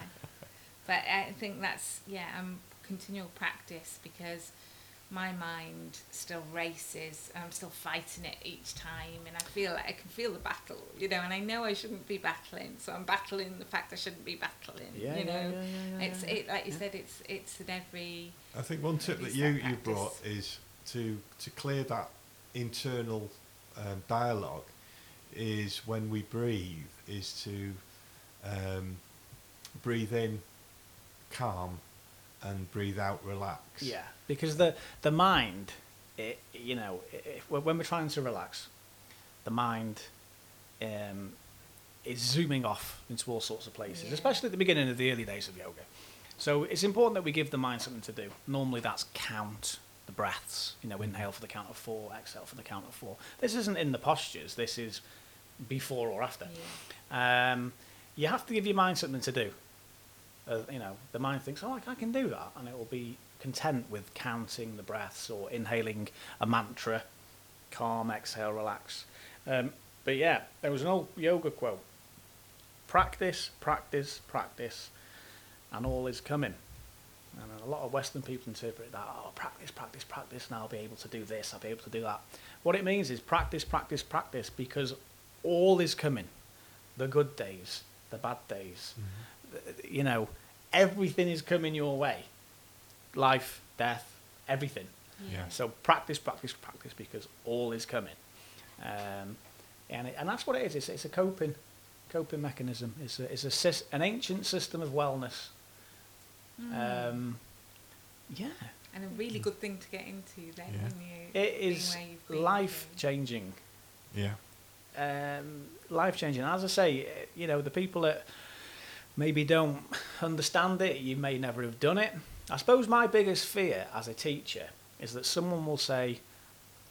But 0.86 1.00
I 1.10 1.32
think 1.38 1.60
that's, 1.60 2.00
yeah, 2.06 2.26
um, 2.38 2.60
continual 2.86 3.28
practice 3.34 3.98
because 4.02 4.52
my 5.10 5.30
mind 5.32 5.98
still 6.10 6.42
races 6.52 7.30
and 7.34 7.44
I'm 7.44 7.52
still 7.52 7.70
fighting 7.70 8.24
it 8.24 8.36
each 8.44 8.74
time 8.74 9.20
and 9.26 9.36
I 9.36 9.44
feel 9.44 9.72
like 9.72 9.86
I 9.88 9.92
can 9.92 10.08
feel 10.08 10.32
the 10.32 10.38
battle, 10.40 10.82
you 10.98 11.08
know, 11.08 11.20
and 11.22 11.32
I 11.32 11.38
know 11.38 11.64
I 11.64 11.74
shouldn't 11.74 12.08
be 12.08 12.18
battling, 12.18 12.76
so 12.80 12.92
I'm 12.92 13.04
battling 13.04 13.58
the 13.60 13.64
fact 13.64 13.92
I 13.92 13.96
shouldn't 13.96 14.24
be 14.24 14.34
battling, 14.34 14.88
Yeah, 14.96 15.16
you 15.16 15.24
yeah, 15.24 15.32
know. 15.32 15.50
yeah, 15.50 15.62
yeah, 15.62 15.98
yeah, 16.00 16.06
it's 16.06 16.22
yeah. 16.24 16.30
it, 16.30 16.48
like 16.48 16.66
you 16.66 16.72
Yeah. 16.72 16.78
said, 16.78 16.94
it's 16.96 17.22
it's 17.28 17.60
in 17.60 17.70
every 17.70 18.32
I 18.56 18.62
think 18.62 18.82
one 18.82 18.98
tip 18.98 19.20
that 19.20 19.34
you, 19.34 19.52
that 19.52 19.64
you 19.64 19.76
brought 19.76 20.16
is 20.24 20.58
to 20.86 21.18
to 21.38 21.50
clear 21.50 21.84
that 21.84 22.08
internal 22.54 23.30
um, 23.76 24.02
dialogue 24.08 24.64
is 25.34 25.86
when 25.86 26.10
we 26.10 26.22
breathe 26.22 26.86
is 27.06 27.42
to 27.44 27.72
um, 28.44 28.96
breathe 29.82 30.12
in 30.12 30.40
calm 31.30 31.78
and 32.48 32.70
breathe 32.72 32.98
out 32.98 33.18
relax. 33.24 33.82
Yeah, 33.82 34.02
because 34.26 34.56
the 34.56 34.74
the 35.02 35.10
mind, 35.10 35.72
it, 36.18 36.38
you 36.52 36.74
know, 36.76 37.00
i 37.12 37.54
i 37.54 37.58
when 37.58 37.76
we're 37.78 37.84
trying 37.94 38.08
to 38.08 38.22
relax, 38.22 38.68
the 39.44 39.50
mind 39.50 39.96
um, 40.82 41.32
is 42.04 42.18
zooming 42.20 42.64
off 42.64 43.02
into 43.10 43.30
all 43.32 43.40
sorts 43.40 43.66
of 43.66 43.74
places, 43.74 44.04
Yeah. 44.08 44.14
especially 44.14 44.46
at 44.48 44.52
the 44.52 44.58
beginning 44.64 44.88
of 44.88 44.96
the 44.96 45.10
early 45.12 45.24
days 45.24 45.48
of 45.48 45.56
yoga. 45.56 45.82
So 46.38 46.64
it's 46.64 46.84
important 46.84 47.14
that 47.14 47.24
we 47.24 47.32
give 47.32 47.50
the 47.50 47.58
mind 47.68 47.80
something 47.82 48.02
to 48.02 48.12
do. 48.22 48.28
Normally, 48.46 48.80
that's 48.80 49.04
count 49.14 49.78
the 50.06 50.12
breaths. 50.12 50.74
You 50.82 50.88
know, 50.90 51.00
inhale 51.02 51.32
for 51.32 51.40
the 51.40 51.46
count 51.56 51.68
of 51.70 51.76
four, 51.76 52.12
exhale 52.18 52.44
for 52.44 52.56
the 52.56 52.62
count 52.62 52.84
of 52.86 52.94
four. 52.94 53.16
This 53.40 53.54
isn't 53.54 53.76
in 53.78 53.92
the 53.92 53.98
postures. 53.98 54.54
This 54.54 54.76
is 54.78 55.00
before 55.68 56.08
or 56.08 56.22
after. 56.22 56.46
yeah. 57.10 57.52
Um, 57.52 57.72
you 58.16 58.28
have 58.28 58.44
to 58.46 58.52
give 58.54 58.66
your 58.66 58.76
mind 58.76 58.98
something 58.98 59.20
to 59.22 59.32
do. 59.32 59.50
Uh, 60.48 60.60
you 60.70 60.78
know, 60.78 60.96
the 61.12 61.18
mind 61.18 61.42
thinks, 61.42 61.62
"Oh, 61.62 61.80
I 61.86 61.94
can 61.94 62.12
do 62.12 62.28
that," 62.28 62.52
and 62.56 62.68
it 62.68 62.76
will 62.78 62.84
be 62.84 63.18
content 63.40 63.90
with 63.90 64.14
counting 64.14 64.76
the 64.76 64.82
breaths 64.82 65.28
or 65.28 65.50
inhaling 65.50 66.08
a 66.40 66.46
mantra, 66.46 67.02
calm, 67.70 68.10
exhale, 68.10 68.52
relax. 68.52 69.04
Um, 69.46 69.72
but 70.04 70.16
yeah, 70.16 70.42
there 70.62 70.70
was 70.70 70.82
an 70.82 70.88
old 70.88 71.08
yoga 71.16 71.50
quote: 71.50 71.82
"Practice, 72.86 73.50
practice, 73.60 74.20
practice, 74.28 74.90
and 75.72 75.84
all 75.84 76.06
is 76.06 76.20
coming." 76.20 76.54
And 77.38 77.60
a 77.60 77.66
lot 77.66 77.82
of 77.82 77.92
Western 77.92 78.22
people 78.22 78.44
interpret 78.48 78.92
that, 78.92 79.06
"Oh, 79.08 79.32
practice, 79.34 79.70
practice, 79.70 80.04
practice, 80.04 80.46
and 80.46 80.56
I'll 80.56 80.68
be 80.68 80.78
able 80.78 80.96
to 80.96 81.08
do 81.08 81.24
this. 81.24 81.52
I'll 81.52 81.60
be 81.60 81.68
able 81.68 81.82
to 81.82 81.90
do 81.90 82.02
that." 82.02 82.20
What 82.62 82.76
it 82.76 82.84
means 82.84 83.10
is 83.10 83.20
practice, 83.20 83.64
practice, 83.64 84.02
practice, 84.02 84.48
because 84.48 84.94
all 85.42 85.80
is 85.80 85.94
coming 85.94 86.28
the 86.96 87.08
good 87.08 87.36
days, 87.36 87.82
the 88.10 88.16
bad 88.16 88.38
days. 88.48 88.94
th- 88.96 89.35
You 89.88 90.02
know, 90.04 90.28
everything 90.72 91.28
is 91.28 91.42
coming 91.42 91.74
your 91.74 91.96
way. 91.98 92.24
Life, 93.14 93.60
death, 93.78 94.10
everything. 94.48 94.86
Yeah. 95.32 95.48
So 95.48 95.68
practice, 95.68 96.18
practice, 96.18 96.52
practice, 96.52 96.92
because 96.92 97.26
all 97.44 97.72
is 97.72 97.86
coming. 97.86 98.12
Um, 98.82 99.36
and, 99.88 100.08
it, 100.08 100.14
and 100.18 100.28
that's 100.28 100.46
what 100.46 100.56
it 100.56 100.62
is. 100.66 100.74
It's, 100.76 100.88
it's 100.90 101.04
a 101.06 101.08
coping, 101.08 101.54
coping 102.10 102.42
mechanism. 102.42 102.94
It's, 103.02 103.18
a, 103.20 103.32
it's 103.32 103.44
a 103.44 103.48
sys- 103.48 103.84
an 103.92 104.02
ancient 104.02 104.44
system 104.44 104.82
of 104.82 104.90
wellness. 104.90 105.48
Mm. 106.60 107.10
Um, 107.10 107.38
yeah, 108.36 108.48
and 108.94 109.04
a 109.04 109.08
really 109.08 109.38
good 109.38 109.60
thing 109.60 109.78
to 109.78 109.88
get 109.90 110.06
into 110.06 110.54
then 110.56 110.66
Yeah. 110.72 110.82
when 110.82 111.00
you 111.00 111.16
it 111.34 111.60
being 111.60 111.72
is 111.72 111.94
where 111.94 112.02
you've 112.04 112.28
been 112.28 112.42
life 112.42 112.88
through. 112.90 112.98
changing. 112.98 113.52
Yeah. 114.14 114.32
um, 114.98 115.64
life 115.90 116.16
changing. 116.16 116.42
As 116.42 116.64
I 116.64 116.68
say, 116.68 117.06
you 117.34 117.46
know, 117.46 117.60
the 117.60 117.70
people 117.70 118.02
that 118.02 118.24
maybe 119.16 119.44
don't 119.44 119.82
understand 120.22 120.80
it, 120.82 120.98
you 120.98 121.16
may 121.16 121.38
never 121.38 121.62
have 121.62 121.80
done 121.80 121.98
it. 121.98 122.12
I 122.50 122.56
suppose 122.56 122.86
my 122.86 123.06
biggest 123.06 123.46
fear 123.46 123.86
as 123.94 124.08
a 124.08 124.14
teacher 124.14 124.66
is 125.00 125.12
that 125.14 125.26
someone 125.26 125.66
will 125.66 125.76
say, 125.78 126.20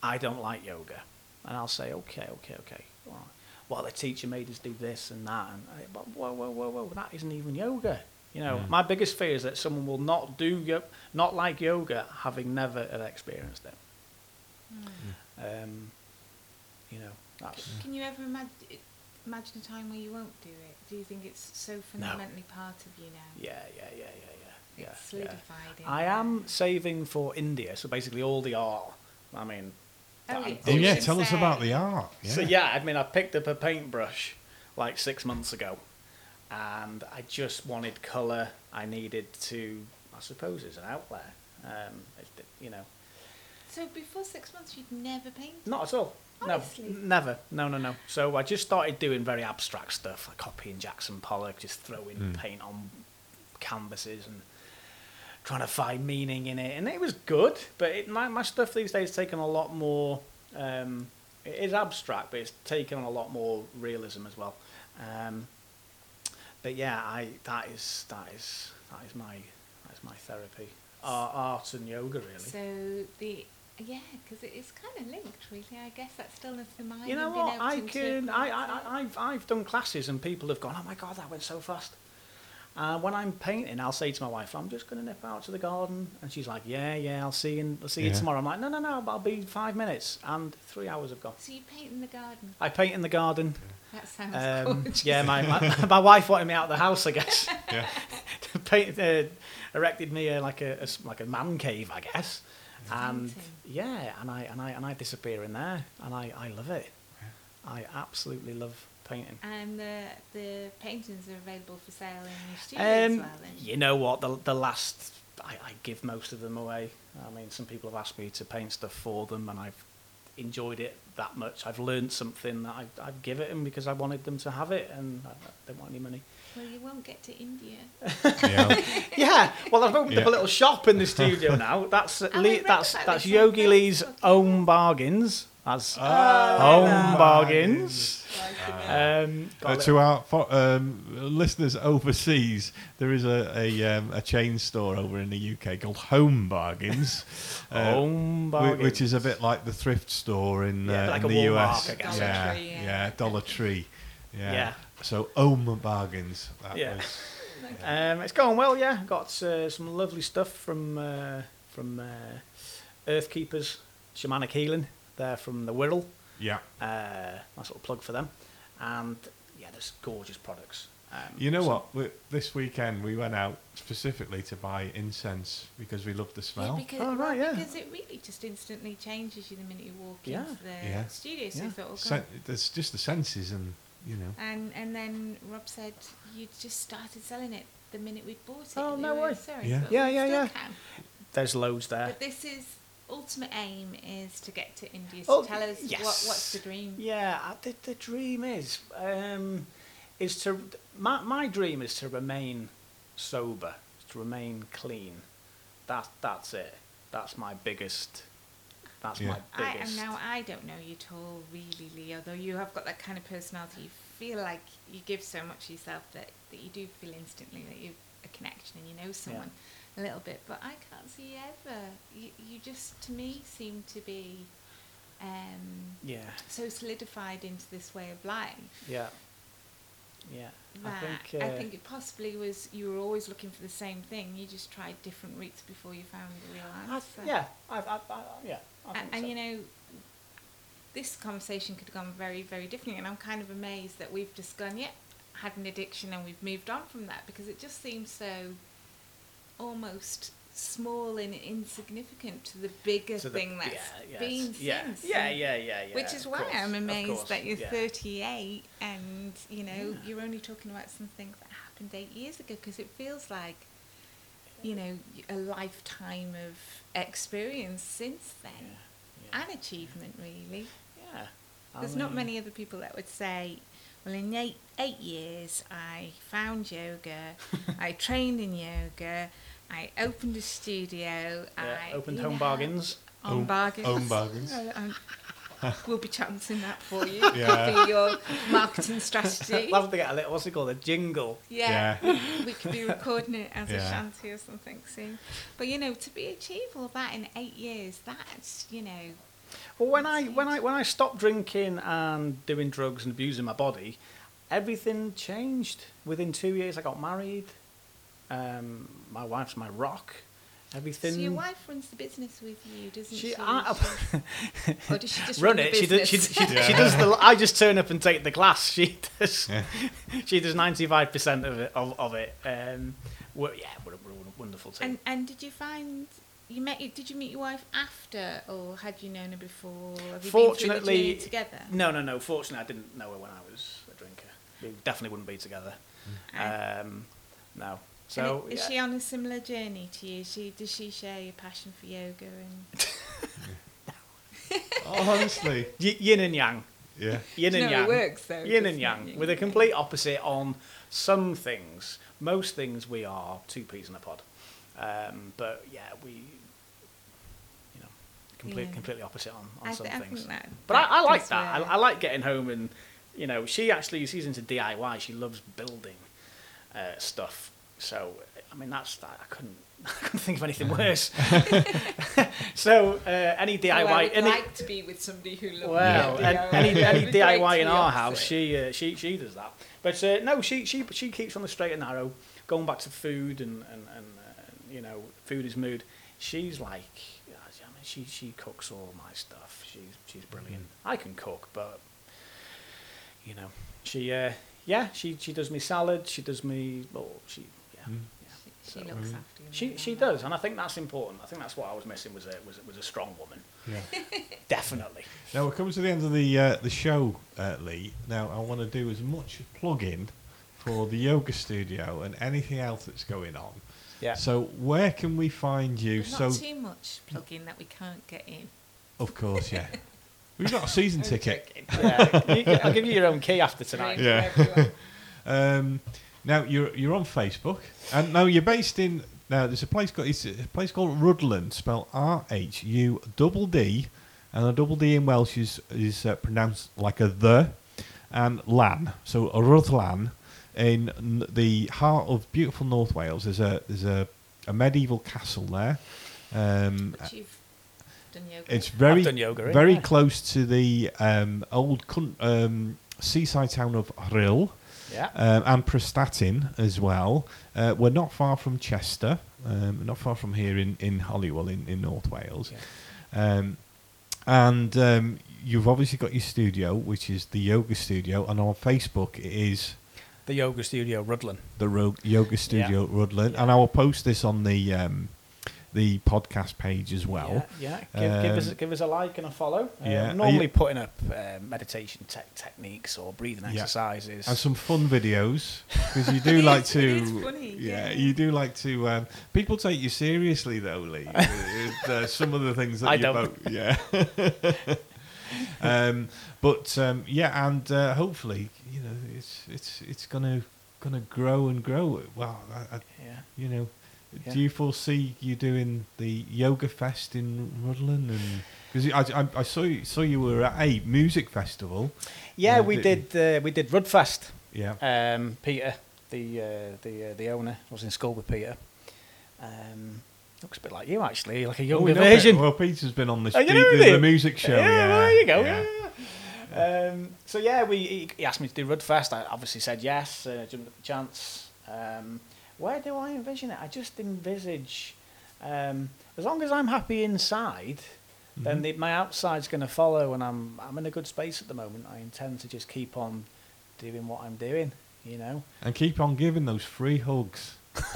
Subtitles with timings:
[0.04, 1.02] I don't like yoga.
[1.46, 2.84] And I'll say, okay, okay, okay.
[3.06, 3.28] Well,
[3.70, 5.50] well the teacher made us do this and that.
[5.54, 8.02] And I, but whoa, whoa, whoa, whoa, that isn't even yoga.
[8.34, 8.66] You know, Yeah.
[8.68, 12.86] my biggest fear is that someone will not do yo- not like yoga, having never
[12.92, 13.74] have experienced it.
[15.38, 15.92] Um,
[16.92, 18.50] you know, that's Can you ever imagine
[19.26, 20.76] imagine a time where you won't do it?
[20.90, 23.20] Do you think it's so fundamentally part of you now?
[23.42, 24.06] yeah, yeah, yeah, yeah,
[24.78, 24.84] yeah.
[24.84, 25.20] yeah, It's yeah.
[25.22, 25.80] solidified.
[25.80, 28.92] in I am saving for India, so basically all the art.
[29.34, 29.72] I mean,
[30.28, 32.12] Oh, that Oh yeah, should tell us about the art.
[32.24, 32.32] Yeah.
[32.32, 34.36] So yeah, I mean, I picked up a paintbrush
[34.76, 35.78] like six months ago,
[36.50, 38.50] and I just wanted colour.
[38.74, 41.32] I needed to, I suppose, it's an outlet.
[41.64, 42.86] Um, it, you know,
[43.70, 45.66] So before six months, you'd never painted.
[45.68, 46.16] not at all.
[46.42, 46.86] Honestly?
[46.90, 47.38] No, never.
[47.52, 47.96] No, no, no.
[48.08, 52.38] So I just started doing very abstract stuff, like copying Jackson Pollock, just throwing Mm.
[52.38, 52.90] paint on
[53.60, 54.42] canvases and
[55.44, 56.78] trying to find meaning in it.
[56.78, 59.74] And it was good, but it, my, my stuff these days has taken a lot
[59.74, 60.20] more.
[60.56, 61.08] Um,
[61.44, 64.56] it is abstract, but it's taken on a lot more realism as well.
[65.00, 65.48] Um,
[66.64, 69.36] but yeah, I that is that is that is my
[69.88, 70.70] that is my therapy.
[71.04, 72.40] Art, art and yoga, really.
[72.40, 73.46] So the
[73.78, 75.66] yeah, because it is kind of linked, really.
[75.84, 77.08] I guess that stillness of mind.
[77.10, 77.60] You know what?
[77.60, 78.30] I can.
[78.30, 81.30] I, I, I, I've, I've done classes and people have gone, oh my god, that
[81.30, 81.94] went so fast.
[82.78, 85.44] Uh, when I'm painting, I'll say to my wife, I'm just going to nip out
[85.44, 87.78] to the garden, and she's like, yeah, yeah, I'll see you.
[87.82, 88.40] I'll see you tomorrow.
[88.40, 91.36] I'm like, no, no, no, but I'll be five minutes, and three hours have gone.
[91.38, 92.54] So you paint in the garden.
[92.60, 93.56] I paint in the garden.
[93.94, 95.06] That sounds Um, gorgeous.
[95.06, 97.48] yeah, my, my my wife wanted me out of the house, I guess.
[97.72, 97.88] yeah.
[98.66, 99.24] Paint, uh,
[99.74, 102.42] erected me uh, like a, a s- like a man cave, I guess.
[102.92, 103.44] And Painting.
[103.66, 106.90] yeah, and I and I and I disappear in there, and I, I love it.
[107.68, 109.40] I absolutely love painting.
[109.44, 113.30] And the the paintings are available for sale in your studio as Um, well.
[113.42, 113.52] Then.
[113.60, 114.22] you know what?
[114.22, 115.14] The the last
[115.44, 116.92] I, I give most of them away.
[117.26, 119.84] I mean, some people have asked me to paint stuff for them, and I've
[120.38, 121.66] enjoyed it that much.
[121.66, 124.72] I've learned something that I I give it them because I wanted them to have
[124.72, 125.32] it, and I
[125.66, 126.22] don't want any money.
[126.56, 127.78] Well, you won't get to India.
[128.44, 128.82] yeah.
[129.18, 131.86] Yeah, well, I've opened up a little shop in the studio now.
[131.88, 134.20] That's I Lee, that's that's Yogi Lee's Facebook.
[134.22, 135.48] Home Bargains.
[135.66, 138.24] That's Ah, Home Bargains.
[138.68, 141.04] Like, Um, Uh, to our fo- um,
[141.38, 145.98] listeners overseas, there is a a, um, a chain store over in the UK called
[145.98, 147.26] Home Bargains,
[147.72, 148.84] uh, Home whi- Bargains.
[148.84, 151.36] which is a bit like the thrift store in, Yeah, uh, like in a the
[151.40, 151.90] Walmart, US.
[151.90, 152.20] I guess.
[152.20, 152.84] Dollar yeah, Tree, yeah.
[152.84, 153.88] yeah, Dollar Tree.
[154.38, 154.52] Yeah.
[154.54, 154.74] Yeah.
[155.02, 156.50] So Home Bargains.
[156.64, 156.96] That Yeah.
[156.96, 157.18] was.
[157.84, 159.04] Um, it's going well, yeah.
[159.06, 162.40] Got uh, some lovely stuff from uh, from uh,
[163.08, 163.78] Earthkeepers,
[164.16, 164.88] Shamanic Healing.
[165.18, 166.06] They're from the Wirral.
[166.40, 166.60] Yeah.
[166.82, 168.30] Uh, nice little plug for them.
[168.80, 169.16] And
[169.58, 170.88] yeah, there's gorgeous products.
[171.14, 171.96] Um, You know so- what?
[171.96, 176.46] We, this weekend we went out specifically to buy incense because we love the Yeah,
[176.54, 176.76] smell.
[176.76, 177.52] because, Oh, well, right, yeah.
[177.54, 180.42] because it really just instantly changes you the minute you walk Yeah.
[180.42, 181.08] into the Yeah.
[181.08, 181.50] studio.
[181.50, 181.70] So Yeah.
[181.70, 182.42] thought, oh, Sen- God.
[182.46, 183.74] there's just the senses and
[184.06, 184.34] you know.
[184.40, 185.94] And and then Rob said
[186.36, 188.74] you just started selling it the minute we bought it.
[188.78, 189.34] Oh, at the no way.
[189.34, 189.82] Sorry, Yeah.
[189.90, 190.48] Yeah, yeah, yeah.
[190.48, 190.72] can.
[191.34, 192.08] There's loads there.
[192.08, 192.76] But this is
[193.10, 195.24] ultimate aim is to get to India.
[195.28, 196.96] Oh, tell us what, what's the dream.
[196.98, 199.68] Yeah, I- the, the dream is um,
[200.20, 200.62] is to
[200.98, 202.70] my my dream is to remain
[203.16, 203.76] sober,
[204.10, 205.22] to remain clean.
[205.88, 206.76] That that's it.
[207.12, 208.24] That's my biggest.
[209.08, 209.28] That's Yeah.
[209.30, 209.98] my I biggest.
[209.98, 212.22] and now I don't know you at all, really, Leo.
[212.24, 213.90] Though you have got that kind of personality, you
[214.20, 217.96] feel like you give so much yourself that, that you do feel instantly that you've
[218.24, 219.52] a connection and you know someone
[219.98, 220.42] a little bit.
[220.48, 221.78] But I can't see you ever.
[222.16, 224.40] You you just to me seem to be
[225.22, 228.56] um, yeah, so solidified into this way of life.
[228.90, 229.08] yeah,
[230.34, 230.50] yeah.
[230.84, 231.42] I think.
[231.42, 234.34] Uh, I think it possibly was you were always looking for the same thing.
[234.36, 237.22] You just tried different routes before you found the real I, answer.
[237.26, 238.58] yeah, I've, I, I, yeah.
[238.88, 239.28] I and, so.
[239.28, 239.60] you know
[240.94, 244.34] this conversation could have gone very very differently and i'm kind of amazed that we've
[244.34, 244.88] just gone yeah
[245.34, 248.54] had an addiction and we've moved on from that because it just seems so
[249.60, 254.84] almost small and insignificant to the bigger So the- thing that's yeah, yes, been yeah,
[254.86, 255.96] since yeah, yeah, yeah, yeah.
[255.96, 257.70] which is why course, i'm amazed that you're yeah.
[257.70, 260.08] 38 and you know Yeah.
[260.08, 263.66] you're only talking about something that happened eight years ago because it feels like
[264.62, 264.98] you know
[265.30, 266.56] a lifetime of
[266.96, 268.78] experience since then
[269.34, 270.68] and achievement really
[271.14, 271.26] yeah.
[271.76, 273.60] I there's not many other people that would say
[274.06, 277.36] well in eight eight years i found yoga
[277.80, 279.30] i trained in yoga
[279.72, 282.98] i opened a studio Yeah, i opened home know, bargains.
[283.24, 284.52] on Home- bargains home bargains.
[284.52, 284.96] Uh, um,
[285.88, 287.22] we'll be chancing that for you.
[287.36, 287.72] Yeah.
[287.74, 288.18] Could be your
[288.52, 289.68] marketing strategy.
[289.72, 291.40] Love to get a little, what's it called, a jingle.
[291.50, 291.98] Yeah.
[292.46, 293.90] we could be recording it as a Yeah.
[293.90, 295.18] shanty or something soon.
[295.58, 299.04] But you know, to be achievable that in eight years, that's you know,
[299.80, 303.54] Well, when I when I when I stopped drinking and doing drugs and abusing my
[303.54, 303.98] body,
[304.52, 305.86] everything changed.
[306.06, 307.46] Within two years, I got married.
[308.30, 310.16] Um, my wife's my rock.
[310.76, 311.14] Everything.
[311.14, 313.30] so your wife runs the business with you, doesn't she?
[313.30, 313.70] She, I,
[314.90, 315.72] or does she just run run, it.
[315.72, 316.10] The She does.
[316.10, 316.66] She, business?
[316.66, 317.18] she, she does the.
[317.22, 318.70] I just turn up and take the glass.
[318.74, 319.48] She does.
[319.48, 319.64] Yeah.
[320.26, 321.72] She does ninety five percent of it.
[321.76, 322.34] Of, of it.
[322.44, 322.96] Um,
[323.36, 324.90] wo- yeah, what a, what a wonderful team.
[324.90, 326.08] and and did you find
[326.50, 326.80] you met?
[326.80, 329.92] Did you meet your wife after, or had you known her before?
[329.92, 331.62] Have you been the Fortunately, together?
[331.72, 332.20] No, no, no.
[332.20, 334.28] Fortunately, I didn't know her when I was a drinker.
[334.62, 335.74] We definitely wouldn't be together.
[336.38, 336.82] Ah.
[336.82, 337.06] Um,
[337.56, 337.80] no.
[338.08, 338.68] And So i- is yeah.
[338.70, 340.24] she on a similar journey to you?
[340.24, 342.88] She does she share your passion for yoga and
[344.88, 345.66] Oh, honestly.
[345.80, 346.64] Y- yin and yang.
[347.00, 347.18] Yeah.
[347.36, 347.88] Yin and No, it yang.
[347.88, 349.10] works though, Yin and yang.
[349.10, 349.18] it?
[349.18, 350.56] With a Yin and complete opposite on
[350.90, 351.98] some things.
[352.20, 354.22] Most things we are two peas in a pod.
[354.78, 357.88] Um, but yeah, we, you know,
[358.38, 358.74] complete, Yeah.
[358.74, 360.20] completely opposite on, on I, some th- I things.
[360.20, 360.50] think that.
[360.68, 361.62] But I, I like that.
[361.62, 362.70] I, I like getting home and,
[363.18, 365.00] you know, she actually she's into DIY.
[365.00, 365.96] She loves building
[366.76, 367.52] uh, stuff.
[367.78, 368.14] So
[368.52, 369.20] I mean, that's that.
[369.22, 369.58] I couldn't.
[369.86, 371.12] I couldn't think of anything worse.
[372.56, 375.68] so uh, any DIY, Oh, I would any, like to be with somebody who loves
[375.68, 379.18] well, yeah, any, any would be great DIY in our house, she uh, she she
[379.18, 379.54] does that.
[379.84, 382.12] But uh, no, she she she keeps on the straight and narrow.
[382.48, 385.84] Going back to food and and, and uh, you know, food is mood.
[386.18, 386.98] She's like,
[387.28, 389.64] I mean, she she cooks all my stuff.
[389.68, 390.66] She's she's brilliant.
[390.84, 391.80] I can cook, but
[393.26, 393.50] you know,
[393.84, 394.32] she uh,
[394.66, 396.08] yeah, she she does me salad.
[396.08, 397.46] She does me well, she
[397.88, 397.94] yeah.
[397.96, 398.00] Mm.
[398.44, 399.50] She, she So- looks after you.
[399.52, 401.22] She she does, and I think that's important.
[401.24, 403.40] I think that's what I was missing was a was, a- was a strong woman.
[403.68, 404.00] Yeah.
[404.48, 405.04] Definitely.
[405.34, 407.94] Now we're coming to the end of the uh, the show, uh, Lee.
[408.10, 410.10] Now I want to do as much plug-in
[410.58, 413.54] for the yoga studio and anything else that's going on.
[414.02, 414.16] Yeah.
[414.16, 416.02] So where can we find you?
[416.02, 418.48] But so not too much plug-in that we can't get in.
[419.00, 419.68] of course, yeah.
[420.38, 421.50] We've got a season ticket.
[421.80, 424.00] yeah, I'll give you your own key after tonight.
[424.00, 424.66] Right, Yeah.
[425.28, 425.80] Um,
[426.26, 427.60] now you're you're on Facebook,
[427.94, 429.04] and now you're based in.
[429.30, 433.48] Now there's a place called it's a place called Rhuddlan, spelled R H U double
[433.48, 433.88] D,
[434.34, 437.52] and a double D in Welsh is is uh, pronounced like a the,
[438.12, 438.94] and lan.
[439.04, 440.12] So a Rhuddlan,
[440.56, 443.24] in the heart of beautiful North Wales.
[443.26, 444.08] There's a there's a,
[444.48, 445.80] a medieval castle there.
[446.34, 447.38] Um, But you've
[448.14, 448.56] done yoga.
[448.56, 449.82] it's very yoga, very yeah.
[449.82, 454.52] close to the um, old coun- um, seaside town of Rhyl
[454.94, 455.10] Yeah.
[455.16, 457.28] um, and Prestatyn as well.
[457.56, 461.68] Uh, we're not far from Chester, um, not far from here in, in Holywell in,
[461.68, 462.52] in North Wales.
[463.14, 463.58] Um,
[464.28, 469.18] and um, you've obviously got your studio, which is the yoga studio, and on Facebook
[469.20, 469.76] it is
[470.26, 471.38] The yoga studio, Rhuddlan.
[471.60, 473.36] the Ro- yoga studio Rhuddlan.
[473.38, 475.10] And I will post this on the um,
[475.76, 477.46] the podcast page as well.
[477.60, 477.82] Yeah.
[477.94, 478.02] yeah.
[478.02, 479.64] Give, give us Um, give us a like and a follow.
[479.86, 480.10] Uh, yeah.
[480.12, 483.62] I'm normally you- putting up uh, meditation te- techniques or breathing Yeah.
[483.64, 484.28] exercises.
[484.28, 487.06] and some fun videos because you do like to.
[487.22, 487.92] Funny, yeah, yeah.
[487.94, 488.88] you do like to.
[488.88, 491.08] Um, people take you seriously though, Lee.
[491.88, 493.44] uh, some of the things that I you don't.
[493.44, 493.52] both.
[493.52, 493.78] Yeah.
[495.62, 496.08] um,
[496.42, 500.42] but um, yeah, and uh, hopefully, you know, it's it's it's gonna
[500.80, 502.02] gonna grow and grow.
[502.16, 503.18] Well, I, I, yeah.
[503.38, 503.68] you know.
[504.26, 504.34] Yeah.
[504.34, 508.10] Do you foresee you doing the yoga fest in Rhuddlan?
[508.10, 508.20] And
[508.72, 511.92] because I, I, I saw you, saw you were at a music festival.
[512.36, 514.32] Yeah, we did- uh, we did Rudfest.
[514.54, 514.76] Yeah.
[514.82, 515.74] Um, Peter,
[516.10, 516.46] the uh,
[516.82, 518.56] the uh, the owner, was in school with Peter.
[519.42, 520.02] Um,
[520.42, 522.40] looks a bit like you actually, like a Oh, younger we version.
[522.40, 524.02] Well, Peter's been on the, Oh, you the, know the, him?
[524.02, 524.56] music show.
[524.56, 525.42] Yeah, Yeah, there you go.
[525.42, 525.64] yeah.
[525.64, 525.90] Yeah.
[526.52, 526.90] yeah.
[526.94, 529.12] Um, so yeah, we he, he asked me to do Rudfest.
[529.14, 530.26] I obviously said yes.
[530.26, 531.50] Uh, jumped at the chance.
[531.68, 532.20] Um,
[532.58, 533.58] where do I envision it?
[533.62, 534.96] I just envisage,
[535.42, 537.80] um, as long as I'm happy inside,
[538.38, 538.64] then Mhm.
[538.64, 541.54] the, my outside's going to follow, and I'm I'm in a good space at the
[541.54, 541.86] moment.
[541.92, 543.24] I intend to just keep on
[543.78, 544.72] doing what I'm doing.
[545.06, 545.44] You know.
[545.62, 547.56] And keep on giving those free hugs.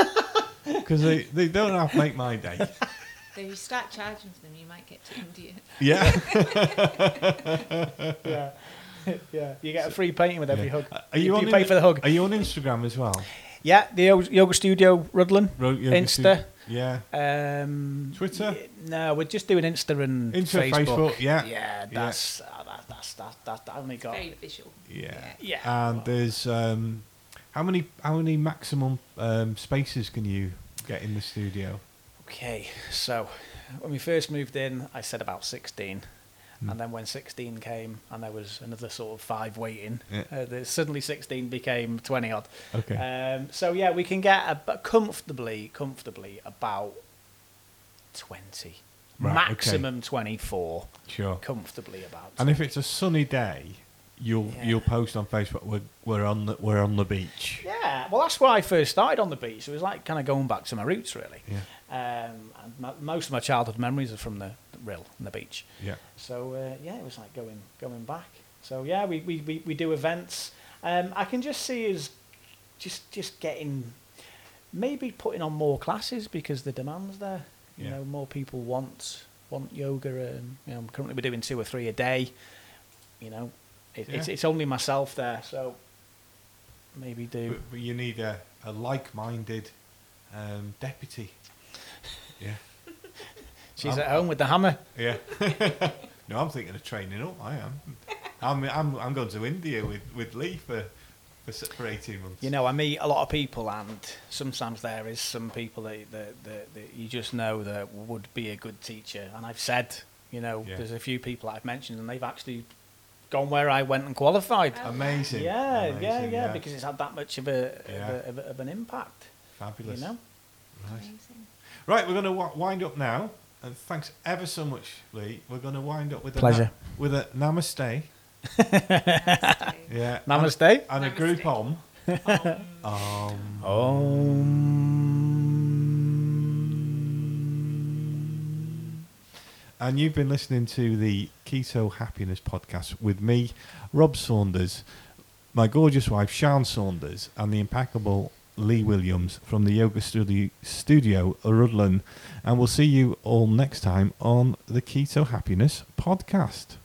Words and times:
Because 0.65 1.01
they, 1.01 1.23
they 1.23 1.47
don't 1.47 1.71
have 1.71 1.91
to 1.91 1.97
make 1.97 2.15
my 2.15 2.35
day. 2.35 2.57
So 3.35 3.41
if 3.41 3.47
you 3.47 3.55
start 3.55 3.89
charging 3.91 4.31
for 4.31 4.41
them, 4.41 4.53
you 4.59 4.65
might 4.67 4.85
get 4.87 4.99
to 5.05 5.15
India. 5.19 5.53
Yeah. 5.79 6.03
yeah. 8.25 8.51
yeah. 9.31 9.53
You 9.61 9.71
get 9.71 9.87
a 9.87 9.91
free 9.91 10.11
painting 10.11 10.39
with 10.39 10.49
every 10.49 10.65
Yeah. 10.65 10.71
hug. 10.71 10.85
Are 11.13 11.17
you, 11.19 11.35
on 11.35 11.45
you 11.45 11.51
pay 11.51 11.61
in- 11.61 11.67
for 11.67 11.75
the 11.75 11.81
hug. 11.81 11.99
Are 12.03 12.09
you 12.09 12.23
on 12.23 12.31
Instagram 12.31 12.85
as 12.85 12.97
well? 12.97 13.21
Yeah, 13.63 13.87
the 13.93 14.03
Yo- 14.03 14.21
yoga 14.21 14.53
studio 14.53 15.05
Rhuddlan. 15.13 15.49
Ro- 15.59 15.71
yoga 15.71 15.95
Insta. 15.97 16.35
Stu- 16.39 16.45
Yeah. 16.71 16.99
Um, 17.11 18.13
Twitter? 18.15 18.55
No, 18.87 19.15
we're 19.15 19.23
just 19.33 19.47
doing 19.47 19.63
Insta 19.63 19.99
and 20.03 20.33
Insta, 20.33 20.69
Facebook. 20.69 20.85
Facebook, 20.85 21.19
yeah. 21.19 21.43
Yeah, 21.45 21.85
that's 21.91 22.41
uh, 22.41 22.63
that, 22.63 22.83
that's 22.87 23.13
that, 23.15 23.35
that 23.45 23.65
that 23.65 23.75
only 23.75 23.97
got. 23.97 24.13
Very 24.15 24.35
visual. 24.39 24.71
Yeah. 24.87 25.33
Yeah. 25.41 25.59
And 25.89 26.05
there's 26.05 26.45
um, 26.45 27.01
how 27.51 27.63
many 27.63 27.85
how 28.03 28.17
many 28.17 28.37
maximum 28.37 28.99
um, 29.17 29.57
spaces 29.57 30.09
can 30.11 30.25
you 30.25 30.51
get 30.87 31.01
in 31.01 31.15
the 31.15 31.21
studio? 31.21 31.79
Okay, 32.27 32.67
so 32.91 33.27
when 33.79 33.91
we 33.91 33.97
first 33.97 34.29
moved 34.29 34.55
in, 34.55 34.87
I 34.93 35.01
said 35.01 35.21
about 35.21 35.43
sixteen. 35.43 36.03
Mm. 36.63 36.71
And 36.71 36.79
then 36.79 36.91
when 36.91 37.05
16 37.05 37.59
came 37.59 37.99
and 38.11 38.21
there 38.21 38.31
was 38.31 38.59
another 38.63 38.89
sort 38.89 39.19
of 39.19 39.21
five 39.25 39.57
waiting, 39.57 40.01
Yeah. 40.11 40.23
uh, 40.31 40.45
the, 40.45 40.65
suddenly 40.65 40.99
16 41.01 41.47
became 41.47 41.99
20 41.99 42.31
odd. 42.31 42.47
Okay. 42.75 42.95
Um, 43.37 43.47
so 43.51 43.71
yeah, 43.71 43.91
we 43.91 44.03
can 44.03 44.19
get 44.19 44.61
a, 44.67 44.77
comfortably, 44.79 45.71
comfortably 45.73 46.41
about 46.45 46.95
20. 48.13 48.75
Right, 49.21 49.35
okay. 49.43 49.49
Maximum 49.49 50.01
24. 50.01 50.87
sure. 51.07 51.35
Comfortably 51.37 52.03
about. 52.05 52.31
And 52.37 52.49
if 52.49 52.61
it's 52.61 52.77
a 52.77 52.83
sunny 52.83 53.25
day, 53.25 53.65
you'll 54.21 54.51
Yeah. 54.55 54.63
you'll 54.65 54.81
post 54.81 55.15
on 55.17 55.25
Facebook. 55.25 55.63
We're, 55.63 55.81
we're 56.05 56.25
on 56.25 56.45
the 56.45 56.55
we're 56.59 56.81
on 56.81 56.95
the 56.95 57.05
beach. 57.05 57.61
Yeah, 57.65 58.07
well, 58.11 58.21
that's 58.21 58.39
where 58.39 58.49
I 58.51 58.61
first 58.61 58.91
started 58.91 59.19
on 59.21 59.29
the 59.29 59.35
beach. 59.35 59.67
It 59.67 59.71
was 59.71 59.81
like 59.81 60.05
kind 60.05 60.19
of 60.19 60.25
going 60.25 60.47
back 60.47 60.65
to 60.65 60.75
my 60.75 60.83
roots, 60.83 61.15
really. 61.15 61.39
Yeah. 61.49 62.29
Um, 62.29 62.51
and 62.63 62.73
my, 62.79 62.91
most 63.01 63.25
of 63.27 63.31
my 63.33 63.39
childhood 63.41 63.77
memories 63.77 64.11
are 64.13 64.17
from 64.17 64.39
the 64.39 64.51
Rhyl 64.85 65.05
and 65.17 65.27
the 65.27 65.31
beach. 65.31 65.65
Yeah. 65.83 65.95
So 66.17 66.53
uh, 66.53 66.75
yeah, 66.83 66.95
it 66.95 67.03
was 67.03 67.17
like 67.17 67.33
going 67.33 67.59
going 67.81 68.03
back. 68.05 68.29
So 68.61 68.83
yeah, 68.83 69.05
we 69.05 69.21
we, 69.21 69.37
we, 69.41 69.63
we 69.65 69.73
do 69.73 69.91
events. 69.91 70.51
Um, 70.83 71.11
I 71.15 71.25
can 71.25 71.41
just 71.41 71.61
see 71.63 71.93
us 71.93 72.09
just 72.77 73.09
just 73.11 73.39
getting 73.39 73.93
maybe 74.71 75.11
putting 75.11 75.41
on 75.41 75.53
more 75.53 75.77
classes 75.79 76.27
because 76.27 76.61
the 76.63 76.71
demand's 76.71 77.17
there. 77.19 77.45
You 77.77 77.85
Yeah. 77.85 77.89
know, 77.91 78.05
more 78.05 78.27
people 78.27 78.59
want 78.61 79.23
want 79.49 79.73
yoga. 79.73 80.09
And, 80.09 80.57
you 80.67 80.73
know, 80.75 80.83
currently 80.93 81.15
we're 81.15 81.21
doing 81.29 81.41
two 81.41 81.59
or 81.59 81.63
three 81.63 81.87
a 81.87 81.93
day. 81.93 82.31
You 83.19 83.29
know, 83.29 83.51
it, 83.95 84.07
it's 84.09 84.27
it's 84.27 84.45
only 84.45 84.65
myself 84.65 85.15
there, 85.15 85.41
so 85.43 85.75
maybe 86.95 87.25
do. 87.25 87.49
But, 87.51 87.71
but 87.71 87.79
you 87.79 87.93
need 87.93 88.19
a, 88.19 88.39
a 88.63 88.71
like-minded 88.71 89.69
um, 90.33 90.73
deputy. 90.79 91.31
Yeah. 92.41 92.53
She's 93.79 93.91
I'm- 93.97 93.99
at 94.01 94.07
home 94.09 94.27
with 94.27 94.37
the 94.37 94.45
hammer. 94.45 94.77
Yeah. 94.97 95.17
no, 96.27 96.39
I'm 96.39 96.49
thinking 96.49 96.75
of 96.75 96.83
training 96.83 97.21
up. 97.23 97.35
I 97.43 97.55
am. 97.55 97.73
I'm 98.41 98.63
I'm 98.69 98.95
I'm 98.97 99.13
going 99.13 99.29
to 99.29 99.45
India 99.45 99.85
with 99.85 100.01
with 100.15 100.35
Lee 100.35 100.57
for 100.57 100.83
for, 101.45 101.51
for 101.53 101.87
18 101.87 102.21
months. 102.21 102.43
You 102.43 102.51
know, 102.51 102.65
I 102.65 102.71
meet 102.73 102.97
a 102.99 103.07
lot 103.07 103.23
of 103.23 103.29
people, 103.29 103.71
and 103.71 103.99
sometimes 104.29 104.81
there 104.83 105.07
is 105.07 105.19
some 105.19 105.49
people 105.49 105.81
that, 105.83 106.11
that, 106.11 106.43
that, 106.43 106.73
that 106.75 106.93
you 106.95 107.07
just 107.07 107.33
know 107.33 107.63
that 107.63 107.91
would 107.93 108.27
be 108.35 108.49
a 108.51 108.55
good 108.55 108.79
teacher. 108.81 109.31
And 109.35 109.45
I've 109.47 109.57
said, 109.59 109.95
you 110.31 110.41
know, 110.41 110.63
Yeah. 110.67 110.77
there's 110.77 110.91
a 110.91 110.99
few 110.99 111.17
people 111.19 111.49
I've 111.49 111.65
mentioned, 111.65 111.99
and 111.99 112.07
they've 112.07 112.21
actually 112.21 112.65
gone 113.31 113.49
where 113.49 113.67
I 113.69 113.81
went 113.81 114.05
and 114.05 114.15
qualified. 114.15 114.73
Oh. 114.83 114.89
Amazing. 114.89 115.41
yeah, 115.43 115.97
yeah, 115.99 116.25
yeah, 116.25 116.47
because 116.53 116.71
it's 116.73 116.83
had 116.83 116.99
that 116.99 117.15
much 117.15 117.37
of 117.39 117.47
a, 117.47 117.81
Yeah. 117.89 118.09
of, 118.09 118.09
a, 118.09 118.29
of, 118.29 118.37
a 118.37 118.41
of 118.51 118.59
an 118.59 118.69
impact. 118.69 119.25
fabulous. 119.57 119.99
You 120.01 120.05
know, 120.07 120.17
Right. 120.83 120.99
Amazing. 121.01 121.47
Right, 121.87 122.05
we're 122.07 122.13
going 122.13 122.25
to 122.25 122.29
w- 122.35 122.51
wind 122.55 122.83
up 122.83 122.95
now. 122.95 123.31
And 123.61 123.75
thanks 123.77 124.11
ever 124.25 124.45
so 124.45 124.63
much, 124.65 124.97
Lee. 125.11 125.41
We're 125.49 125.57
going 125.57 125.73
to 125.73 125.81
wind 125.81 126.13
up 126.13 126.23
with 126.23 126.35
a 126.37 126.39
Pleasure. 126.39 126.71
with 126.97 127.13
a 127.13 127.27
namaste. 127.37 128.03
Namaste. 128.57 129.73
Yeah. 129.91 130.19
Namaste. 130.27 130.61
And, 130.61 130.83
and 130.89 131.05
a 131.05 131.11
Namaste. 131.11 131.15
group 131.15 131.45
om. 131.45 131.77
Um, 132.83 133.35
Um. 137.69 139.05
And 139.81 139.99
you've 139.99 140.13
been 140.13 140.27
listening 140.29 140.65
to 140.67 140.97
the 140.97 141.29
Keto 141.45 141.93
Happiness 141.93 142.39
podcast 142.41 143.01
with 143.01 143.21
me, 143.21 143.51
Rob 143.93 144.17
Saunders, 144.17 144.83
my 145.53 145.67
gorgeous 145.67 146.09
wife, 146.09 146.29
Sian 146.31 146.65
Saunders, 146.65 147.29
and 147.37 147.53
the 147.53 147.59
impeccable 147.59 148.31
Lee 148.59 148.83
Williams 148.83 149.39
from 149.43 149.63
the 149.63 149.71
Yoga 149.71 150.01
Studio, 150.01 150.49
studio. 150.61 151.37
And 151.43 152.57
we'll 152.57 152.67
see 152.67 152.83
you 152.85 153.17
all 153.23 153.47
next 153.47 153.81
time 153.81 154.13
on 154.19 154.55
the 154.67 154.81
Keto 154.81 155.27
Happiness 155.27 155.83
podcast. 155.97 156.77